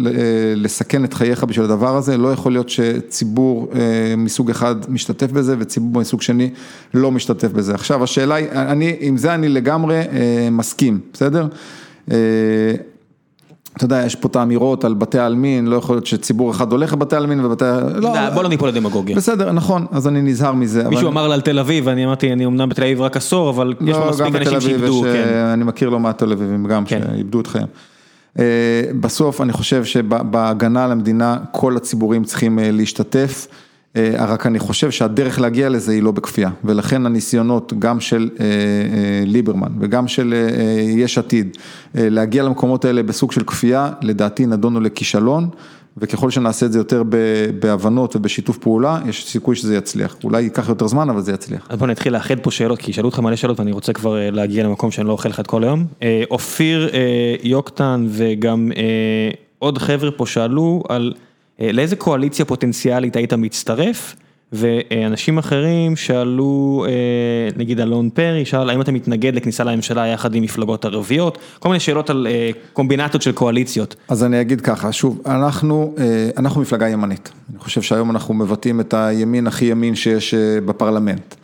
לסכן 0.56 1.04
את 1.04 1.14
חייך 1.14 1.44
בשביל 1.44 1.64
הדבר 1.64 1.96
הזה, 1.96 2.16
לא 2.16 2.32
יכול 2.32 2.52
להיות 2.52 2.68
שציבור 2.68 3.72
מסוג 4.16 4.50
אחד 4.50 4.76
משתתף 4.88 5.32
בזה 5.32 5.56
וציבור 5.58 6.00
מסוג 6.00 6.22
שני 6.22 6.50
לא 6.94 7.12
משתתף 7.12 7.52
בזה. 7.52 7.74
עכשיו 7.74 8.04
השאלה 8.04 8.34
היא, 8.34 8.48
אני, 8.50 8.96
עם 9.00 9.16
זה 9.16 9.34
אני 9.34 9.48
לגמרי 9.48 10.02
מסכים, 10.50 11.00
בסדר? 11.12 11.48
אתה 13.78 13.84
יודע, 13.84 14.02
יש 14.06 14.14
פה 14.14 14.28
את 14.28 14.36
האמירות 14.36 14.84
על 14.84 14.94
בתי 14.94 15.18
העלמין, 15.18 15.66
לא 15.66 15.76
יכול 15.76 15.96
להיות 15.96 16.06
שציבור 16.06 16.50
אחד 16.50 16.72
הולך 16.72 16.92
לבתי 16.92 17.16
העלמין 17.16 17.44
ובתי... 17.44 17.64
בוא 18.34 18.42
לא 18.42 18.48
ניפול 18.48 18.68
לדמגוגיה. 18.68 19.16
בסדר, 19.16 19.52
נכון, 19.52 19.86
אז 19.90 20.08
אני 20.08 20.22
נזהר 20.22 20.52
מזה. 20.52 20.88
מישהו 20.88 21.08
אמר 21.08 21.28
לה 21.28 21.34
על 21.34 21.40
תל 21.40 21.58
אביב, 21.58 21.86
ואני 21.86 22.04
אמרתי, 22.04 22.32
אני 22.32 22.46
אמנם 22.46 22.68
בתל 22.68 22.82
אביב 22.82 23.00
רק 23.00 23.16
עשור, 23.16 23.50
אבל 23.50 23.74
יש 23.80 23.96
פה 23.96 24.10
מספיק 24.10 24.34
אנשים 24.34 24.60
שאיבדו. 24.60 25.04
אני 25.54 25.64
מכיר 25.64 25.88
לא 25.88 25.98
מעט 25.98 26.18
תל 26.18 26.32
אביבים 26.32 26.66
גם, 26.66 26.86
שאיבדו 26.86 27.40
את 27.40 27.46
חייהם. 27.46 27.68
בסוף 29.00 29.40
אני 29.40 29.52
חושב 29.52 29.84
שבהגנה 29.84 30.84
על 30.84 30.92
המדינה, 30.92 31.36
כל 31.52 31.76
הציבורים 31.76 32.24
צריכים 32.24 32.58
להשתתף. 32.62 33.46
רק 34.18 34.46
אני 34.46 34.58
חושב 34.58 34.90
שהדרך 34.90 35.40
להגיע 35.40 35.68
לזה 35.68 35.92
היא 35.92 36.02
לא 36.02 36.10
בכפייה, 36.10 36.50
ולכן 36.64 37.06
הניסיונות 37.06 37.72
גם 37.78 38.00
של 38.00 38.28
ליברמן 39.26 39.72
וגם 39.80 40.08
של 40.08 40.34
יש 40.96 41.18
עתיד 41.18 41.56
להגיע 41.94 42.42
למקומות 42.42 42.84
האלה 42.84 43.02
בסוג 43.02 43.32
של 43.32 43.44
כפייה, 43.44 43.90
לדעתי 44.02 44.46
נדונו 44.46 44.80
לכישלון, 44.80 45.48
וככל 46.00 46.30
שנעשה 46.30 46.66
את 46.66 46.72
זה 46.72 46.78
יותר 46.78 47.02
בהבנות 47.60 48.16
ובשיתוף 48.16 48.58
פעולה, 48.58 48.98
יש 49.08 49.26
סיכוי 49.26 49.56
שזה 49.56 49.76
יצליח. 49.76 50.16
אולי 50.24 50.42
ייקח 50.42 50.68
יותר 50.68 50.86
זמן, 50.86 51.10
אבל 51.10 51.20
זה 51.20 51.32
יצליח. 51.32 51.66
אז 51.68 51.78
בוא 51.78 51.86
נתחיל 51.86 52.12
לאחד 52.12 52.40
פה 52.40 52.50
שאלות, 52.50 52.78
כי 52.78 52.92
שאלו 52.92 53.08
אותך 53.08 53.18
מלא 53.18 53.36
שאלות 53.36 53.60
ואני 53.60 53.72
רוצה 53.72 53.92
כבר 53.92 54.30
להגיע 54.30 54.64
למקום 54.64 54.90
שאני 54.90 55.06
לא 55.06 55.12
אוכל 55.12 55.28
לך 55.28 55.40
את 55.40 55.46
כל 55.46 55.64
היום. 55.64 55.86
אופיר 56.30 56.88
יוקטן 57.42 58.06
וגם 58.08 58.70
עוד 59.58 59.78
חבר'ה 59.78 60.10
פה 60.10 60.26
שאלו 60.26 60.82
על... 60.88 61.14
לאיזה 61.60 61.96
קואליציה 61.96 62.44
פוטנציאלית 62.44 63.16
היית 63.16 63.32
מצטרף, 63.32 64.16
ואנשים 64.52 65.38
אחרים 65.38 65.96
שאלו, 65.96 66.86
נגיד 67.56 67.80
אלון 67.80 68.10
פרי, 68.10 68.44
שאל 68.44 68.70
האם 68.70 68.80
אתה 68.80 68.92
מתנגד 68.92 69.34
לכניסה 69.34 69.64
לממשלה 69.64 70.06
יחד 70.06 70.34
עם 70.34 70.42
מפלגות 70.42 70.84
ערביות, 70.84 71.38
כל 71.58 71.68
מיני 71.68 71.80
שאלות 71.80 72.10
על 72.10 72.26
קומבינטות 72.72 73.22
של 73.22 73.32
קואליציות. 73.32 73.96
אז 74.08 74.24
אני 74.24 74.40
אגיד 74.40 74.60
ככה, 74.60 74.92
שוב, 74.92 75.22
אנחנו, 75.26 75.94
אנחנו 76.36 76.60
מפלגה 76.60 76.88
ימנית, 76.88 77.30
אני 77.50 77.58
חושב 77.58 77.82
שהיום 77.82 78.10
אנחנו 78.10 78.34
מבטאים 78.34 78.80
את 78.80 78.94
הימין 78.94 79.46
הכי 79.46 79.64
ימין 79.64 79.94
שיש 79.94 80.34
בפרלמנט. 80.64 81.34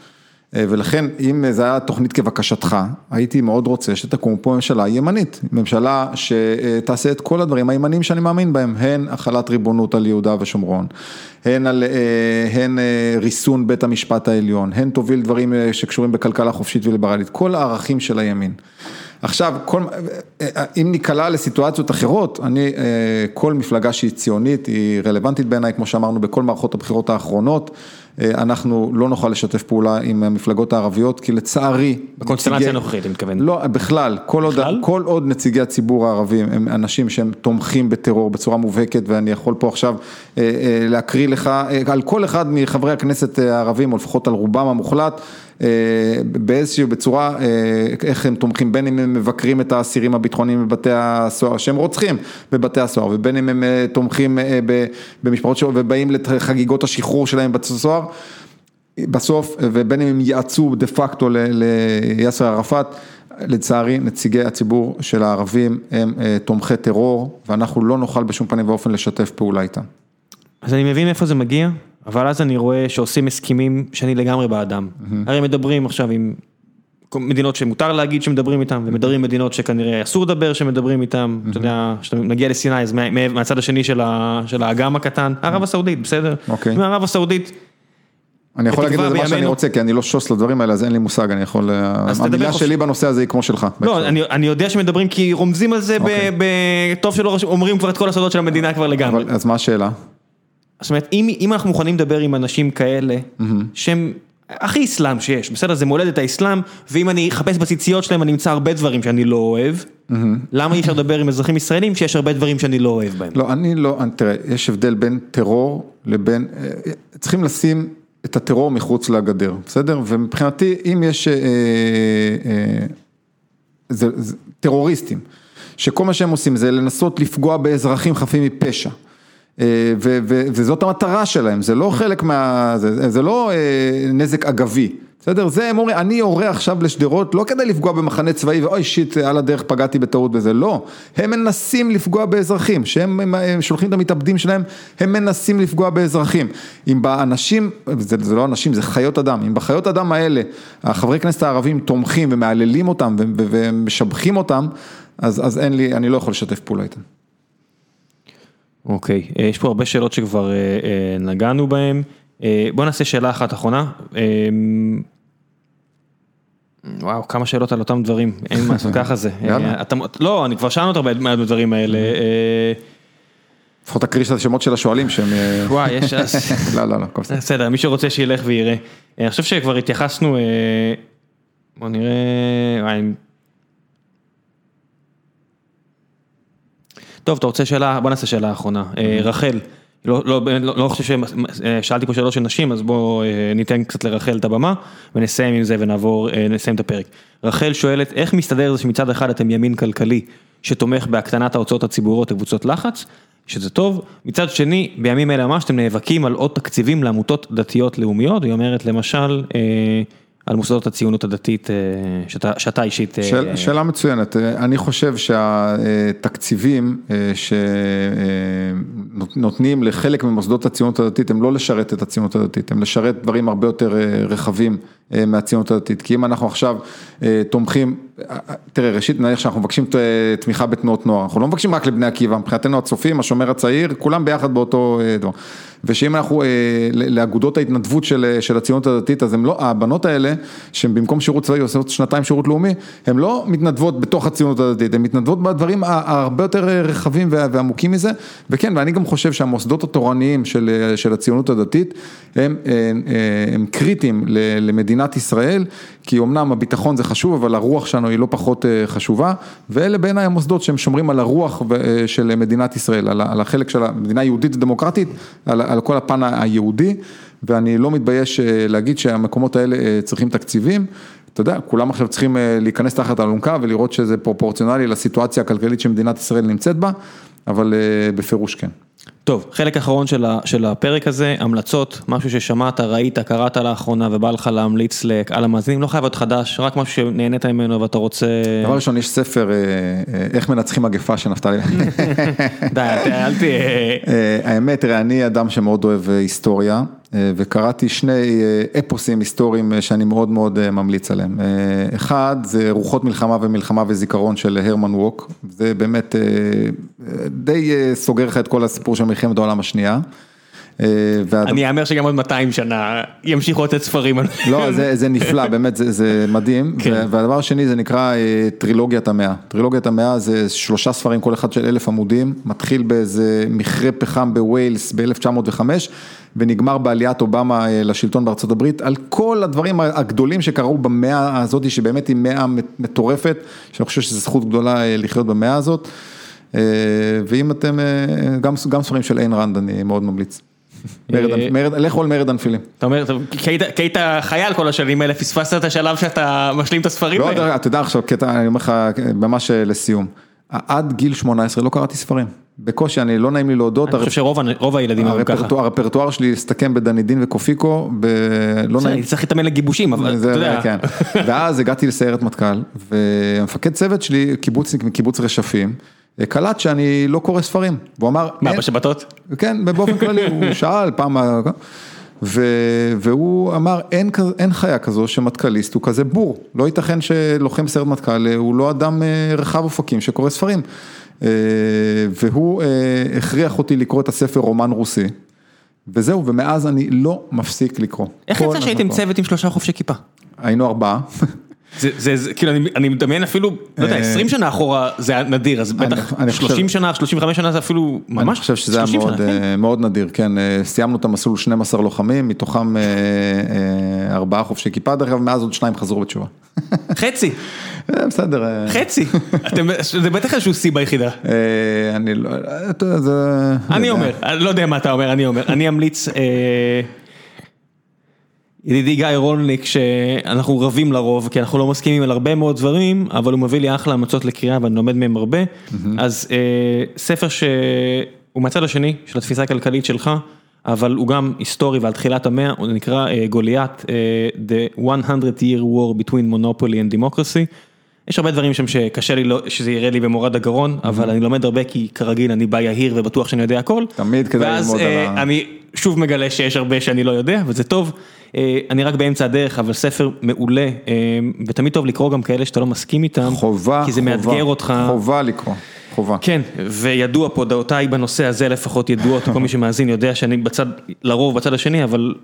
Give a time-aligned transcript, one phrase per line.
[0.56, 2.76] ולכן אם זה היה תוכנית כבקשתך,
[3.10, 8.52] הייתי מאוד רוצה שתקום פה ממשלה ימנית, ממשלה שתעשה את כל הדברים הימניים שאני מאמין
[8.52, 10.86] בהם, הן החלת ריבונות על יהודה ושומרון,
[11.44, 11.84] הן, על,
[12.52, 12.78] הן
[13.20, 18.52] ריסון בית המשפט העליון, הן תוביל דברים שקשורים בכלכלה חופשית וליברלית, כל הערכים של הימין.
[19.22, 19.82] עכשיו, כל,
[20.76, 22.72] אם ניקלע לסיטואציות אחרות, אני,
[23.34, 27.70] כל מפלגה שהיא ציונית היא רלוונטית בעיניי, כמו שאמרנו בכל מערכות הבחירות האחרונות,
[28.20, 31.98] אנחנו לא נוכל לשתף פעולה עם המפלגות הערביות, כי לצערי...
[32.18, 33.38] בקונסטלציה הנוכחית, אני מתכוון.
[33.38, 38.56] לא, בכלל, כל עוד, כל עוד נציגי הציבור הערבים הם אנשים שהם תומכים בטרור בצורה
[38.56, 39.94] מובהקת, ואני יכול פה עכשיו
[40.88, 41.50] להקריא לך
[41.86, 45.20] על כל אחד מחברי הכנסת הערבים, או לפחות על רובם המוחלט,
[46.24, 47.36] באיזושהי, בצורה,
[48.02, 52.16] איך הם תומכים, בין אם הם מבקרים את האסירים הביטחוניים בבתי הסוהר, שהם רוצחים
[52.52, 54.38] בבתי הסוהר, ובין אם הם תומכים
[55.22, 58.06] במשפחות שלו, ובאים לחגיגות השחרור שלהם בבתי הסוהר,
[59.00, 62.86] בסוף, ובין אם הם יעצו דה פקטו ליאסר ערפאת,
[63.40, 68.90] לצערי, נציגי הציבור של הערבים הם אה, תומכי טרור, ואנחנו לא נוכל בשום פנים ואופן
[68.90, 69.80] לשתף פעולה איתם.
[70.62, 71.70] אז אני מבין איפה זה מגיע,
[72.06, 74.88] אבל אז אני רואה שעושים הסכמים שאני לגמרי בעדם.
[75.26, 76.34] הרי מדברים עכשיו עם
[77.16, 81.94] מדינות שמותר להגיד שמדברים איתם, ומדברים עם מדינות שכנראה אסור לדבר שמדברים איתם, אתה יודע,
[82.00, 86.02] כשאתה מגיע לסיני, אז מה- מה- מהצד השני של ה- של האגם הקטן, ערב הסעודית,
[86.02, 86.34] בסדר?
[86.48, 86.76] אוקיי.
[86.76, 87.52] מערב הסעודית,
[88.58, 90.84] אני יכול להגיד בתקווה לזה מה שאני רוצה, כי אני לא שוס לדברים האלה, אז
[90.84, 91.70] אין לי מושג, אני יכול...
[92.14, 92.52] תדבר המילה.
[92.52, 93.66] שלי בנושא הזה היא כמו שלך.
[93.80, 94.06] לא.
[94.08, 96.30] אני, יודע שמדברים כי רומזים על זה, אוקיי.
[96.30, 96.44] ב, ב,
[97.00, 99.24] טוב שלא רשום- אומרים כבר את כל הסודות של המדינה כבר לגמרי.
[99.28, 99.90] אז מה השאלה?
[100.80, 103.16] זאת אומרת, אם, אם אנחנו מוכנים לדבר עם אנשים כאלה,
[103.74, 104.12] שהם
[104.50, 105.74] הכי אסלאם שיש, בסדר?
[105.74, 106.60] זה מולדת האסלאם,
[106.90, 109.76] ואם אני אחפש בציציות שלהם אני אמצא הרבה דברים שאני לא אוהב,
[110.52, 113.32] למה אי אפשר לדבר עם אזרחים ישראלים שיש הרבה דברים שאני לא אוהב בהם?
[113.34, 116.70] לא, אני לא, תראה, יש הבדל בין טרור לבין, אה,
[117.20, 117.88] צריכים לשים
[118.24, 120.00] את הטרור מחוץ לגדר, בסדר?
[120.06, 122.86] ומבחינתי, אם יש אה, אה,
[123.88, 125.20] זה, זה, טרוריסטים,
[125.76, 128.90] שכל מה שהם עושים זה לנסות לפגוע באזרחים חפים מפשע.
[129.60, 129.94] אה,
[130.28, 132.74] וזאת המטרה שלהם, זה לא חלק מה...
[132.76, 133.56] זה, זה לא אה,
[134.12, 135.48] נזק אגבי, בסדר?
[135.48, 139.38] זה הם אומרים, אני יורה עכשיו לשדרות לא כדי לפגוע במחנה צבאי ואוי שיט, על
[139.38, 140.84] הדרך פגעתי בטעות בזה, לא.
[141.16, 144.62] הם מנסים לפגוע באזרחים, שהם הם, הם שולחים את המתאבדים שלהם,
[145.00, 146.48] הם מנסים לפגוע באזרחים.
[146.88, 150.42] אם באנשים, זה, זה לא אנשים, זה חיות אדם, אם בחיות אדם האלה,
[150.82, 154.66] החברי כנסת הערבים תומכים ומהללים אותם ומשבחים אותם,
[155.18, 157.00] אז, אז אין לי, אני לא יכול לשתף פעולה איתם.
[158.86, 162.02] אוקיי, אה, יש פה הרבה שאלות שכבר אה, אה, נגענו בהן.
[162.74, 163.92] בוא נעשה שאלה אחת אחרונה.
[164.16, 164.48] אה,
[167.00, 169.30] וואו, כמה שאלות על אותם דברים, אין מה לעשות, ככה זה.
[169.80, 171.98] אתה, לא, אני כבר שאלנו אותה הרבה מהדברים האלה.
[171.98, 172.72] אה,
[173.84, 175.28] לפחות תקריא את השמות של השואלים שהם...
[175.68, 176.12] וואי, יש...
[176.76, 177.36] לא, לא, לא, הכל בסדר.
[177.38, 178.72] בסדר, מי שרוצה שילך ויראה.
[178.72, 178.76] אה,
[179.18, 180.36] אני חושב שכבר התייחסנו,
[181.76, 182.12] בוא נראה,
[182.82, 183.12] וואי, אני-
[187.24, 188.84] טוב, אתה רוצה שאלה, בוא נעשה שאלה אחרונה.
[188.98, 189.58] אה, רחל,
[190.04, 191.18] לא, לא, לא, לא חושב
[191.82, 194.74] ששאלתי פה שאלות של נשים, אז בואו אה, ניתן קצת לרחל את הבמה,
[195.14, 197.06] ונסיים עם זה ונעבור, אה, נסיים את הפרק.
[197.44, 200.20] רחל שואלת, איך מסתדר זה שמצד אחד אתם ימין כלכלי,
[200.62, 203.06] שתומך בהקטנת ההוצאות הציבוריות לקבוצות לחץ,
[203.46, 208.44] שזה טוב, מצד שני, בימים אלה ממש אתם נאבקים על עוד תקציבים לעמותות דתיות לאומיות,
[208.44, 210.02] היא אומרת למשל, אה,
[210.46, 211.76] על מוסדות הציונות הדתית, אה,
[212.28, 213.18] שאתה, שאתה אישית...
[213.18, 217.32] אה, שאל, שאלה מצוינת, אני חושב שהתקציבים אה,
[219.34, 223.66] שנותנים לחלק ממוסדות הציונות הדתית הם לא לשרת את הציונות הדתית, הם לשרת דברים הרבה
[223.66, 224.76] יותר אה, רחבים
[225.14, 226.76] אה, מהציונות הדתית, כי אם אנחנו עכשיו
[227.22, 228.03] אה, תומכים, אה,
[228.72, 232.36] תראה ראשית נניח שאנחנו מבקשים אה, תמיכה בתנועות נוער, אנחנו לא מבקשים רק לבני עקיבא,
[232.36, 235.30] מבחינתנו הצופים, השומר הצעיר, כולם ביחד באותו אה, דבר,
[235.84, 236.46] ושאם אנחנו אה,
[236.92, 240.34] לאגודות ההתנדבות של, של הציונות הדתית, אז הם לא, הבנות האלה,
[240.72, 242.74] שהן במקום שירות צבאי עושות שנתיים שירות לאומי,
[243.06, 248.10] הן לא מתנדבות בתוך הציונות הדתית, הן מתנדבות בדברים הרבה יותר רחבים ועמוקים מזה,
[248.50, 251.94] וכן, ואני גם חושב שהמוסדות התורניים של, של הציונות הדתית,
[252.36, 253.02] הם, הם,
[253.54, 254.24] הם קריטיים
[254.60, 255.64] למדינת ישראל,
[256.06, 259.34] כי אמנם הביטחון זה חשוב, אבל הרוח שלנו היא לא פחות חשובה,
[259.70, 261.62] ואלה בעיניי המוסדות שהם שומרים על הרוח
[262.06, 265.08] של מדינת ישראל, על החלק של המדינה יהודית ודמוקרטית,
[265.46, 266.96] על, על כל הפן היהודי,
[267.42, 270.86] ואני לא מתבייש להגיד שהמקומות האלה צריכים תקציבים.
[271.32, 276.46] אתה יודע, כולם עכשיו צריכים להיכנס תחת האלונקה ולראות שזה פרופורציונלי לסיטואציה הכלכלית שמדינת ישראל
[276.46, 276.90] נמצאת בה,
[277.46, 277.74] אבל
[278.14, 278.68] בפירוש כן.
[279.24, 284.50] טוב, חלק אחרון של, של הפרק הזה, המלצות, משהו ששמעת, ראית, קראת לאחרונה ובא לך
[284.52, 288.26] להמליץ לקהל המאזינים, לא חייב להיות חדש, רק משהו שנהנית ממנו ואתה רוצה...
[288.64, 289.50] דבר ראשון, יש ספר,
[290.34, 291.58] איך מנצחים מגפה של נפתלי.
[292.74, 293.60] די, אל תהיה...
[294.44, 296.82] האמת, תראה, אני אדם שמאוד אוהב היסטוריה,
[297.36, 298.42] וקראתי שני
[298.78, 301.40] אפוסים היסטוריים שאני מאוד מאוד ממליץ עליהם.
[301.94, 306.14] אחד, זה רוחות מלחמה ומלחמה וזיכרון של הרמן ווק, זה באמת
[307.30, 309.98] די סוגר לך את כל הסיפור של מלחמת העולם השנייה.
[311.32, 314.18] אני אאמר שגם עוד 200 שנה ימשיכו לתת ספרים.
[314.50, 316.76] לא, זה נפלא, באמת זה מדהים,
[317.10, 318.14] והדבר השני זה נקרא
[318.58, 319.34] טרילוגיית המאה.
[319.48, 324.92] טרילוגיית המאה זה שלושה ספרים, כל אחד של אלף עמודים, מתחיל באיזה מכרה פחם בוויילס
[324.92, 325.60] ב-1905,
[326.36, 332.16] ונגמר בעליית אובמה לשלטון בארצות הברית, על כל הדברים הגדולים שקרו במאה הזאת, שבאמת היא
[332.16, 332.46] מאה
[332.78, 333.36] מטורפת,
[333.72, 335.88] שאני חושב שזו זכות גדולה לחיות במאה הזאת,
[337.26, 337.78] ואם אתם,
[338.40, 340.40] גם ספרים של איין רנד אני מאוד ממליץ.
[341.78, 342.60] לכו על מרד הנפילים.
[342.78, 347.22] אתה אומר, כי היית חייל כל השנים האלה, פספסת את השלב שאתה משלים את הספרים
[347.22, 347.48] האלה.
[347.48, 348.72] לא, אתה יודע עכשיו, קטע, אני אומר לך
[349.14, 350.06] ממש לסיום,
[350.48, 352.26] עד גיל 18 לא קראתי ספרים.
[352.58, 353.94] בקושי, אני לא נעים לי להודות.
[353.94, 355.46] אני חושב שרוב הילדים היו ככה.
[355.50, 357.90] הרפרטואר שלי הסתכם בדנידין וקופיקו,
[358.68, 358.94] לא נעים.
[358.94, 360.60] אני צריך להתאמן לגיבושים, אבל אתה יודע.
[360.62, 360.76] כן.
[361.26, 365.72] ואז הגעתי לסיירת מטכ"ל, והמפקד צוות שלי, קיבוצניק מקיבוץ רשפים,
[366.28, 368.28] קלט שאני לא קורא ספרים, והוא אמר...
[368.40, 369.14] מה, בשבתות?
[369.38, 371.16] כן, באופן כללי, הוא שאל פעם...
[373.00, 378.26] והוא אמר, אין, אין חיה כזו שמטכ"ליסט הוא כזה בור, לא ייתכן שלוחם סיירת מטכ"ל
[378.36, 379.02] הוא לא אדם
[379.38, 380.62] רחב אופקים שקורא ספרים.
[382.10, 382.62] והוא
[383.16, 385.06] הכריח אותי לקרוא את הספר רומן רוסי,
[385.88, 388.06] וזהו, ומאז אני לא מפסיק לקרוא.
[388.28, 389.94] איך יצא שהייתם צוות עם שלושה חובשי כיפה?
[390.38, 391.00] היינו ארבעה.
[391.78, 396.12] זה כאילו אני מדמיין אפילו, לא יודע, 20 שנה אחורה זה היה נדיר, אז בטח
[396.30, 400.32] 30 שנה, 35 שנה זה אפילו ממש, אני חושב שזה היה מאוד נדיר, כן,
[400.62, 402.74] סיימנו את המסלול 12 לוחמים, מתוכם
[404.10, 406.26] ארבעה חובשי כיפה, דרך אגב, מאז עוד שניים חזרו בתשובה.
[406.96, 407.30] חצי.
[407.88, 408.68] בסדר.
[408.68, 409.06] חצי,
[410.00, 411.10] זה בטח איזשהו שיא ביחידה.
[411.96, 412.30] אני לא,
[413.70, 416.08] אני אומר, אני לא יודע מה אתה אומר, אני אומר, אני אמליץ.
[418.64, 423.32] ידידי גיא רולניק שאנחנו רבים לרוב כי אנחנו לא מסכימים על הרבה מאוד דברים אבל
[423.32, 425.38] הוא מביא לי אחלה המצות לקריאה ואני לומד מהם הרבה
[425.98, 426.28] אז
[426.96, 430.10] ספר שהוא מהצד השני של התפיסה הכלכלית שלך
[430.66, 433.84] אבל הוא גם היסטורי ועל תחילת המאה הוא נקרא גוליית
[434.48, 434.92] The 100
[435.40, 437.46] year war between monopoly and democracy.
[438.08, 441.64] יש הרבה דברים שם שקשה לי שזה יראה לי במורד הגרון אבל אני לומד הרבה
[441.64, 443.84] כי כרגיל אני בא יהיר ובטוח שאני יודע הכל.
[443.96, 444.90] תמיד כדאי ללמוד על ה...
[444.90, 445.44] ואז אני
[445.74, 447.92] שוב מגלה שיש הרבה שאני לא יודע וזה טוב.
[448.70, 450.68] אני רק באמצע הדרך אבל ספר מעולה
[451.48, 453.32] ותמיד טוב לקרוא גם כאלה שאתה לא מסכים איתם.
[453.34, 454.74] חובה, כי זה מאתגר אותך.
[454.86, 455.54] חובה לקרוא.
[455.94, 456.16] חובה.
[456.20, 460.66] כן, וידוע פה דעותיי בנושא הזה לפחות ידועות, כל מי שמאזין יודע שאני בצד,
[461.02, 462.14] לרוב בצד השני, אבל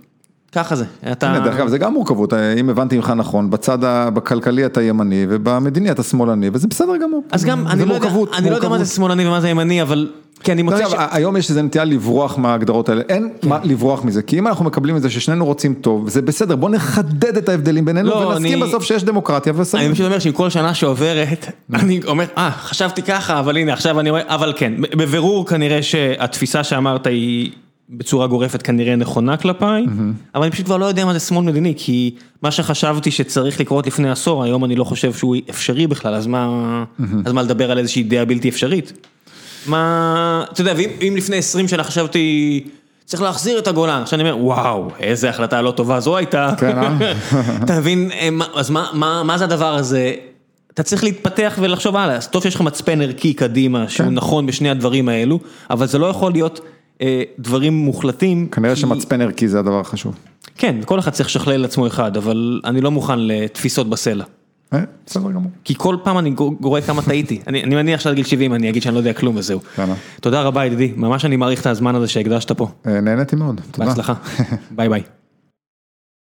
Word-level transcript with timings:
ככה 0.52 0.76
זה. 0.76 0.84
אתה... 1.12 1.40
דרך 1.44 1.54
אגב, 1.54 1.68
זה 1.68 1.78
גם 1.78 1.92
מורכבות, 1.92 2.32
אם 2.32 2.70
הבנתי 2.70 2.96
ממך 2.96 3.12
נכון, 3.16 3.50
בצד 3.50 3.78
הכלכלי 3.84 4.66
אתה 4.66 4.82
ימני 4.82 5.26
ובמדיני 5.28 5.90
אתה 5.90 6.02
שמאלני, 6.02 6.50
וזה 6.52 6.68
בסדר 6.68 6.96
גמור. 7.02 7.22
אז 7.32 7.44
גם, 7.44 7.66
אני 7.66 7.84
לא 7.84 7.94
יודע, 7.94 8.08
אני 8.38 8.50
לא 8.50 8.54
יודע 8.54 8.68
מה 8.68 8.78
זה 8.78 8.94
שמאלני 8.94 9.26
ומה 9.26 9.40
זה 9.40 9.48
ימני, 9.48 9.82
אבל... 9.82 10.08
כי 10.42 10.52
אני 10.52 10.62
מוצא 10.62 10.88
ש... 10.88 10.94
היום 11.10 11.36
יש 11.36 11.50
איזה 11.50 11.62
נטייה 11.62 11.84
לברוח 11.84 12.38
מההגדרות 12.38 12.88
האלה, 12.88 13.02
אין 13.08 13.28
מה 13.42 13.58
לברוח 13.64 14.04
מזה, 14.04 14.22
כי 14.22 14.38
אם 14.38 14.46
אנחנו 14.46 14.64
מקבלים 14.64 14.96
את 14.96 15.02
זה 15.02 15.10
ששנינו 15.10 15.44
רוצים 15.44 15.74
טוב, 15.74 16.08
זה 16.08 16.22
בסדר, 16.22 16.56
בוא 16.56 16.70
נחדד 16.70 17.36
את 17.36 17.48
ההבדלים 17.48 17.84
בינינו 17.84 18.16
ונסכים 18.16 18.60
בסוף 18.60 18.84
שיש 18.84 19.04
דמוקרטיה 19.04 19.52
וסדר. 19.56 19.80
אני 19.80 19.92
פשוט 19.94 20.06
אומר 20.06 20.18
שעם 20.18 20.32
כל 20.32 20.50
שנה 20.50 20.74
שעוברת, 20.74 21.46
אני 21.74 22.00
אומר, 22.06 22.24
אה, 22.38 22.50
חשבתי 22.50 23.02
ככה, 23.02 23.38
אבל 23.38 23.56
הנה, 23.56 23.72
עכשיו 23.72 24.00
אני 24.00 24.10
רואה, 24.10 24.22
אבל 24.26 24.52
כן, 24.56 24.72
בבירור 24.78 25.46
כנראה 25.46 25.82
שהתפיסה 25.82 26.64
שאמרת 26.64 27.06
היא 27.06 27.50
בצורה 27.90 28.26
גורפת 28.26 28.62
כנראה 28.62 28.96
נכונה 28.96 29.36
כלפיי, 29.36 29.84
אבל 30.34 30.42
אני 30.42 30.50
פשוט 30.50 30.66
כבר 30.66 30.76
לא 30.76 30.84
יודע 30.84 31.04
מה 31.04 31.12
זה 31.12 31.20
שמאל 31.20 31.44
מדיני, 31.44 31.74
כי 31.76 32.14
מה 32.42 32.50
שחשבתי 32.50 33.10
שצריך 33.10 33.60
לקרות 33.60 33.86
לפני 33.86 34.10
עשור, 34.10 34.44
היום 34.44 34.64
אני 34.64 34.76
לא 34.76 34.84
חושב 34.84 35.12
שהוא 35.12 35.36
אפשרי 35.50 35.86
בכלל, 35.86 36.14
אז 36.14 36.26
מה 36.26 36.84
לדבר 37.26 37.70
על 37.70 37.78
איזושהי 37.78 38.02
דעה 38.02 38.24
בלתי 38.24 38.48
אפשרית? 38.48 39.06
מה, 39.66 40.44
אתה 40.52 40.60
יודע, 40.60 40.72
ואם 40.76 41.14
לפני 41.16 41.36
20 41.36 41.68
שנה 41.68 41.84
חשבתי, 41.84 42.64
צריך 43.04 43.22
להחזיר 43.22 43.58
את 43.58 43.68
הגולן, 43.68 44.02
עכשיו 44.02 44.20
אני 44.20 44.30
אומר, 44.30 44.44
וואו, 44.44 44.88
איזה 45.00 45.30
החלטה 45.30 45.62
לא 45.62 45.70
טובה 45.70 46.00
זו 46.00 46.16
הייתה. 46.16 46.54
כן, 46.58 46.78
אה? 46.78 47.12
אתה 47.64 47.78
מבין, 47.78 48.10
אז 48.54 48.70
מה 49.04 49.34
זה 49.38 49.44
הדבר 49.44 49.74
הזה? 49.74 50.14
אתה 50.74 50.82
צריך 50.82 51.04
להתפתח 51.04 51.58
ולחשוב 51.60 51.96
הלאה, 51.96 52.16
אז 52.16 52.28
טוב 52.28 52.42
שיש 52.42 52.54
לך 52.54 52.60
מצפן 52.60 53.02
ערכי 53.02 53.34
קדימה, 53.34 53.88
שהוא 53.88 54.06
נכון 54.06 54.46
בשני 54.46 54.70
הדברים 54.70 55.08
האלו, 55.08 55.40
אבל 55.70 55.86
זה 55.86 55.98
לא 55.98 56.06
יכול 56.06 56.32
להיות 56.32 56.60
דברים 57.38 57.72
מוחלטים. 57.72 58.48
כנראה 58.48 58.76
שמצפן 58.76 59.20
ערכי 59.20 59.48
זה 59.48 59.58
הדבר 59.58 59.80
החשוב. 59.80 60.14
כן, 60.56 60.76
כל 60.84 60.98
אחד 60.98 61.10
צריך 61.10 61.28
לשכלל 61.28 61.56
לעצמו 61.56 61.86
אחד, 61.86 62.16
אבל 62.16 62.60
אני 62.64 62.80
לא 62.80 62.90
מוכן 62.90 63.18
לתפיסות 63.18 63.90
בסלע. 63.90 64.24
בסדר 65.06 65.30
גמור. 65.30 65.50
כי 65.64 65.74
כל 65.78 65.96
פעם 66.02 66.18
אני 66.18 66.34
רואה 66.60 66.82
כמה 66.82 67.02
טעיתי, 67.02 67.40
אני 67.46 67.74
מניח 67.74 68.00
שעד 68.00 68.14
גיל 68.14 68.24
70 68.24 68.54
אני 68.54 68.70
אגיד 68.70 68.82
שאני 68.82 68.94
לא 68.94 69.00
יודע 69.00 69.12
כלום 69.12 69.36
וזהו. 69.36 69.60
תודה 70.20 70.42
רבה 70.42 70.66
ידידי, 70.66 70.92
ממש 70.96 71.24
אני 71.24 71.36
מעריך 71.36 71.60
את 71.60 71.66
הזמן 71.66 71.94
הזה 71.94 72.08
שהקדשת 72.08 72.52
פה. 72.52 72.68
נהניתי 72.84 73.36
מאוד, 73.36 73.60
תודה. 73.70 73.88
בהצלחה, 73.88 74.14
ביי 74.76 74.88
ביי. 74.88 75.02